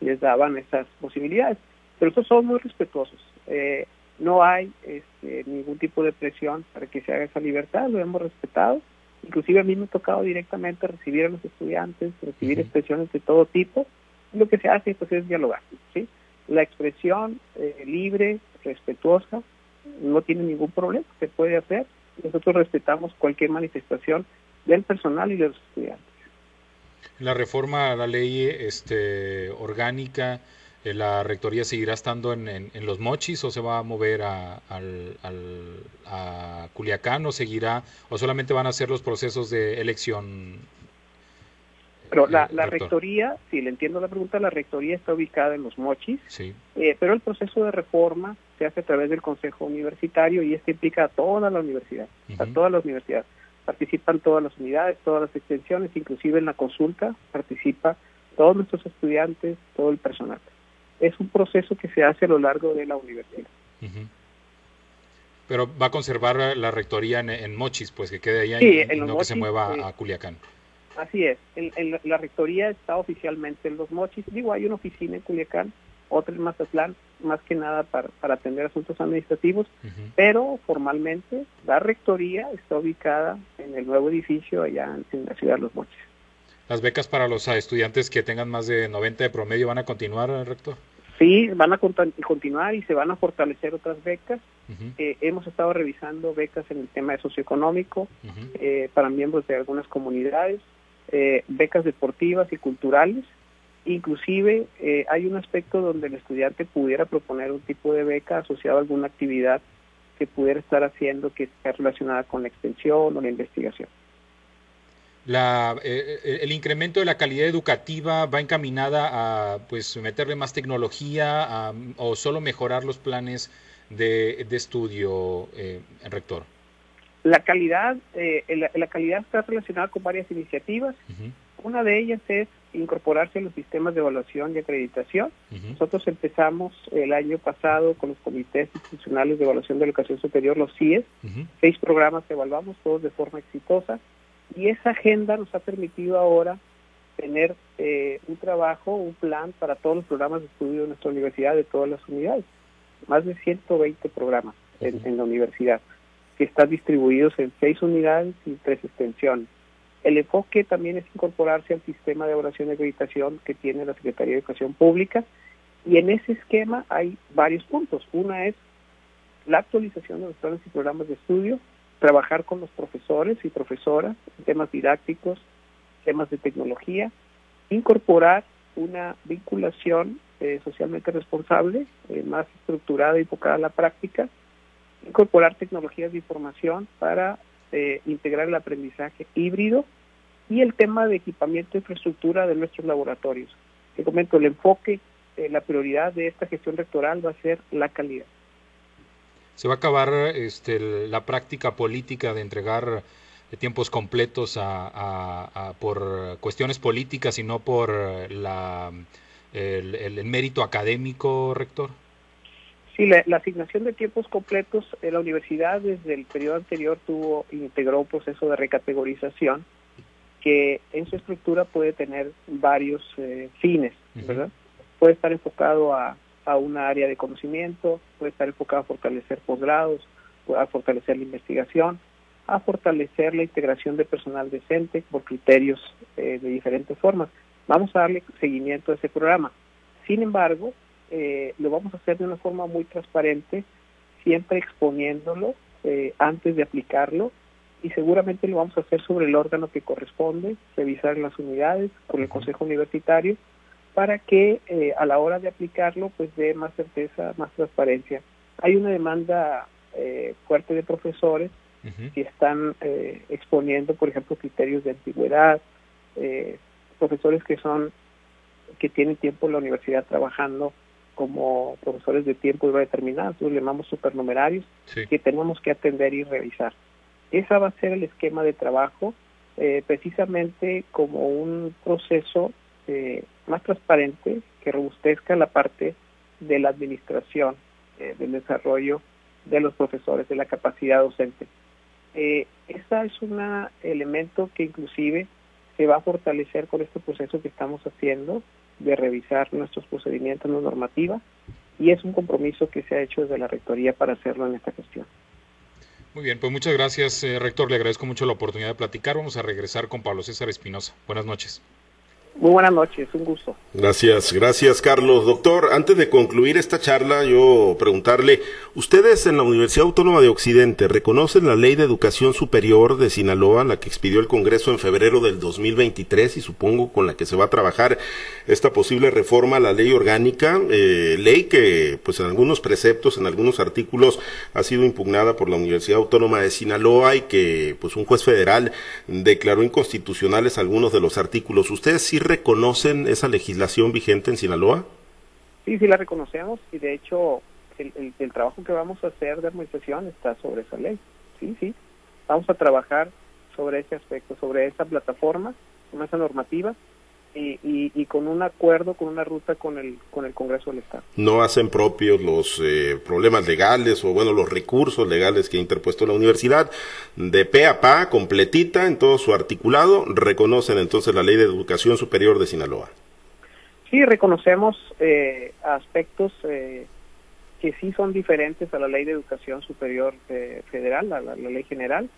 les 0.00 0.20
daban 0.20 0.58
esas 0.58 0.86
posibilidades. 1.00 1.58
Pero 1.98 2.08
estos 2.10 2.26
son 2.26 2.46
muy 2.46 2.58
respetuosos. 2.58 3.20
Eh, 3.46 3.86
no 4.18 4.42
hay 4.42 4.70
este, 4.82 5.44
ningún 5.46 5.78
tipo 5.78 6.02
de 6.02 6.12
presión 6.12 6.64
para 6.72 6.86
que 6.86 7.00
se 7.00 7.12
haga 7.12 7.24
esa 7.24 7.40
libertad, 7.40 7.88
lo 7.88 7.98
hemos 7.98 8.22
respetado. 8.22 8.80
Inclusive 9.22 9.60
a 9.60 9.64
mí 9.64 9.74
me 9.76 9.84
ha 9.84 9.88
tocado 9.88 10.22
directamente 10.22 10.86
recibir 10.86 11.26
a 11.26 11.28
los 11.30 11.44
estudiantes, 11.44 12.12
recibir 12.20 12.58
uh 12.58 12.60
-huh. 12.60 12.64
expresiones 12.64 13.12
de 13.12 13.20
todo 13.20 13.46
tipo. 13.46 13.86
Lo 14.32 14.48
que 14.48 14.58
se 14.58 14.68
hace 14.68 14.94
pues 14.94 15.10
es 15.12 15.28
dialogar, 15.28 15.60
¿sí? 15.94 16.08
La 16.48 16.62
expresión 16.62 17.40
eh, 17.56 17.84
libre, 17.86 18.38
respetuosa, 18.64 19.42
no 20.00 20.22
tiene 20.22 20.42
ningún 20.42 20.70
problema, 20.70 21.04
se 21.20 21.28
puede 21.28 21.56
hacer. 21.56 21.86
Nosotros 22.22 22.54
respetamos 22.54 23.12
cualquier 23.18 23.50
manifestación 23.50 24.24
del 24.66 24.82
personal 24.82 25.32
y 25.32 25.36
de 25.36 25.48
los 25.48 25.56
estudiantes. 25.56 26.04
La 27.18 27.34
reforma 27.34 27.92
a 27.92 27.96
la 27.96 28.06
ley 28.06 28.46
este, 28.46 29.50
orgánica, 29.50 30.40
eh, 30.84 30.94
¿la 30.94 31.22
rectoría 31.22 31.64
seguirá 31.64 31.92
estando 31.94 32.32
en, 32.32 32.48
en, 32.48 32.86
los 32.86 32.98
mochis 32.98 33.44
o 33.44 33.50
se 33.50 33.60
va 33.60 33.78
a 33.78 33.82
mover 33.82 34.22
a, 34.22 34.56
al, 34.68 35.16
al, 35.22 35.80
a 36.06 36.68
Culiacán 36.72 37.24
o 37.26 37.32
seguirá, 37.32 37.84
o 38.08 38.18
solamente 38.18 38.52
van 38.52 38.66
a 38.66 38.72
ser 38.72 38.88
los 38.88 39.02
procesos 39.02 39.50
de 39.50 39.80
elección 39.80 40.58
pero 42.10 42.26
la, 42.26 42.48
la 42.52 42.66
rectoría, 42.66 43.36
si 43.50 43.60
le 43.60 43.70
entiendo 43.70 44.00
la 44.00 44.08
pregunta, 44.08 44.38
la 44.38 44.50
rectoría 44.50 44.94
está 44.94 45.14
ubicada 45.14 45.54
en 45.54 45.62
los 45.62 45.78
mochis, 45.78 46.20
sí. 46.28 46.54
eh, 46.76 46.96
pero 46.98 47.12
el 47.12 47.20
proceso 47.20 47.64
de 47.64 47.70
reforma 47.70 48.36
se 48.58 48.66
hace 48.66 48.80
a 48.80 48.84
través 48.84 49.10
del 49.10 49.20
Consejo 49.22 49.64
Universitario 49.64 50.42
y 50.42 50.54
este 50.54 50.72
implica 50.72 51.04
a 51.04 51.08
toda 51.08 51.50
la 51.50 51.60
universidad, 51.60 52.06
uh 52.28 52.32
-huh. 52.32 52.42
a 52.42 52.54
todas 52.54 52.70
las 52.72 52.84
universidades. 52.84 53.26
Participan 53.64 54.20
todas 54.20 54.42
las 54.42 54.56
unidades, 54.58 54.98
todas 55.04 55.22
las 55.22 55.34
extensiones, 55.34 55.90
inclusive 55.94 56.38
en 56.38 56.44
la 56.44 56.52
consulta 56.52 57.14
participa 57.32 57.96
todos 58.36 58.56
nuestros 58.56 58.84
estudiantes, 58.86 59.56
todo 59.76 59.90
el 59.90 59.98
personal. 59.98 60.38
Es 61.00 61.18
un 61.18 61.28
proceso 61.28 61.74
que 61.74 61.88
se 61.88 62.04
hace 62.04 62.26
a 62.26 62.28
lo 62.28 62.38
largo 62.38 62.74
de 62.74 62.86
la 62.86 62.96
universidad. 62.96 63.48
Uh 63.80 63.86
-huh. 63.86 64.06
Pero 65.48 65.68
va 65.80 65.86
a 65.86 65.90
conservar 65.90 66.36
la 66.56 66.70
rectoría 66.70 67.20
en, 67.20 67.30
en 67.30 67.54
Mochis, 67.56 67.90
pues 67.90 68.10
que 68.10 68.20
quede 68.20 68.40
allá 68.42 68.58
sí, 68.58 68.66
y, 68.66 68.80
en 68.80 68.96
y 68.96 69.00
no 69.00 69.06
mochis, 69.06 69.18
que 69.18 69.24
se 69.24 69.36
mueva 69.36 69.74
sí. 69.74 69.80
a 69.82 69.92
Culiacán. 69.92 70.36
Así 70.96 71.24
es, 71.24 71.38
en, 71.56 71.98
la 72.04 72.16
rectoría 72.16 72.70
está 72.70 72.96
oficialmente 72.96 73.68
en 73.68 73.76
los 73.76 73.90
mochis. 73.90 74.24
Digo, 74.30 74.52
hay 74.52 74.64
una 74.66 74.76
oficina 74.76 75.16
en 75.16 75.22
Culiacán, 75.22 75.72
otra 76.08 76.34
en 76.34 76.40
Mazatlán, 76.40 76.94
más 77.20 77.40
que 77.42 77.54
nada 77.54 77.82
para, 77.82 78.08
para 78.20 78.34
atender 78.34 78.66
asuntos 78.66 79.00
administrativos, 79.00 79.66
uh 79.82 79.86
-huh. 79.86 80.12
pero 80.14 80.58
formalmente 80.66 81.46
la 81.66 81.78
rectoría 81.78 82.48
está 82.52 82.78
ubicada 82.78 83.38
en 83.58 83.74
el 83.76 83.86
nuevo 83.86 84.08
edificio 84.10 84.62
allá 84.62 84.94
en, 84.94 85.04
en, 85.18 85.26
la 85.26 85.34
ciudad 85.34 85.56
de 85.56 85.62
los 85.62 85.74
mochis. 85.74 85.98
¿Las 86.68 86.80
becas 86.80 87.08
para 87.08 87.28
los 87.28 87.48
estudiantes 87.48 88.08
que 88.08 88.22
tengan 88.22 88.48
más 88.48 88.66
de 88.66 88.88
90 88.88 89.24
de 89.24 89.30
promedio 89.30 89.66
van 89.66 89.78
a 89.78 89.84
continuar, 89.84 90.30
rector? 90.46 90.76
Sí, 91.18 91.48
van 91.48 91.72
a 91.72 91.78
continuar 91.78 92.74
y 92.74 92.82
se 92.82 92.94
van 92.94 93.10
a 93.10 93.16
fortalecer 93.16 93.74
otras 93.74 94.02
becas. 94.02 94.40
Uh 94.68 94.72
-huh. 94.72 94.92
eh, 94.98 95.16
hemos 95.20 95.46
estado 95.46 95.72
revisando 95.72 96.34
becas 96.34 96.64
en 96.70 96.78
el 96.80 96.88
tema 96.88 97.12
de 97.12 97.18
socioeconómico 97.18 98.02
uh 98.02 98.26
-huh. 98.26 98.50
eh, 98.54 98.88
para 98.94 99.10
miembros 99.10 99.46
de 99.46 99.56
algunas 99.56 99.86
comunidades 99.88 100.60
eh, 101.08 101.44
becas 101.48 101.84
deportivas 101.84 102.52
y 102.52 102.56
culturales. 102.56 103.24
Inclusive 103.84 104.66
eh, 104.80 105.04
hay 105.10 105.26
un 105.26 105.36
aspecto 105.36 105.80
donde 105.80 106.06
el 106.06 106.14
estudiante 106.14 106.64
pudiera 106.64 107.04
proponer 107.04 107.52
un 107.52 107.60
tipo 107.60 107.92
de 107.92 108.04
beca 108.04 108.38
asociado 108.38 108.78
a 108.78 108.80
alguna 108.80 109.08
actividad 109.08 109.60
que 110.18 110.26
pudiera 110.26 110.60
estar 110.60 110.84
haciendo 110.84 111.32
que 111.32 111.44
esté 111.44 111.72
relacionada 111.72 112.22
con 112.22 112.42
la 112.42 112.48
extensión 112.48 113.16
o 113.16 113.20
la 113.20 113.28
investigación. 113.28 113.88
La, 115.26 115.76
eh, 115.82 116.40
el 116.42 116.52
incremento 116.52 117.00
de 117.00 117.06
la 117.06 117.16
calidad 117.16 117.46
educativa 117.46 118.26
va 118.26 118.40
encaminada 118.40 119.54
a 119.54 119.58
pues 119.58 119.96
meterle 119.96 120.36
más 120.36 120.52
tecnología 120.52 121.42
a, 121.42 121.72
o 121.96 122.14
solo 122.14 122.40
mejorar 122.40 122.84
los 122.84 122.98
planes 122.98 123.50
de, 123.90 124.46
de 124.48 124.56
estudio, 124.56 125.48
eh, 125.56 125.80
rector. 126.04 126.44
La 127.24 127.40
calidad, 127.40 127.96
eh, 128.14 128.44
la, 128.48 128.70
la, 128.74 128.86
calidad 128.86 129.20
está 129.20 129.40
relacionada 129.42 129.88
con 129.88 130.02
varias 130.02 130.30
iniciativas. 130.30 130.94
Uh 131.08 131.12
-huh. 131.12 131.32
Una 131.64 131.82
de 131.82 131.98
ellas 131.98 132.20
es 132.28 132.48
incorporarse 132.74 133.38
a 133.38 133.42
los 133.42 133.54
sistemas 133.54 133.94
de 133.94 134.00
evaluación 134.00 134.54
y 134.54 134.58
acreditación. 134.58 135.32
Uh 135.50 135.54
-huh. 135.54 135.70
Nosotros 135.70 136.06
empezamos 136.06 136.74
el 136.92 137.14
año 137.14 137.38
pasado 137.38 137.94
con 137.94 138.10
los 138.10 138.18
comités 138.18 138.68
institucionales 138.74 139.38
de 139.38 139.44
evaluación 139.44 139.78
de 139.78 139.86
educación 139.86 140.18
superior, 140.20 140.58
los 140.58 140.74
CIES. 140.76 141.04
Uh 141.22 141.28
-huh. 141.28 141.46
Seis 141.62 141.78
programas 141.78 142.24
que 142.26 142.34
evaluamos, 142.34 142.76
todos 142.84 143.02
de 143.02 143.10
forma 143.10 143.38
exitosa. 143.38 143.98
Y 144.54 144.68
esa 144.68 144.90
agenda 144.90 145.38
nos 145.38 145.52
ha 145.54 145.60
permitido 145.60 146.18
ahora 146.18 146.58
tener 147.16 147.54
eh, 147.78 148.20
un 148.28 148.36
trabajo, 148.36 148.96
un 148.96 149.14
plan 149.14 149.52
para 149.58 149.76
todos 149.76 149.96
los 149.96 150.04
programas 150.04 150.40
de 150.42 150.46
estudio 150.48 150.82
de 150.82 150.88
nuestra 150.88 151.10
universidad, 151.10 151.54
de 151.54 151.64
todas 151.64 151.88
las 151.88 152.06
unidades. 152.06 152.44
Más 153.06 153.24
de 153.24 153.34
120 153.34 154.08
programas 154.10 154.54
en, 154.80 155.00
en 155.06 155.16
la 155.16 155.24
universidad. 155.24 155.80
Que 156.36 156.44
están 156.44 156.70
distribuidos 156.70 157.38
en 157.38 157.52
seis 157.60 157.80
unidades 157.82 158.34
y 158.46 158.52
tres 158.54 158.84
extensiones. 158.84 159.46
El 160.02 160.18
enfoque 160.18 160.64
también 160.64 160.98
es 160.98 161.04
incorporarse 161.14 161.74
al 161.74 161.82
sistema 161.82 162.26
de 162.26 162.32
evaluación 162.32 162.68
y 162.68 162.72
acreditación 162.72 163.40
que 163.44 163.54
tiene 163.54 163.84
la 163.84 163.94
Secretaría 163.94 164.34
de 164.34 164.40
Educación 164.40 164.74
Pública 164.74 165.24
y 165.86 165.98
en 165.98 166.10
ese 166.10 166.32
esquema 166.32 166.84
hay 166.88 167.16
varios 167.34 167.64
puntos. 167.64 168.06
Una 168.12 168.46
es 168.46 168.54
la 169.46 169.58
actualización 169.58 170.20
de 170.20 170.26
los 170.26 170.36
planes 170.36 170.60
y 170.66 170.70
programas 170.70 171.08
de 171.08 171.14
estudio, 171.14 171.58
trabajar 172.00 172.44
con 172.44 172.60
los 172.60 172.70
profesores 172.70 173.38
y 173.44 173.48
profesoras 173.48 174.16
en 174.38 174.44
temas 174.44 174.70
didácticos, 174.70 175.40
temas 176.04 176.28
de 176.30 176.38
tecnología, 176.38 177.10
incorporar 177.70 178.44
una 178.76 179.16
vinculación 179.24 180.20
eh, 180.40 180.60
socialmente 180.64 181.10
responsable, 181.12 181.86
eh, 182.08 182.22
más 182.26 182.46
estructurada 182.60 183.18
y 183.18 183.22
enfocada 183.22 183.54
a 183.54 183.58
la 183.58 183.68
práctica, 183.68 184.28
incorporar 185.06 185.54
tecnologías 185.54 186.12
de 186.12 186.18
información 186.18 186.88
para 186.98 187.38
eh, 187.72 188.00
integrar 188.06 188.48
el 188.48 188.54
aprendizaje 188.54 189.26
híbrido 189.34 189.84
y 190.48 190.60
el 190.60 190.74
tema 190.74 191.06
de 191.06 191.16
equipamiento 191.16 191.70
e 191.74 191.78
infraestructura 191.78 192.46
de 192.46 192.54
nuestros 192.54 192.86
laboratorios. 192.86 193.54
Te 193.96 194.04
comento, 194.04 194.36
el 194.36 194.46
enfoque, 194.46 195.00
la 195.50 195.60
prioridad 195.60 196.12
de 196.12 196.28
esta 196.28 196.46
gestión 196.46 196.76
rectoral 196.76 197.24
va 197.24 197.30
a 197.30 197.42
ser 197.42 197.58
la 197.72 197.88
calidad. 197.88 198.26
Se 199.56 199.68
va 199.68 199.74
a 199.74 199.76
acabar 199.76 200.12
este, 200.34 201.08
la 201.08 201.24
práctica 201.24 201.76
política 201.76 202.34
de 202.34 202.40
entregar 202.40 203.02
tiempos 203.58 203.90
completos 203.90 204.58
a, 204.60 205.74
por 205.78 206.38
cuestiones 206.40 206.78
políticas 206.78 207.38
y 207.38 207.44
no 207.44 207.60
por 207.60 207.90
la, 208.30 208.92
el, 209.52 210.24
mérito 210.24 210.62
académico, 210.62 211.54
rector? 211.54 211.90
Sí, 212.96 213.06
la, 213.06 213.36
asignación 213.36 213.84
de 213.84 213.92
tiempos 213.92 214.28
completos, 214.28 214.84
en 215.02 215.14
la 215.14 215.20
universidad 215.20 215.80
desde 215.80 216.14
el 216.14 216.26
periodo 216.26 216.56
anterior 216.56 216.96
tuvo 217.04 217.44
integró 217.50 218.00
un 218.00 218.06
proceso 218.06 218.48
de 218.48 218.54
recategorización 218.54 219.64
que 220.40 220.80
en 220.92 221.06
su 221.06 221.16
estructura 221.16 221.64
puede 221.64 221.92
tener 221.92 222.30
varios 222.46 223.02
eh, 223.16 223.48
fines, 223.60 223.94
¿verdad? 224.14 224.48
Puede 225.00 225.14
estar 225.14 225.32
enfocado 225.32 225.92
a, 225.92 226.16
a 226.44 226.56
una 226.56 226.88
área 226.88 227.08
de 227.08 227.16
conocimiento, 227.16 228.00
puede 228.18 228.30
estar 228.30 228.46
enfocado 228.46 228.82
a 228.82 228.84
fortalecer 228.84 229.38
posgrados, 229.38 230.06
a 230.56 230.66
fortalecer 230.66 231.16
la 231.16 231.24
investigación, 231.24 231.98
a 232.46 232.60
fortalecer 232.60 233.34
la 233.34 233.42
integración 233.42 233.96
de 233.96 234.04
personal 234.04 234.50
decente 234.50 235.02
por 235.10 235.24
criterios 235.24 235.80
eh, 236.16 236.38
de 236.40 236.48
diferentes 236.48 236.96
formas. 236.98 237.28
Vamos 237.66 237.94
a 237.96 238.00
darle 238.00 238.22
seguimiento 238.38 238.92
a 238.92 238.96
ese 238.96 239.08
programa. 239.08 239.50
Sin 240.06 240.22
embargo, 240.22 240.74
eh, 241.14 241.54
lo 241.58 241.70
vamos 241.70 241.94
a 241.94 241.98
hacer 241.98 242.18
de 242.18 242.24
una 242.24 242.36
forma 242.36 242.66
muy 242.66 242.84
transparente, 242.84 243.64
siempre 244.22 244.58
exponiéndolo 244.58 245.54
eh, 245.84 246.14
antes 246.18 246.56
de 246.56 246.62
aplicarlo 246.62 247.30
y 247.82 247.90
seguramente 247.90 248.48
lo 248.48 248.56
vamos 248.56 248.76
a 248.76 248.80
hacer 248.80 249.00
sobre 249.02 249.26
el 249.26 249.34
órgano 249.34 249.68
que 249.70 249.80
corresponde, 249.80 250.56
revisar 250.76 251.16
las 251.18 251.38
unidades 251.38 251.90
con 252.06 252.22
el 252.22 252.28
Consejo 252.28 252.64
Universitario 252.64 253.36
para 253.92 254.18
que 254.18 254.60
a 254.98 255.06
la 255.06 255.18
hora 255.18 255.38
de 255.38 255.48
aplicarlo 255.48 256.10
pues 256.16 256.34
dé 256.34 256.54
más 256.54 256.74
certeza, 256.74 257.34
más 257.36 257.52
transparencia. 257.52 258.22
Hay 258.62 258.74
una 258.74 258.88
demanda 258.88 259.68
fuerte 260.48 260.74
de 260.74 260.82
profesores 260.82 261.50
que 262.14 262.22
están 262.22 262.74
eh, 262.80 263.22
exponiendo, 263.28 263.94
por 263.94 264.08
ejemplo, 264.08 264.36
criterios 264.36 264.84
de 264.84 264.90
antigüedad, 264.90 265.60
eh, 266.16 266.58
profesores 266.98 267.44
que 267.44 267.56
son 267.58 267.92
que 268.78 268.88
tienen 268.88 269.16
tiempo 269.16 269.46
en 269.46 269.52
la 269.52 269.58
universidad 269.58 270.04
trabajando 270.06 270.72
como 271.14 271.76
profesores 271.82 272.24
de 272.24 272.34
tiempo 272.34 272.70
determinado, 272.72 273.34
le 273.40 273.56
llamamos 273.56 273.86
supernumerarios, 273.86 274.64
que 275.08 275.18
tenemos 275.18 275.60
que 275.60 275.70
atender 275.70 276.14
y 276.14 276.24
revisar. 276.24 276.72
Ese 277.30 277.56
va 277.56 277.68
a 277.68 277.80
ser 277.80 277.92
el 277.92 278.04
esquema 278.04 278.42
de 278.42 278.52
trabajo, 278.52 279.14
eh, 279.56 279.82
precisamente 279.86 280.84
como 280.90 281.28
un 281.28 281.74
proceso 281.84 282.52
más 283.46 283.62
transparente 283.62 284.40
que 284.62 284.72
robustezca 284.72 285.36
la 285.36 285.46
parte 285.46 285.94
de 286.40 286.58
la 286.58 286.68
administración, 286.68 287.56
del 288.18 288.32
desarrollo 288.32 289.00
de 289.44 289.60
los 289.60 289.74
profesores, 289.74 290.28
de 290.28 290.36
la 290.36 290.44
capacidad 290.44 291.00
docente. 291.00 291.46
Eh, 292.14 292.46
esta 292.68 293.04
es 293.04 293.20
un 293.22 293.40
elemento 293.82 294.48
que 294.54 294.64
inclusive 294.64 295.26
se 295.76 295.86
va 295.86 295.96
a 295.96 296.00
fortalecer 296.00 296.68
con 296.68 296.80
este 296.80 297.00
proceso 297.00 297.42
que 297.42 297.48
estamos 297.48 297.84
haciendo 297.86 298.42
de 298.78 298.96
revisar 298.96 299.52
nuestros 299.52 299.84
procedimientos, 299.86 300.50
la 300.50 300.60
normativa, 300.60 301.20
y 301.78 301.90
es 301.90 302.04
un 302.04 302.12
compromiso 302.12 302.68
que 302.68 302.82
se 302.82 302.94
ha 302.94 303.02
hecho 303.02 303.22
desde 303.22 303.38
la 303.38 303.48
Rectoría 303.48 303.92
para 303.92 304.14
hacerlo 304.14 304.46
en 304.46 304.54
esta 304.54 304.72
gestión. 304.72 305.06
Muy 306.14 306.22
bien, 306.22 306.38
pues 306.38 306.52
muchas 306.52 306.72
gracias, 306.72 307.24
eh, 307.24 307.40
Rector. 307.40 307.68
Le 307.70 307.76
agradezco 307.76 308.06
mucho 308.06 308.24
la 308.24 308.34
oportunidad 308.34 308.68
de 308.68 308.74
platicar. 308.76 309.16
Vamos 309.16 309.36
a 309.36 309.42
regresar 309.42 309.88
con 309.88 310.02
Pablo 310.02 310.22
César 310.22 310.48
Espinosa. 310.48 310.94
Buenas 311.08 311.26
noches. 311.26 311.60
Muy 312.36 312.50
buenas 312.50 312.72
noches, 312.72 313.08
un 313.12 313.24
gusto. 313.24 313.56
Gracias, 313.74 314.32
gracias 314.32 314.82
Carlos. 314.82 315.24
Doctor, 315.24 315.68
antes 315.72 315.96
de 315.96 316.10
concluir 316.10 316.56
esta 316.56 316.80
charla, 316.80 317.24
yo 317.24 317.76
preguntarle, 317.78 318.42
ustedes 318.74 319.26
en 319.26 319.36
la 319.36 319.44
Universidad 319.44 319.86
Autónoma 319.86 320.20
de 320.20 320.28
Occidente 320.28 320.88
reconocen 320.88 321.46
la 321.46 321.54
Ley 321.54 321.76
de 321.76 321.84
Educación 321.84 322.34
Superior 322.34 322.98
de 322.98 323.08
Sinaloa, 323.08 323.62
la 323.62 323.78
que 323.78 323.88
expidió 323.88 324.18
el 324.18 324.26
Congreso 324.26 324.72
en 324.72 324.80
febrero 324.80 325.20
del 325.20 325.38
2023 325.38 326.36
y 326.36 326.40
supongo 326.40 326.92
con 326.92 327.06
la 327.06 327.14
que 327.14 327.24
se 327.24 327.36
va 327.36 327.44
a 327.44 327.50
trabajar 327.50 327.98
esta 328.48 328.72
posible 328.72 329.12
reforma 329.12 329.56
a 329.56 329.60
la 329.60 329.72
ley 329.72 329.92
orgánica, 329.92 330.60
eh, 330.70 331.16
ley 331.20 331.44
que 331.44 332.00
pues 332.02 332.18
en 332.18 332.26
algunos 332.26 332.60
preceptos, 332.60 333.16
en 333.16 333.26
algunos 333.26 333.60
artículos 333.60 334.18
ha 334.54 334.64
sido 334.64 334.84
impugnada 334.84 335.36
por 335.36 335.48
la 335.48 335.56
Universidad 335.56 335.98
Autónoma 335.98 336.40
de 336.40 336.50
Sinaloa 336.50 337.14
y 337.14 337.22
que 337.22 337.76
pues 337.80 337.94
un 337.94 338.04
juez 338.04 338.24
federal 338.24 338.72
declaró 339.06 339.62
inconstitucionales 339.62 340.58
algunos 340.58 340.92
de 340.92 341.00
los 341.00 341.16
artículos. 341.16 341.70
¿Ustedes 341.70 342.02
sí 342.02 342.18
reconocen 342.24 343.06
esa 343.06 343.28
legislación 343.28 343.92
vigente 343.92 344.30
en 344.30 344.36
Sinaloa? 344.36 344.84
Sí, 345.64 345.78
sí 345.78 345.86
la 345.86 345.96
reconocemos 345.96 346.58
y 346.72 346.78
de 346.78 346.94
hecho 346.94 347.42
el, 347.78 348.12
el, 348.18 348.32
trabajo 348.32 348.64
que 348.64 348.72
vamos 348.72 349.02
a 349.04 349.08
hacer 349.08 349.40
de 349.40 349.48
armonización 349.48 350.08
está 350.08 350.34
sobre 350.36 350.62
esa 350.62 350.76
ley. 350.76 350.98
Sí, 351.40 351.56
sí. 351.60 351.74
Vamos 352.26 352.48
a 352.48 352.54
trabajar 352.54 353.10
sobre 353.56 353.80
ese 353.80 353.94
aspecto, 353.94 354.36
sobre 354.40 354.66
esa 354.66 354.84
plataforma, 354.84 355.54
con 355.90 356.02
esa 356.02 356.16
normativa 356.16 356.74
y, 357.34 357.58
y, 357.94 358.06
con 358.06 358.28
un 358.28 358.42
acuerdo, 358.42 358.94
con 358.94 359.08
una 359.08 359.24
ruta 359.24 359.54
con 359.56 359.78
el, 359.78 359.98
con 360.10 360.24
el 360.24 360.32
Congreso 360.32 360.70
del 360.70 360.80
Estado. 360.80 361.02
¿No 361.16 361.42
hacen 361.42 361.68
propios 361.68 362.20
los 362.20 362.60
eh, 362.62 362.98
problemas 363.04 363.46
legales 363.48 364.04
o, 364.04 364.12
bueno, 364.12 364.32
los 364.32 364.48
recursos 364.48 365.08
legales 365.08 365.48
que 365.48 365.56
ha 365.56 365.60
interpuesto 365.60 366.06
la 366.06 366.12
universidad? 366.12 366.70
De 367.16 367.44
pe 367.44 367.66
a 367.66 367.80
pa, 367.80 368.08
completita 368.08 368.86
en 368.86 368.98
todo 368.98 369.18
su 369.18 369.34
articulado, 369.34 370.04
reconocen 370.06 370.78
entonces 370.78 371.14
la 371.14 371.22
Ley 371.22 371.36
de 371.36 371.44
Educación 371.44 371.96
Superior 371.96 372.38
de 372.38 372.46
Sinaloa. 372.46 372.88
Sí, 373.90 374.04
reconocemos 374.04 374.76
eh, 375.00 375.52
aspectos 375.62 376.32
eh, 376.44 376.86
que 377.60 377.72
sí 377.80 377.92
son 377.92 378.12
diferentes 378.12 378.72
a 378.72 378.78
la 378.78 378.88
Ley 378.88 379.04
de 379.04 379.12
Educación 379.12 379.62
Superior 379.62 380.14
Federal, 380.70 381.12
a 381.12 381.20
la 381.20 381.34
Ley 381.34 381.62
General, 381.64 382.08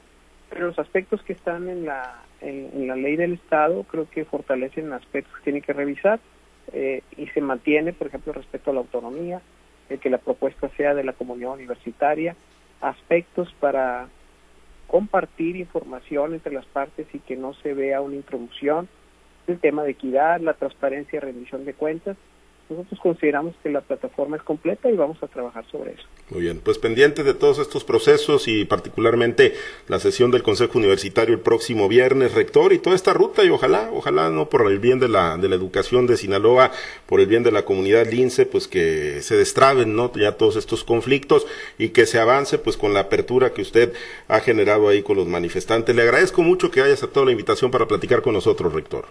pero 0.57 0.69
los 0.69 0.79
aspectos 0.79 1.23
que 1.23 1.35
están 1.35 1.69
en 1.69 1.85
la 1.85 2.15
en, 2.41 2.89
la 2.89 2.97
ley 2.97 3.17
del 3.17 3.35
Estado 3.35 3.83
creo 3.85 4.09
que 4.09 4.25
fortalecen 4.25 4.91
aspectos 4.95 5.37
que 5.37 5.45
tiene 5.45 5.61
que 5.61 5.75
revisar 5.75 6.19
eh, 6.73 7.03
y 7.19 7.27
se 7.27 7.43
mantiene, 7.43 7.93
por 7.93 8.07
ejemplo, 8.07 8.33
respecto 8.33 8.71
a 8.71 8.75
la 8.75 8.81
autonomía, 8.81 9.43
el 9.91 9.99
que 9.99 10.09
la 10.09 10.17
propuesta 10.17 10.71
sea 10.71 10.95
de 10.95 11.05
la 11.05 11.13
comunidad 11.13 11.53
universitaria, 11.53 12.35
aspectos 12.81 13.55
para 13.61 14.09
compartir 14.87 15.57
información 15.57 16.33
entre 16.33 16.55
las 16.55 16.65
partes 16.65 17.07
y 17.13 17.19
que 17.19 17.37
no 17.37 17.53
se 17.53 17.75
vea 17.75 18.01
una 18.01 18.17
introducción, 18.17 18.89
el 19.49 19.61
tema 19.61 19.85
de 19.85 19.91
equidad, 19.91 20.41
la 20.41 20.55
transparencia 20.55 21.19
y 21.19 21.21
rendición 21.21 21.67
de 21.67 21.75
cuentas, 21.75 22.17
nosotros 22.69 23.01
consideramos 23.01 23.55
que 23.63 23.71
la 23.71 23.81
plataforma 23.81 24.37
es 24.37 24.43
completa 24.43 24.91
y 24.91 24.97
vamos 24.97 25.23
a 25.23 25.27
trabajar 25.27 25.65
sobre 25.71 25.93
eso. 25.93 26.03
Muy 26.31 26.43
bien, 26.43 26.61
pues 26.63 26.79
pendiente 26.79 27.23
de 27.23 27.35
todos 27.35 27.59
estos 27.59 27.85
procesos 27.85 28.49
y 28.49 28.65
particularmente 28.65 29.55
la 29.89 30.01
sesión 30.01 30.31
del 30.31 30.43
Consejo 30.43 30.79
Universitario 30.79 31.35
el 31.35 31.41
próximo 31.41 31.89
viernes, 31.89 32.35
rector, 32.35 32.73
y 32.73 32.79
toda 32.79 32.97
esta 32.97 33.13
ruta 33.13 33.45
y 33.45 33.51
ojalá, 33.51 33.91
ojalá 33.93 34.31
no 34.31 34.49
por 34.49 34.71
el 34.71 34.79
bien 34.79 34.99
de 34.99 35.09
la, 35.09 35.37
de 35.37 35.49
la 35.49 35.55
educación 35.55 36.07
de 36.07 36.17
Sinaloa, 36.17 36.73
por 37.07 37.21
el 37.21 37.27
bien 37.27 37.43
de 37.43 37.53
la 37.53 37.65
comunidad 37.65 38.11
lince, 38.11 38.47
pues 38.47 38.67
que 38.67 39.23
se 39.23 39.37
destraben, 39.37 39.95
¿no? 39.95 40.13
Ya 40.15 40.33
todos 40.33 40.57
estos 40.57 40.85
conflictos 40.85 41.47
y 41.79 41.91
que 41.91 42.07
se 42.07 42.19
avance 42.19 42.59
pues 42.59 42.77
con 42.77 42.93
la 42.93 43.01
apertura 43.01 43.53
que 43.53 43.63
usted 43.63 43.93
ha 44.29 44.41
generado 44.41 44.89
ahí 44.89 45.03
con 45.03 45.17
los 45.17 45.27
manifestantes. 45.27 45.95
Le 45.95 46.03
agradezco 46.03 46.43
mucho 46.43 46.71
que 46.71 46.81
haya 46.81 46.95
aceptado 46.95 47.27
la 47.27 47.33
invitación 47.33 47.71
para 47.71 47.87
platicar 47.87 48.23
con 48.23 48.35
nosotros, 48.35 48.73
rector. 48.73 49.07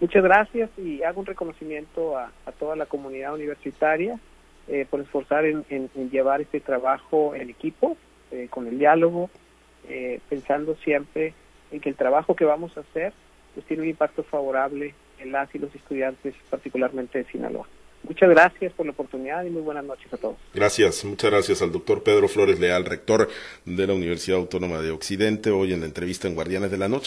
Muchas 0.00 0.22
gracias 0.22 0.70
y 0.78 1.02
hago 1.02 1.20
un 1.20 1.26
reconocimiento 1.26 2.16
a, 2.16 2.32
toda 2.58 2.74
la 2.74 2.86
comunidad 2.86 3.34
universitaria 3.34 4.18
eh, 4.66 4.86
por 4.88 5.00
esforzar 5.00 5.44
en, 5.44 5.64
llevar 6.10 6.40
este 6.40 6.60
trabajo 6.60 7.34
en 7.34 7.50
equipo, 7.50 7.96
eh, 8.30 8.48
con 8.48 8.66
el 8.66 8.78
diálogo, 8.78 9.28
eh, 9.88 10.20
pensando 10.28 10.74
siempre 10.76 11.34
en 11.70 11.80
que 11.80 11.90
el 11.90 11.96
trabajo 11.96 12.34
que 12.34 12.44
vamos 12.44 12.76
a 12.76 12.80
hacer 12.80 13.12
pues 13.54 13.66
tiene 13.66 13.82
un 13.82 13.88
impacto 13.90 14.22
favorable 14.22 14.94
en 15.18 15.32
las 15.32 15.54
y 15.54 15.58
los 15.58 15.74
estudiantes, 15.74 16.34
particularmente 16.48 17.18
de 17.18 17.24
Sinaloa. 17.24 17.66
Muchas 18.02 18.30
gracias 18.30 18.72
por 18.72 18.86
la 18.86 18.92
oportunidad 18.92 19.44
y 19.44 19.50
muy 19.50 19.60
buenas 19.60 19.84
noches 19.84 20.10
a 20.12 20.16
todos. 20.16 20.36
Gracias, 20.54 21.04
muchas 21.04 21.30
gracias 21.30 21.60
al 21.60 21.70
doctor 21.70 22.02
Pedro 22.02 22.28
Flores 22.28 22.58
Leal, 22.58 22.86
rector 22.86 23.28
de 23.66 23.86
la 23.86 23.92
Universidad 23.92 24.38
Autónoma 24.38 24.80
de 24.80 24.90
Occidente, 24.90 25.50
hoy 25.50 25.74
en 25.74 25.80
la 25.80 25.86
entrevista 25.86 26.26
en 26.26 26.34
Guardianes 26.34 26.70
de 26.70 26.78
la 26.78 26.88
Noche. 26.88 26.98